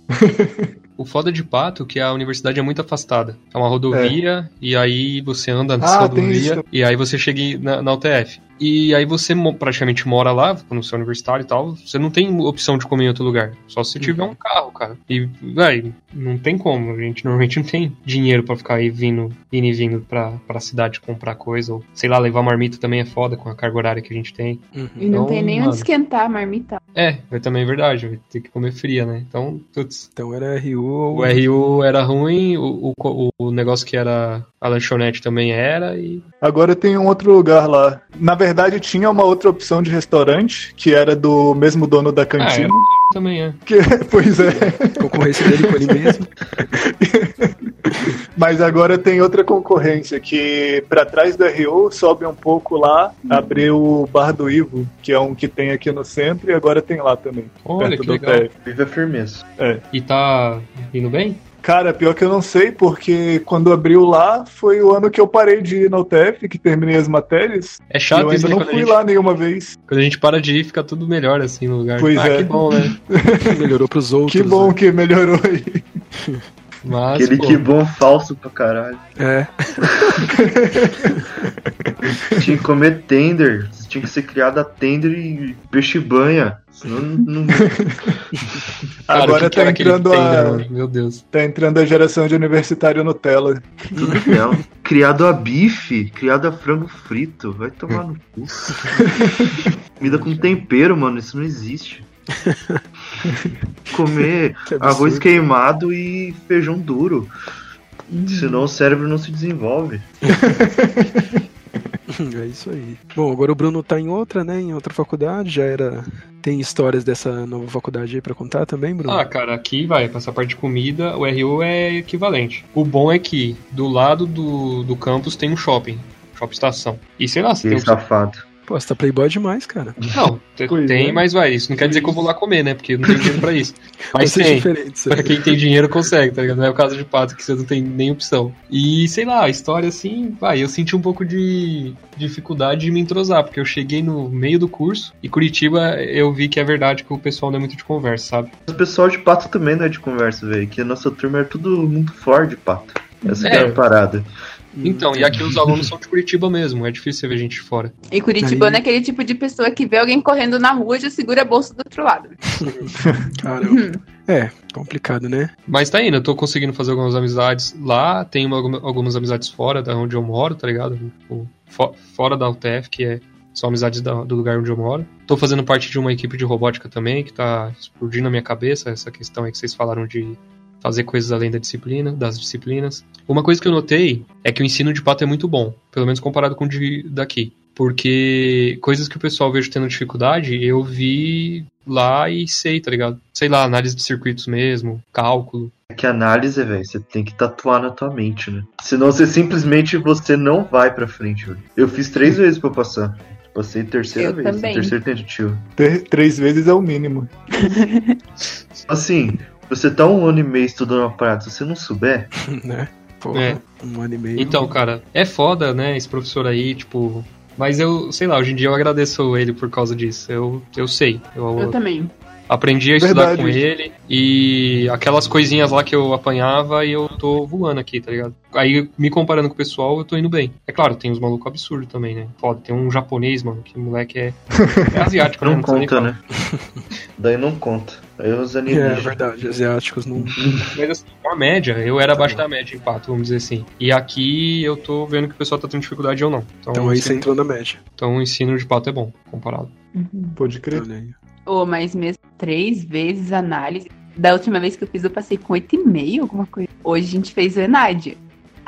[0.97, 3.37] O foda de Pato é que a universidade é muito afastada.
[3.55, 7.81] É uma rodovia, e aí você anda nessa Ah, rodovia, e aí você chega na,
[7.81, 8.41] na UTF.
[8.60, 12.40] E aí você praticamente mora lá, quando você é universitário e tal, você não tem
[12.40, 13.52] opção de comer em outro lugar.
[13.66, 14.97] Só se tiver um carro, cara.
[15.09, 16.93] E, véi, não tem como.
[16.93, 20.60] A gente normalmente não tem dinheiro pra ficar aí vindo, indo e vindo pra, pra
[20.60, 21.74] cidade comprar coisa.
[21.74, 24.32] Ou, sei lá, levar marmita também é foda com a carga horária que a gente
[24.35, 24.60] tem.
[24.74, 24.89] Uhum.
[24.97, 25.68] E não Então, tem nem mano.
[25.68, 26.80] onde esquentar a marmita.
[26.94, 29.24] É, é também verdade, vai ter que comer fria, né?
[29.28, 31.18] Então, putz, Então era RU ou.
[31.18, 36.22] o RU era ruim, o, o, o negócio que era a lanchonete também era, e
[36.40, 38.01] Agora tem um outro lugar lá.
[38.18, 42.68] Na verdade, tinha uma outra opção de restaurante, que era do mesmo dono da cantina.
[43.12, 43.52] também é.
[43.66, 43.76] Que,
[44.10, 44.52] pois é.
[45.01, 46.26] Concorrência dele com ele mesmo.
[48.36, 53.76] Mas agora tem outra concorrência, que pra trás da Rio sobe um pouco lá, abriu
[53.76, 57.01] o Bar do Ivo, que é um que tem aqui no centro, e agora tem
[57.01, 57.47] lá também.
[57.64, 58.32] Olha perto que do legal.
[58.32, 58.51] TF.
[58.64, 59.44] Vive a firmeza.
[59.93, 60.60] E tá
[60.94, 61.36] indo bem?
[61.62, 65.26] Cara, pior que eu não sei, porque quando abriu lá foi o ano que eu
[65.26, 67.78] parei de ir na UTF, que terminei as matérias.
[67.90, 68.64] É e chato eu isso, ainda né?
[68.64, 69.78] não fui gente, lá nenhuma vez.
[69.86, 72.01] quando a gente para de ir, fica tudo melhor assim no lugar.
[72.01, 72.36] Pois ah, é.
[72.39, 72.97] que bom, né?
[73.59, 74.32] Melhorou pros outros.
[74.32, 74.74] Que bom né?
[74.74, 75.82] que melhorou aí.
[76.85, 78.98] Mas, Aquele pô, que bom falso pra caralho.
[79.18, 79.47] É.
[82.40, 83.68] Tinha que comer tender.
[83.89, 86.59] Tinha que ser criado a tender e peixe banha.
[86.70, 87.47] Senão não.
[89.06, 90.66] cara, Agora tá entrando tender, a- mano?
[90.70, 91.24] Meu Deus.
[91.31, 93.60] Tá entrando a geração de universitário Nutella.
[94.27, 94.56] Não.
[94.82, 97.52] Criado a bife, criado a frango frito.
[97.52, 98.47] Vai tomar no cu.
[99.97, 101.19] Comida com tempero, mano.
[101.19, 102.05] Isso não existe.
[103.97, 107.28] Comer Que arroz queimado e feijão duro.
[108.27, 110.01] Senão o cérebro não se desenvolve.
[112.43, 112.97] É isso aí.
[113.15, 114.61] Bom, agora o Bruno tá em outra, né?
[114.61, 116.05] Em outra faculdade, já era.
[116.41, 119.13] Tem histórias dessa nova faculdade aí pra contar também, Bruno?
[119.13, 122.65] Ah, cara, aqui vai, pra essa parte de comida, o RU é equivalente.
[122.75, 125.99] O bom é que do lado do, do campus tem um shopping,
[126.35, 126.99] shopping estação.
[127.19, 128.48] E sei lá, você Que tem um safado.
[128.69, 129.97] Pô, você tá playboy demais, cara.
[130.15, 131.12] Não, tem, é.
[131.12, 132.74] mas vai, isso não quer dizer que eu vou lá comer, né?
[132.74, 133.73] Porque eu não tenho dinheiro pra isso.
[134.12, 134.57] Mas tem.
[134.57, 135.05] diferentes.
[135.05, 136.59] Pra quem tem dinheiro consegue, tá ligado?
[136.59, 138.53] Não é o caso de Pato, que você não tem nem opção.
[138.70, 143.01] E, sei lá, a história assim, vai, eu senti um pouco de dificuldade de me
[143.01, 147.05] entrosar, porque eu cheguei no meio do curso e Curitiba eu vi que é verdade
[147.05, 148.51] que o pessoal não é muito de conversa, sabe?
[148.69, 150.66] O pessoal de pato também não é de conversa, velho.
[150.69, 152.93] Que a nossa turma é tudo muito forte de pato.
[153.27, 153.51] Essa É.
[153.51, 154.24] que é a parada.
[154.85, 157.61] Então, e aqui os alunos são de Curitiba mesmo, é difícil você ver gente de
[157.61, 157.93] fora.
[158.13, 161.01] E Curitibano Aí- é aquele tipo de pessoa que vê alguém correndo na rua e
[161.01, 162.29] já segura a bolsa do outro lado.
[163.43, 164.01] Caramba.
[164.27, 165.51] É, complicado, né?
[165.67, 169.83] Mas tá indo, eu tô conseguindo fazer algumas amizades lá, tenho alguma- algumas amizades fora
[169.83, 170.97] da onde eu moro, tá ligado?
[171.21, 173.21] Tipo, fo- fora da UTF, que é
[173.55, 175.05] são amizades do lugar onde eu moro.
[175.27, 178.91] Tô fazendo parte de uma equipe de robótica também, que tá explodindo na minha cabeça,
[178.91, 180.37] essa questão aí que vocês falaram de
[180.81, 183.05] fazer coisas além da disciplina, das disciplinas.
[183.27, 186.07] Uma coisa que eu notei é que o ensino de pato é muito bom, pelo
[186.07, 187.53] menos comparado com o de daqui.
[187.75, 193.21] Porque coisas que o pessoal vejo tendo dificuldade, eu vi lá e sei, tá ligado?
[193.33, 195.71] Sei lá, análise de circuitos mesmo, cálculo.
[195.89, 198.65] É que análise, velho, você tem que tatuar na tua mente, né?
[198.83, 201.59] Senão você simplesmente você não vai pra frente, velho.
[201.77, 203.17] Eu fiz três vezes pra passar.
[203.55, 204.75] Passei terceira Eu vez, também.
[204.75, 205.59] terceira tentativa.
[205.77, 207.29] Ter- três vezes é o mínimo.
[208.87, 209.39] Assim,
[209.69, 212.28] você tá um ano e meio estudando uma parada, se você não souber,
[212.65, 212.89] né?
[213.20, 213.57] Porra, É.
[213.85, 214.40] um ano e meio.
[214.40, 217.24] Então, cara, é foda, né, esse professor aí, tipo.
[217.57, 220.31] Mas eu, sei lá, hoje em dia eu agradeço ele por causa disso.
[220.31, 221.20] Eu, eu sei.
[221.35, 222.09] Eu, Eu também.
[222.49, 223.43] aprendi a estudar Verdade.
[223.43, 228.12] com ele e aquelas coisinhas lá que eu apanhava e eu tô voando aqui, tá
[228.12, 228.32] ligado?
[228.55, 230.53] Aí, me comparando com o pessoal, eu tô indo bem.
[230.69, 232.28] É claro, tem uns malucos absurdos também, né?
[232.39, 234.32] Foda, tem um japonês, mano, que moleque é,
[234.95, 235.51] é asiático, né?
[235.51, 236.19] não precisa nem conta, né?
[237.19, 237.95] Daí não conta.
[238.19, 239.05] Aí os É alienígenas.
[239.05, 240.24] verdade, asiáticos não.
[240.77, 243.65] Mas assim, a média, eu era abaixo da média em pato, vamos dizer assim.
[243.78, 246.45] E aqui eu tô vendo que o pessoal tá tendo dificuldade ou não.
[246.61, 247.78] Então, Então aí você entrou na média.
[247.95, 249.70] então o ensino de pato é bom, comparado.
[250.35, 250.82] Pode crer.
[250.82, 251.09] Olha aí.
[251.47, 253.89] Ô, mas mesmo três vezes análise.
[254.16, 256.69] Da última vez que eu fiz, eu passei com 8,5, alguma coisa.
[256.82, 258.16] Hoje a gente fez o Enad.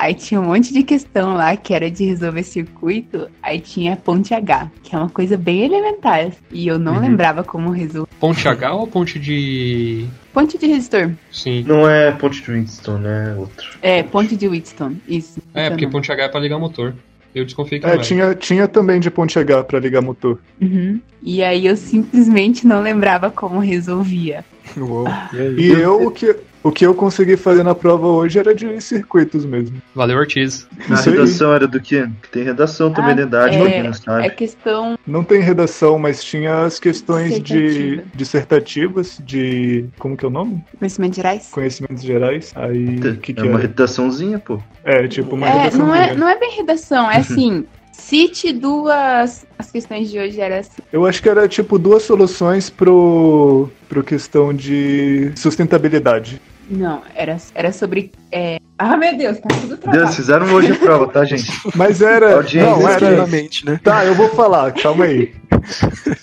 [0.01, 3.29] Aí tinha um monte de questão lá que era de resolver circuito.
[3.43, 6.31] Aí tinha ponte H, que é uma coisa bem elementar.
[6.51, 7.01] E eu não Uhum.
[7.01, 8.09] lembrava como resolver.
[8.19, 10.07] Ponte H ou ponte de.
[10.33, 11.11] Ponte de resistor.
[11.31, 11.65] Sim.
[11.69, 13.67] Não é Ponte de Winston, é outro.
[13.83, 14.97] É, ponte de Wheatstone.
[15.07, 15.39] Isso.
[15.53, 15.93] É, porque não.
[15.93, 16.95] ponte H é pra ligar motor.
[17.35, 17.99] Eu desconfiei que É, era.
[18.01, 20.39] tinha, tinha também de ponte H pra ligar motor.
[20.61, 20.99] Uhum.
[21.23, 24.45] E aí eu simplesmente não lembrava como resolvia.
[24.77, 25.55] Uou, e aí?
[25.61, 29.45] E eu, o que, o que eu consegui fazer na prova hoje era de circuitos
[29.45, 29.81] mesmo.
[29.95, 30.67] Valeu, Ortiz.
[30.91, 31.15] A Isso aí.
[31.17, 32.07] redação era do quê?
[32.23, 34.27] Que tem redação também Ah, da idade, é- não sabe.
[34.27, 34.99] É questão.
[35.07, 38.03] Não tem redação, mas tinha as questões de Dissertativa.
[38.15, 39.85] dissertativas, de.
[39.99, 40.63] Como que é o nome?
[40.79, 41.49] Conhecimentos gerais?
[41.51, 42.53] Conhecimentos gerais.
[42.55, 42.97] Aí.
[42.99, 43.63] O que, que é uma é?
[43.63, 44.61] redaçãozinha, pô.
[44.85, 45.87] É, tipo uma É, redação.
[45.87, 47.65] não é, não é bem redação, é assim.
[47.93, 49.45] Cite duas.
[49.59, 50.71] As questões de hoje era assim.
[50.93, 56.41] Eu acho que era tipo duas soluções pro, pro questão de sustentabilidade.
[56.71, 58.13] Não, era, era sobre.
[58.31, 60.13] é, Ah, meu Deus, tá tudo Deus, travado.
[60.13, 61.51] fizeram hoje a prova, tá, gente?
[61.75, 62.37] Mas era.
[62.37, 63.27] Audiência não, era.
[63.27, 63.81] Né?
[63.83, 65.35] Tá, eu vou falar, calma aí.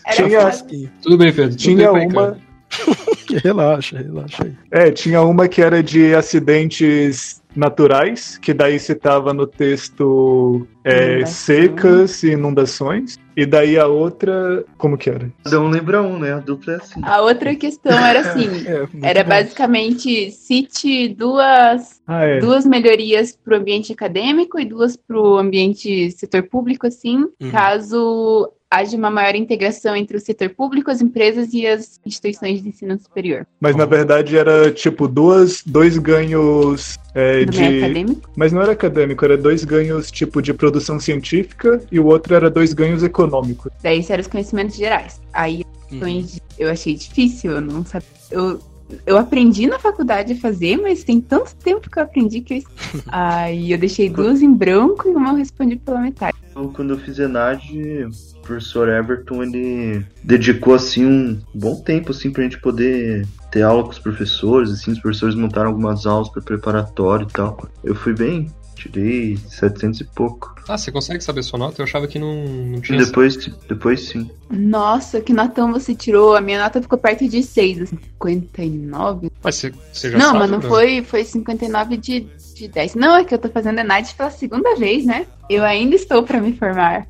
[0.05, 1.55] Era tinha- sobre- Tudo bem, Pedro.
[1.55, 2.37] Tinha bem, uma.
[3.43, 4.53] Relaxa, relaxa aí.
[4.71, 12.23] É, tinha uma que era de acidentes naturais, que daí citava no texto é, secas
[12.23, 13.17] e inundações.
[13.35, 14.63] E daí a outra.
[14.77, 15.31] Como que era?
[15.43, 16.33] Cada um lembra um, né?
[16.33, 16.99] A dupla é assim.
[17.03, 18.47] A outra questão era assim.
[18.67, 19.29] É, Era bom.
[19.29, 22.39] basicamente cite duas, Ah, é.
[22.39, 27.51] duas melhorias para o ambiente acadêmico e duas para o ambiente setor público, assim, Uhum.
[27.51, 32.69] caso haja uma maior integração entre o setor público, as empresas e as instituições de
[32.69, 33.45] ensino superior.
[33.59, 37.63] Mas na verdade era tipo duas, dois ganhos é, Do de.
[37.63, 38.29] acadêmico?
[38.35, 42.49] Mas não era acadêmico, era dois ganhos tipo de produção científica e o outro era
[42.49, 43.71] dois ganhos econômicos.
[43.81, 45.21] Daí isso eram os conhecimentos gerais.
[45.33, 46.25] Aí Uhum.
[46.59, 48.07] eu achei difícil, eu não sabia.
[48.29, 48.59] Eu,
[49.05, 52.63] eu aprendi na faculdade a fazer, mas tem tanto tempo que eu aprendi que eu.
[53.07, 56.35] Aí eu deixei duas em branco e uma eu respondi pela metade.
[56.55, 62.31] Eu, quando eu fiz ENAD, o professor Everton, ele dedicou, assim, um bom tempo, assim,
[62.31, 66.41] pra gente poder ter aula com os professores, assim, os professores montaram algumas aulas para
[66.41, 67.69] preparatório e tal.
[67.83, 70.55] Eu fui bem, tirei 700 e pouco.
[70.67, 71.81] Ah, você consegue saber sua nota?
[71.81, 73.03] Eu achava que não, não tinha.
[73.03, 73.37] depois,
[73.67, 74.29] depois sim.
[74.49, 76.35] Nossa, que notão você tirou?
[76.35, 79.31] A minha nota ficou perto de 6, assim, 59.
[79.43, 82.27] Mas você, você já não, sabe, mas não foi, foi 59 de,
[82.57, 82.95] de 10.
[82.95, 85.25] Não, é que eu tô fazendo ENAD pela segunda vez, né?
[85.49, 87.07] Eu ainda estou pra me formar.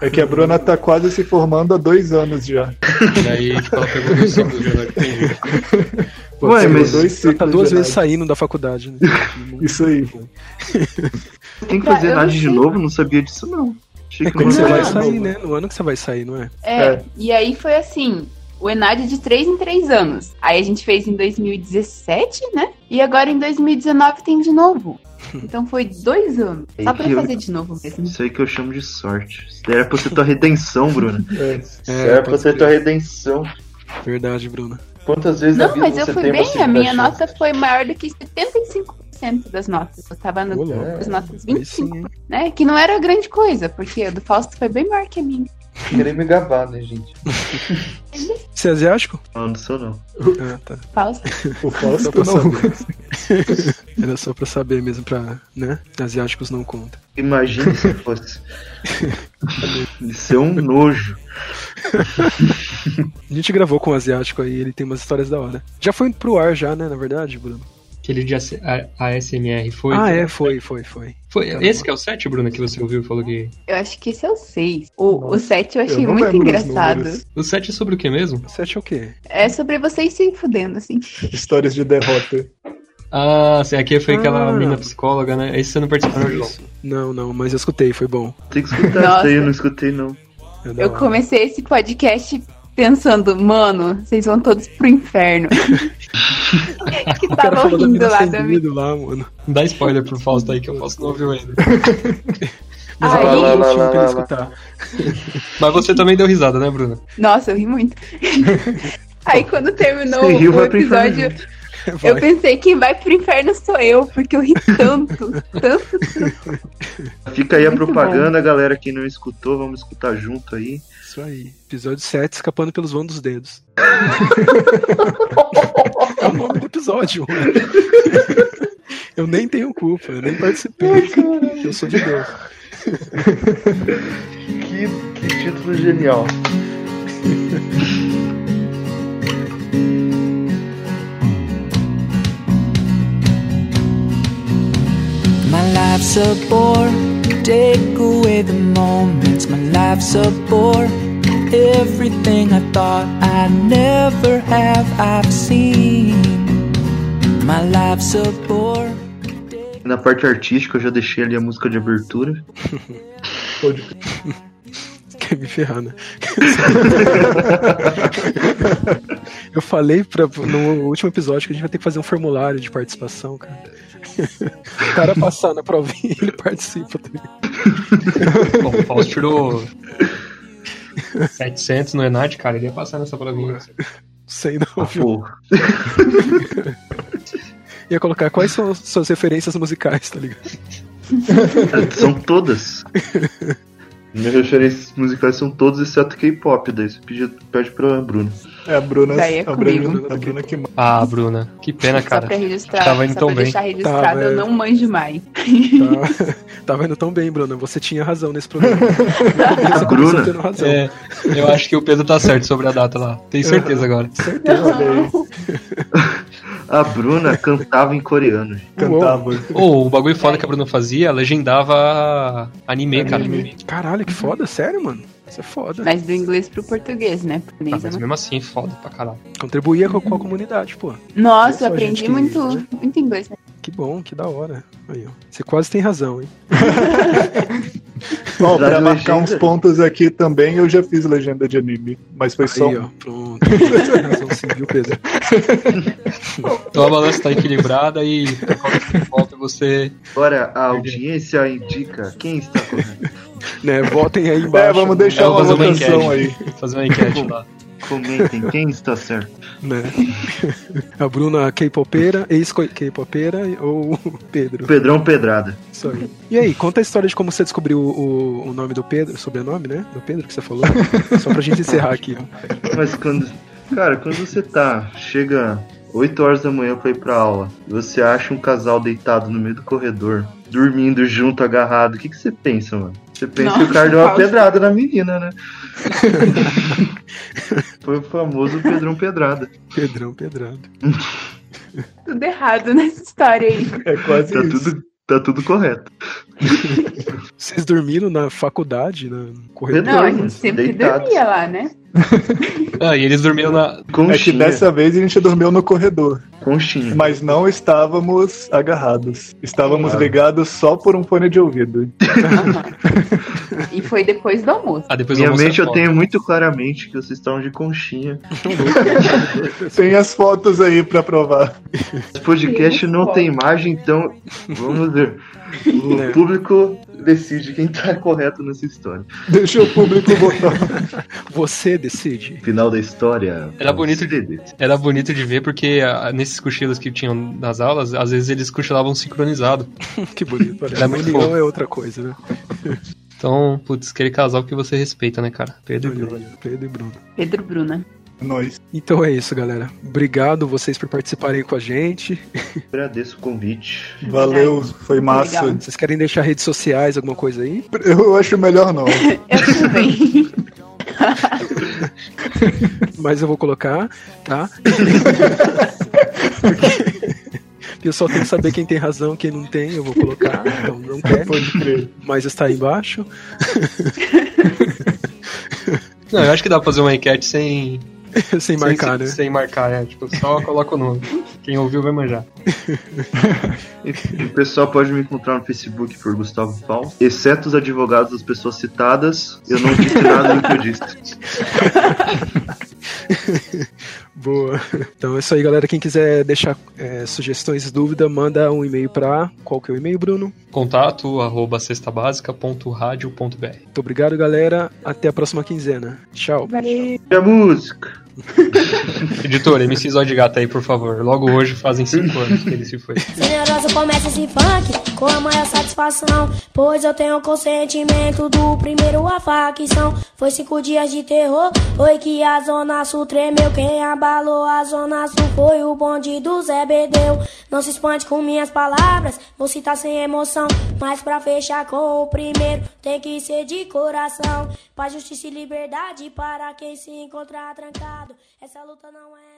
[0.00, 2.72] É que a Bruna tá quase se formando há dois anos já.
[3.24, 4.90] E aí, tipo, ela pegou dois verdade.
[4.90, 5.36] Entendi.
[6.42, 8.98] Ué, Você mas dois Tá duas vezes saindo da faculdade, né?
[9.60, 10.06] Isso aí.
[11.68, 13.76] tem que Tá, fazer ENAD de novo, não sabia disso não.
[14.08, 15.36] Achei É quando não você vai sair, né?
[15.42, 16.50] No ano que você vai sair, não é?
[16.62, 17.02] É, É.
[17.16, 18.26] e aí foi assim,
[18.60, 20.32] o ENAD de 3 em 3 anos.
[20.40, 22.70] Aí a gente fez em 2017, né?
[22.90, 24.98] E agora em 2019 tem de novo.
[25.34, 26.66] Então foi dois anos.
[26.82, 28.04] Só pra eu- fazer de novo mesmo.
[28.04, 29.46] Isso aí que eu chamo de sorte.
[29.48, 31.24] Isso daí era pra ser tua redenção, Bruna.
[31.38, 31.56] É.
[31.56, 33.44] Isso era pra ser tua redenção.
[34.04, 34.80] Verdade, Bruna.
[35.04, 39.50] Quantas vezes Não, mas eu fui bem, a minha nota foi maior do que 75%
[39.50, 40.04] das notas.
[40.10, 40.74] Eu tava no, louco.
[40.74, 42.04] nas notas Aí sim, 25, hein?
[42.28, 42.50] né?
[42.50, 45.46] Que não era grande coisa, porque o do Fausto foi bem maior que a minha.
[45.88, 47.12] Querer me gabar, né, gente?
[48.54, 49.20] Você é asiático?
[49.34, 50.00] Não, não sou não.
[50.20, 50.76] Ah, tá.
[50.92, 51.28] Fausto.
[51.64, 52.52] O Só Fausto pra não.
[52.52, 53.74] saber.
[54.02, 55.78] Era só pra saber mesmo, pra, né?
[56.00, 56.98] Asiáticos não conta.
[57.16, 58.40] Imagina se fosse.
[60.00, 61.16] Isso é um nojo.
[63.30, 65.62] A gente gravou com o asiático aí, ele tem umas histórias da hora.
[65.80, 67.60] Já foi pro ar já, né, na verdade, Bruno?
[68.10, 69.94] Aquele de ASMR foi.
[69.96, 71.14] ah, é, foi, foi, foi.
[71.28, 73.48] Foi esse que é o 7, Bruna, que você ouviu e falou que.
[73.68, 74.88] Eu acho que esse é o 6.
[74.96, 77.20] O, o 7 eu achei eu muito engraçado.
[77.36, 78.42] O 7 é sobre o que mesmo?
[78.48, 79.10] Sete é o quê?
[79.28, 80.98] É sobre vocês se fudendo, assim.
[81.32, 82.46] Histórias de derrota.
[83.12, 84.52] Ah, sim, aqui foi aquela Ah.
[84.52, 85.58] mina psicóloga, né?
[85.58, 86.50] Esse você não participou, não, João.
[86.82, 88.34] Não, não, mas eu escutei, foi bom.
[88.50, 89.18] Tem que escutar Nossa.
[89.18, 90.16] isso aí, eu não escutei não.
[90.64, 90.98] É Eu hora.
[90.98, 92.42] comecei esse podcast
[92.74, 95.48] pensando, mano, vocês vão todos pro inferno.
[97.18, 99.26] que O cara tava da rindo lá da dedo lá, mano.
[99.46, 101.52] Não dá spoiler pro Fausto aí que o Fausto não ouviu ainda.
[102.98, 104.50] Mas Aí- eu Lá, lá, não tinha lá, pra ele lá, escutar.
[105.60, 106.98] Mas você também deu risada, né, Bruna?
[107.18, 107.96] Nossa, eu ri muito.
[109.24, 111.48] Aí quando terminou Você riu, o vai pro inferno episódio,
[112.02, 112.20] eu Vai.
[112.20, 115.98] pensei quem vai pro inferno sou eu, porque eu ri tanto, tanto.
[117.32, 120.80] Fica aí a propaganda, galera que não escutou, vamos escutar junto aí.
[121.10, 121.52] Isso aí.
[121.66, 123.64] Episódio 7, escapando pelos vãos dos dedos.
[126.22, 127.26] é o nome do episódio.
[129.16, 131.10] Eu nem tenho culpa, eu nem participei.
[131.64, 132.28] Eu sou de Deus.
[134.68, 134.86] Que,
[135.20, 136.24] que título genial.
[145.50, 147.19] My life's a bore.
[147.42, 149.46] Take away the moments.
[149.48, 150.86] My life's a bore.
[151.52, 156.14] Everything I thought I'd never have, I've seen.
[157.44, 158.90] My life's a bore.
[159.84, 162.44] Na parte artística eu já deixei ali a música de abertura.
[163.60, 163.82] Pode-
[165.38, 165.94] me ferrar, né?
[169.52, 172.60] Eu falei pra, no último episódio que a gente vai ter que fazer um formulário
[172.60, 173.62] de participação, cara.
[174.18, 177.22] O cara passar na provinha ele participa também.
[178.62, 179.64] Bom, o Fausto tirou
[181.30, 183.58] 700 no Enad, cara, ele ia passar nessa provinha.
[184.26, 185.02] Sei não, viu?
[185.02, 185.24] Pô,
[187.90, 190.48] Ia colocar quais são as suas referências musicais, tá ligado?
[191.98, 192.84] são todas.
[194.12, 196.72] Minhas referências musicais são todas, exceto K-pop.
[196.72, 198.32] Daí você pede, pede pra Bruno.
[198.66, 200.06] É a Bruna, Daí é a Bruna, comigo.
[200.12, 200.68] a Bruna que manda.
[200.76, 202.26] Ah, Bruna, que pena, Só cara.
[202.26, 203.44] pra registrar, Tava indo só tão pra bem.
[203.44, 204.34] deixar registrado, Tava, eu é.
[204.34, 205.22] não manjo mais.
[205.22, 206.34] Tá,
[206.66, 207.54] tava indo tão bem, Bruna.
[207.56, 208.76] Você tinha razão nesse programa.
[209.86, 210.24] Começou Bruna?
[210.62, 210.90] É,
[211.38, 213.16] eu acho que o Pedro tá certo sobre a data lá.
[213.30, 214.10] Tenho certeza agora.
[216.70, 218.54] A Bruna cantava em coreano.
[218.54, 218.66] gente.
[218.76, 219.30] Cantava.
[219.52, 223.24] Ô, o bagulho foda que a Bruna fazia, legendava anime, cara.
[223.66, 225.02] Caralho, que foda, sério, mano.
[225.28, 225.82] Isso é foda.
[225.84, 227.40] Mas do inglês pro português, né?
[227.44, 229.18] Ah, Português, mas não- mesmo assim, foda pra caralho.
[229.40, 230.92] Contribuía com, com a comunidade, pô.
[231.14, 232.40] Nossa, aprendi que- muito,
[232.80, 233.28] muito inglês.
[233.28, 233.36] né?
[233.62, 234.64] Que bom, que da hora.
[234.88, 235.10] Aí, ó.
[235.30, 236.28] Você quase tem razão, hein?
[238.40, 239.34] Ó, Já pra marcar legenda?
[239.34, 241.98] uns pontos aqui também, eu já fiz legenda de anime.
[242.16, 242.68] Mas foi só.
[242.70, 242.88] Aí, ó.
[242.98, 243.38] Pronto.
[243.50, 244.98] Você tem razão sim, viu, Pedro?
[246.70, 248.24] Então a balança tá equilibrada e
[249.10, 249.92] volta você.
[250.12, 253.10] Agora a audiência indica quem está correto.
[253.62, 254.70] Né, votem aí embaixo.
[254.70, 256.34] É, vamos deixar vou uma fazer uma votação aí.
[256.58, 257.44] Fazer uma enquete lá.
[257.88, 259.30] Comentem quem está certo.
[259.62, 259.82] Né?
[260.98, 264.66] A Bruna K-popeira, ex-K-popeira ou o Pedro.
[264.66, 265.56] Pedrão Pedrada.
[265.72, 266.10] Isso aí.
[266.30, 269.68] E aí, conta a história de como você descobriu o, o nome do Pedro, sobrenome,
[269.68, 269.84] né?
[269.92, 270.64] Do Pedro que você falou.
[271.20, 272.16] Só pra gente encerrar aqui.
[272.76, 273.30] Mas quando.
[273.74, 274.90] Cara, quando você tá.
[274.96, 275.62] Chega
[275.92, 277.48] 8 horas da manhã pra ir pra aula.
[277.66, 281.94] E você acha um casal deitado no meio do corredor, dormindo junto, agarrado.
[281.94, 282.92] O que, que você pensa, mano?
[283.20, 284.22] Você pensa que Nossa, o cara deu uma Fausto.
[284.24, 285.30] pedrada na menina, né?
[287.84, 289.46] Foi o famoso Pedrão Pedrada.
[289.74, 290.60] Pedrão Pedrado.
[292.06, 293.66] Tudo errado nessa história aí.
[293.84, 294.64] É quase Tá isso.
[294.64, 295.92] tudo, tá tudo correto.
[297.36, 299.92] Vocês dormiram na faculdade, na no corredor?
[299.92, 301.00] Não, a gente sempre deitados.
[301.02, 301.70] dormia lá, né?
[302.82, 303.72] Ah, e eles dormiam na.
[303.74, 304.38] É que Conchinha.
[304.38, 306.22] dessa vez a gente dormiu no corredor.
[306.42, 306.94] Conchinha.
[306.94, 309.34] Mas não estávamos agarrados.
[309.42, 309.98] Estávamos Ah.
[309.98, 311.92] ligados só por um fone de ouvido.
[313.72, 314.86] E foi depois do almoço.
[314.88, 315.78] Ah, depois Minha almoço é mente eu foda.
[315.78, 318.18] tenho muito claramente que vocês estavam de conchinha.
[319.74, 321.54] Tem as fotos aí pra provar.
[321.72, 323.14] Esse podcast Sim, não foda.
[323.14, 324.12] tem imagem, então
[324.48, 325.16] vamos ver.
[325.84, 326.10] O É.
[326.10, 329.04] público decide quem tá correto nessa história.
[329.28, 331.06] Deixa o público votar.
[331.32, 332.38] Você decide.
[332.42, 333.48] Final da história.
[333.58, 334.40] Era bonito de-.
[334.58, 338.50] Era bonito de ver porque ah, nesses cochilos que tinham nas aulas, às vezes eles
[338.50, 339.66] cochilavam sincronizado.
[340.14, 340.64] que bonito.
[340.66, 341.36] Era a muito fofo.
[341.36, 342.14] é outra coisa, né?
[343.16, 345.54] Então, putz, aquele casal que você respeita, né, cara?
[345.66, 346.26] Pedro e Bruno.
[346.42, 346.92] Pedro e Bruno.
[347.16, 347.84] Pedro Bruna.
[348.20, 348.60] Nóis.
[348.72, 349.70] Então é isso, galera.
[349.84, 352.20] Obrigado vocês por participarem com a gente.
[352.72, 353.94] Agradeço o convite.
[354.08, 355.40] Valeu, foi massa.
[355.42, 355.60] Legal.
[355.60, 357.64] Vocês querem deixar redes sociais, alguma coisa aí?
[357.84, 358.84] Eu acho melhor não.
[359.28, 360.30] Eu também.
[362.98, 363.88] Mas eu vou colocar,
[364.24, 364.50] tá?
[366.40, 370.42] Porque o pessoal tem que saber quem tem razão, quem não tem, eu vou colocar,
[370.62, 371.88] então não quer, Pode crer.
[372.04, 373.06] mas está aí embaixo.
[376.12, 377.80] Não, eu acho que dá pra fazer uma enquete sem.
[378.40, 379.12] Sem marcar, sem, né?
[379.12, 379.84] Sem marcar, é.
[379.84, 381.00] Tipo, só coloca o nome.
[381.42, 382.24] Quem ouviu vai manjar.
[383.82, 387.02] O pessoal pode me encontrar no Facebook por Gustavo Fausto.
[387.02, 390.80] Exceto os advogados das pessoas citadas, eu não disse nada do que eu disse.
[394.14, 394.60] Boa.
[394.96, 395.66] Então é isso aí, galera.
[395.66, 399.30] Quem quiser deixar é, sugestões dúvida, manda um e-mail pra.
[399.44, 400.32] Qual que é o e-mail, Bruno?
[400.50, 403.46] Contato arroba cestabásica.radio.br.
[403.64, 404.70] Muito obrigado, galera.
[404.84, 405.98] Até a próxima quinzena.
[406.12, 406.46] Tchau.
[406.46, 407.00] Valeu.
[407.10, 408.00] E a música?
[409.24, 411.02] Editor, MC Zó de Gata aí, por favor.
[411.02, 412.96] Logo hoje fazem cinco anos que ele se foi.
[413.16, 416.30] Generosa começa esse funk com a maior satisfação.
[416.52, 419.94] Pois eu tenho consentimento do primeiro a facção.
[420.16, 423.50] Foi cinco dias de terror, foi que a Zona Sul tremeu.
[423.54, 427.18] Quem abalou a Zona Sul foi o bonde do Zé Bedeu.
[427.50, 430.46] Não se espante com minhas palavras, vou citar sem emoção.
[430.78, 434.48] Mas pra fechar com o primeiro, tem que ser de coração.
[434.74, 438.09] Paz, justiça e liberdade para quem se encontrar trancado.
[438.40, 439.29] Essa luta não é